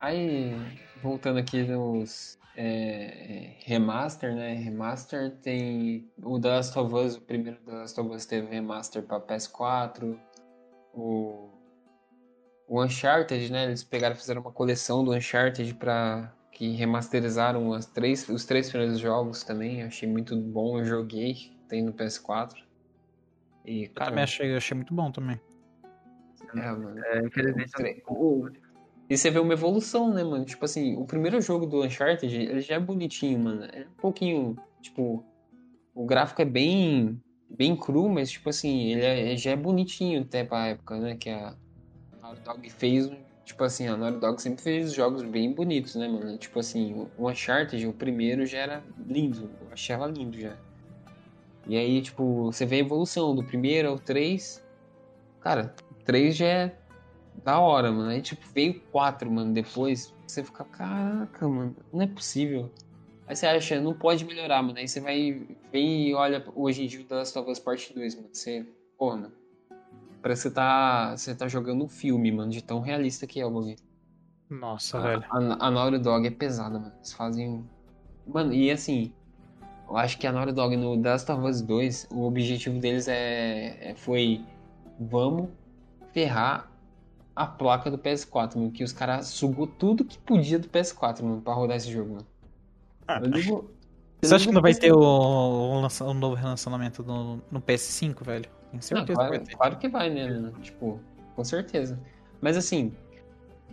Aí, 0.00 0.54
voltando 1.02 1.38
aqui 1.38 1.62
nos 1.62 2.38
é, 2.54 3.56
remaster, 3.64 4.34
né? 4.34 4.54
Remaster 4.54 5.36
tem 5.42 6.10
o 6.22 6.38
The 6.38 6.48
Last 6.48 6.78
of 6.78 6.94
Us, 6.94 7.16
o 7.16 7.20
primeiro 7.20 7.58
The 7.64 7.72
Last 7.72 8.00
of 8.00 8.10
Us 8.14 8.26
teve 8.26 8.46
remaster 8.48 9.02
para 9.02 9.20
PS4. 9.20 10.18
O, 10.94 11.50
o 12.68 12.82
Uncharted, 12.82 13.50
né? 13.50 13.64
Eles 13.64 13.82
pegaram 13.82 14.14
e 14.14 14.18
fizeram 14.18 14.42
uma 14.42 14.52
coleção 14.52 15.02
do 15.04 15.12
Uncharted 15.12 15.74
para 15.74 16.32
que 16.50 16.72
remasterizaram 16.72 17.72
as 17.72 17.86
três, 17.86 18.28
os 18.28 18.44
três 18.44 18.68
primeiros 18.68 18.98
jogos 18.98 19.42
também. 19.42 19.82
Achei 19.82 20.08
muito 20.08 20.36
bom, 20.36 20.78
eu 20.78 20.84
joguei, 20.84 21.56
tem 21.68 21.82
no 21.82 21.92
PS4. 21.94 22.56
E, 23.64 23.84
Eu 23.84 23.90
cara, 23.94 24.10
também 24.10 24.24
achei, 24.24 24.54
achei 24.54 24.74
muito 24.76 24.92
bom 24.92 25.10
também. 25.10 25.40
é, 26.54 26.70
mano, 26.70 27.02
É, 27.06 27.20
infelizmente. 27.24 28.02
o- 28.06 28.50
E 29.12 29.18
você 29.18 29.30
vê 29.30 29.38
uma 29.38 29.52
evolução, 29.52 30.10
né, 30.10 30.24
mano? 30.24 30.42
Tipo 30.42 30.64
assim, 30.64 30.96
o 30.96 31.04
primeiro 31.04 31.38
jogo 31.38 31.66
do 31.66 31.82
Uncharted, 31.84 32.34
ele 32.34 32.62
já 32.62 32.76
é 32.76 32.80
bonitinho, 32.80 33.38
mano. 33.38 33.64
É 33.70 33.80
um 33.82 34.00
pouquinho, 34.00 34.56
tipo, 34.80 35.22
o 35.94 36.06
gráfico 36.06 36.40
é 36.40 36.46
bem 36.46 37.20
bem 37.46 37.76
cru, 37.76 38.08
mas 38.08 38.30
tipo 38.30 38.48
assim, 38.48 38.92
ele, 38.92 39.04
é- 39.04 39.20
ele 39.20 39.36
já 39.36 39.50
é 39.50 39.56
bonitinho 39.56 40.22
até 40.22 40.42
pra 40.44 40.68
época, 40.68 40.98
né, 40.98 41.14
que 41.14 41.28
a 41.28 41.54
Naughty 42.22 42.40
Dog 42.40 42.70
fez, 42.70 43.10
tipo 43.44 43.62
assim, 43.62 43.86
a 43.86 43.98
Naughty 43.98 44.18
Dog 44.18 44.40
sempre 44.40 44.62
fez 44.62 44.94
jogos 44.94 45.22
bem 45.22 45.52
bonitos, 45.52 45.94
né, 45.94 46.08
mano? 46.08 46.38
Tipo 46.38 46.60
assim, 46.60 47.06
o 47.18 47.28
Uncharted, 47.28 47.86
o 47.86 47.92
primeiro 47.92 48.46
já 48.46 48.60
era 48.60 48.82
lindo, 49.06 49.50
eu 49.60 49.68
achava 49.70 50.06
lindo 50.06 50.40
já. 50.40 50.56
E 51.66 51.76
aí, 51.76 52.00
tipo, 52.00 52.46
você 52.46 52.64
vê 52.64 52.76
a 52.76 52.78
evolução 52.78 53.34
do 53.34 53.44
primeiro 53.44 53.90
ao 53.90 53.98
3, 53.98 54.64
cara, 55.38 55.74
3 56.06 56.34
já 56.34 56.46
é 56.46 56.76
da 57.44 57.58
hora, 57.58 57.90
mano. 57.90 58.10
Aí, 58.10 58.22
tipo, 58.22 58.46
veio 58.54 58.80
4, 58.92 59.30
mano, 59.30 59.52
depois. 59.52 60.14
Você 60.26 60.42
fica, 60.42 60.64
caraca, 60.64 61.48
mano, 61.48 61.76
não 61.92 62.02
é 62.02 62.06
possível. 62.06 62.70
Aí 63.26 63.36
você 63.36 63.46
acha, 63.46 63.80
não 63.80 63.94
pode 63.94 64.24
melhorar, 64.24 64.62
mano. 64.62 64.78
Aí 64.78 64.88
você 64.88 65.00
vai 65.00 65.46
ver 65.72 65.80
e 65.80 66.14
olha 66.14 66.44
hoje 66.54 66.84
em 66.84 66.86
dia 66.86 67.00
o 67.00 67.04
The 67.04 67.14
Last 67.16 67.38
of 67.38 67.50
Us 67.50 67.58
Part 67.58 67.94
2, 67.94 68.14
mano. 68.16 68.28
Você, 68.32 68.66
porra, 68.98 69.16
mano. 69.16 69.32
Parece 70.20 70.42
que 70.42 70.48
você 70.48 70.54
tá, 70.54 71.16
você 71.16 71.34
tá 71.34 71.48
jogando 71.48 71.84
um 71.84 71.88
filme, 71.88 72.30
mano, 72.30 72.50
de 72.50 72.62
tão 72.62 72.80
realista 72.80 73.26
que 73.26 73.40
é 73.40 73.46
o 73.46 73.50
bagulho. 73.50 73.76
Nossa, 74.48 74.98
A, 74.98 75.00
velho. 75.02 75.24
a, 75.30 75.66
a 75.66 75.70
Naughty 75.70 75.98
Dog 75.98 76.26
é 76.26 76.30
pesada, 76.30 76.78
mano. 76.78 76.92
Eles 76.96 77.12
fazem. 77.12 77.64
Mano, 78.26 78.52
e 78.52 78.70
assim. 78.70 79.12
Eu 79.88 79.96
acho 79.96 80.18
que 80.18 80.26
a 80.26 80.32
Naughty 80.32 80.52
Dog 80.52 80.76
no 80.76 81.00
The 81.02 81.10
Last 81.10 81.30
of 81.32 81.44
Us 81.46 81.60
2, 81.60 82.08
o 82.10 82.22
objetivo 82.22 82.78
deles 82.78 83.08
é, 83.08 83.90
é- 83.90 83.94
foi. 83.94 84.42
Vamos 84.98 85.48
ferrar 86.12 86.70
a 87.34 87.46
placa 87.46 87.90
do 87.90 87.98
PS4, 87.98 88.56
mano. 88.56 88.70
Que 88.70 88.84
os 88.84 88.92
caras 88.92 89.28
sugou 89.28 89.66
tudo 89.66 90.04
que 90.04 90.18
podia 90.18 90.58
do 90.58 90.68
PS4, 90.68 91.22
mano, 91.22 91.40
pra 91.40 91.52
rodar 91.54 91.76
esse 91.76 91.90
jogo, 91.90 92.14
mano. 92.14 92.26
Eu 93.24 93.30
digo- 93.30 93.70
Você 94.22 94.34
acha 94.34 94.46
que 94.46 94.52
não 94.52 94.62
vai 94.62 94.74
ter 94.74 94.92
o 94.92 94.98
o, 95.00 95.80
o, 95.80 96.14
novo 96.14 96.34
relançamento 96.34 97.02
no, 97.02 97.40
no 97.50 97.60
PS5, 97.60 98.24
velho? 98.24 98.44
Tenho 98.44 98.74
Não, 98.74 98.80
certeza 98.80 99.06
que 99.06 99.14
claro, 99.14 99.30
vai 99.30 99.38
ter. 99.40 99.56
claro 99.56 99.76
que 99.78 99.88
vai, 99.88 100.10
né, 100.10 100.28
mano? 100.28 100.52
Tipo, 100.60 101.00
com 101.34 101.44
certeza. 101.44 101.98
Mas 102.40 102.56
assim, 102.56 102.92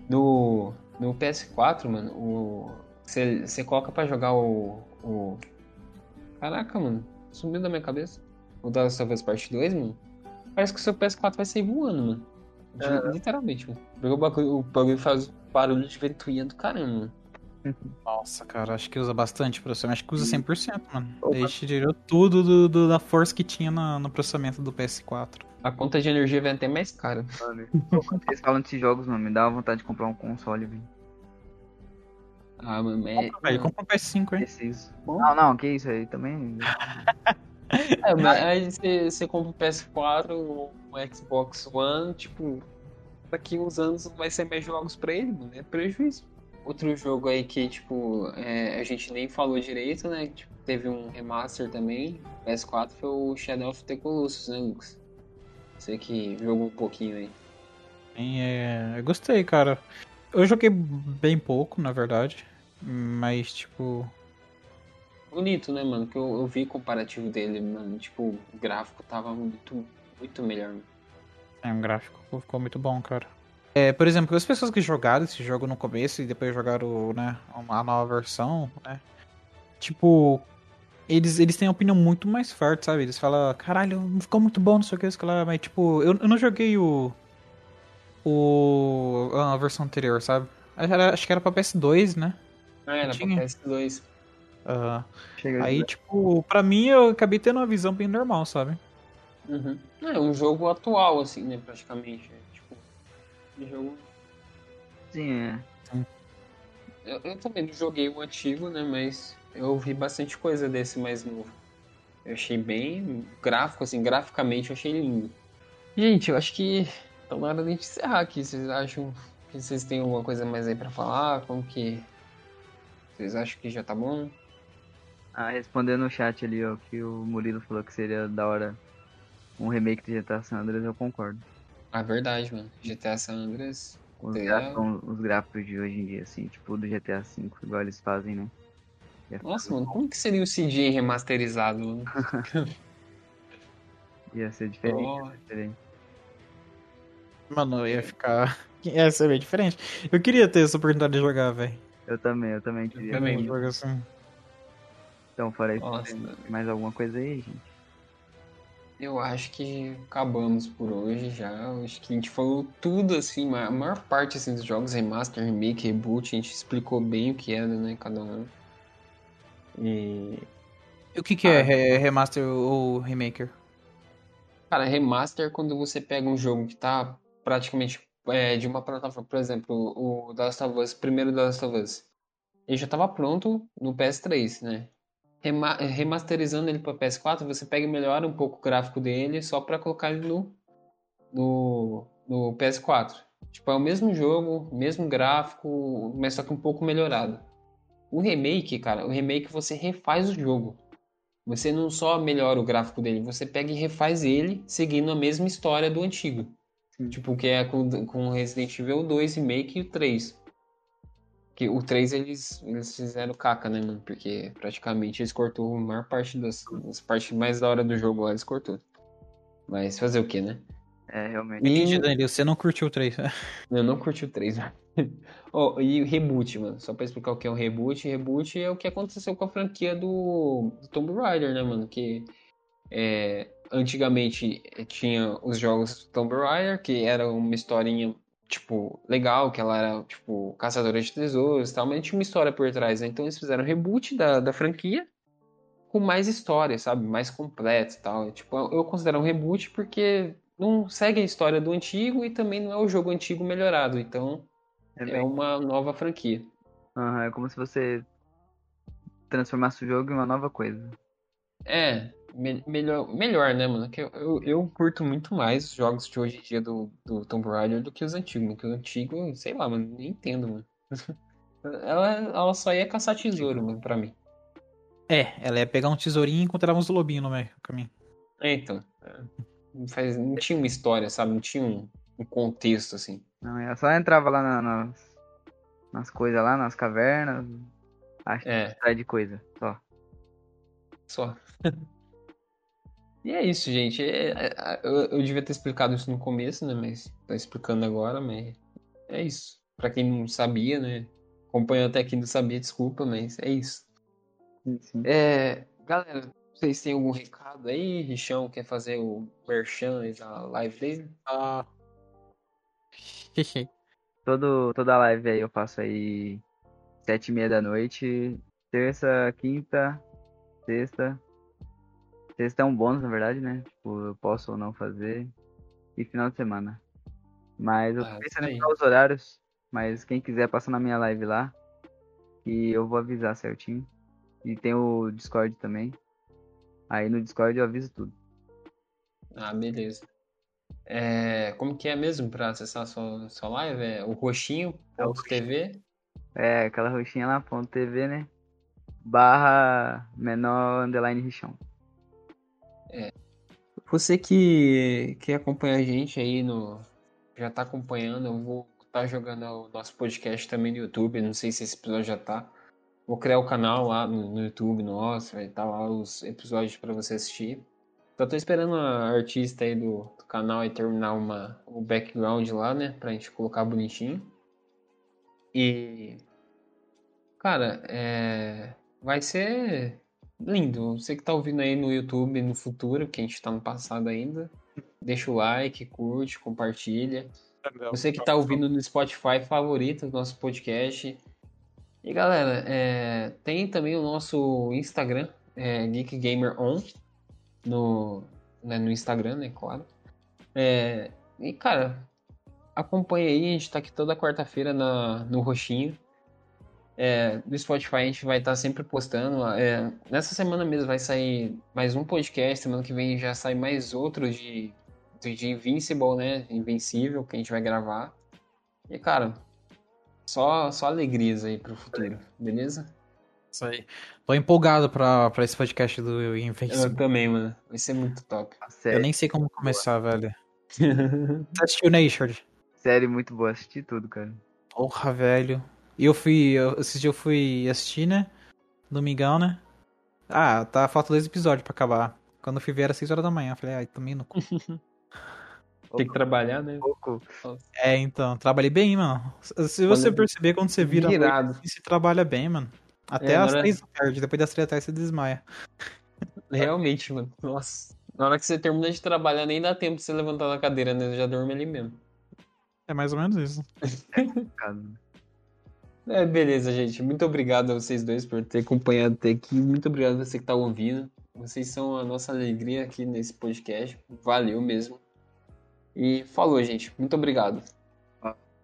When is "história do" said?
205.48-206.04, 251.24-251.72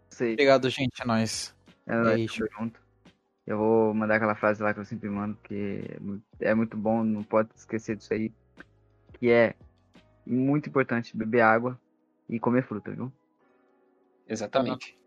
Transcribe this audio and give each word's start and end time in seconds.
Sei, 0.09 0.33
Obrigado, 0.33 0.69
gente. 0.69 1.01
É 1.01 1.05
nóis. 1.05 1.53
é, 1.85 2.17
E 2.17 2.27
tamo 2.27 2.49
junto. 2.57 2.79
Eu 3.45 3.57
vou 3.57 3.93
mandar 3.93 4.15
aquela 4.15 4.33
frase 4.33 4.63
lá 4.63 4.73
que 4.73 4.79
eu 4.79 4.85
sempre 4.85 5.07
mando, 5.07 5.35
porque 5.35 5.83
é 5.87 5.99
muito, 5.99 6.23
é 6.39 6.55
muito 6.55 6.75
bom, 6.77 7.03
não 7.03 7.21
pode 7.21 7.49
esquecer 7.55 7.95
disso 7.95 8.11
aí. 8.11 8.31
Que 9.19 9.29
é 9.29 9.53
muito 10.25 10.67
importante 10.67 11.15
beber 11.15 11.41
água 11.41 11.79
e 12.27 12.39
comer 12.39 12.63
fruta, 12.63 12.91
viu? 12.91 13.11
Exatamente. 14.27 14.97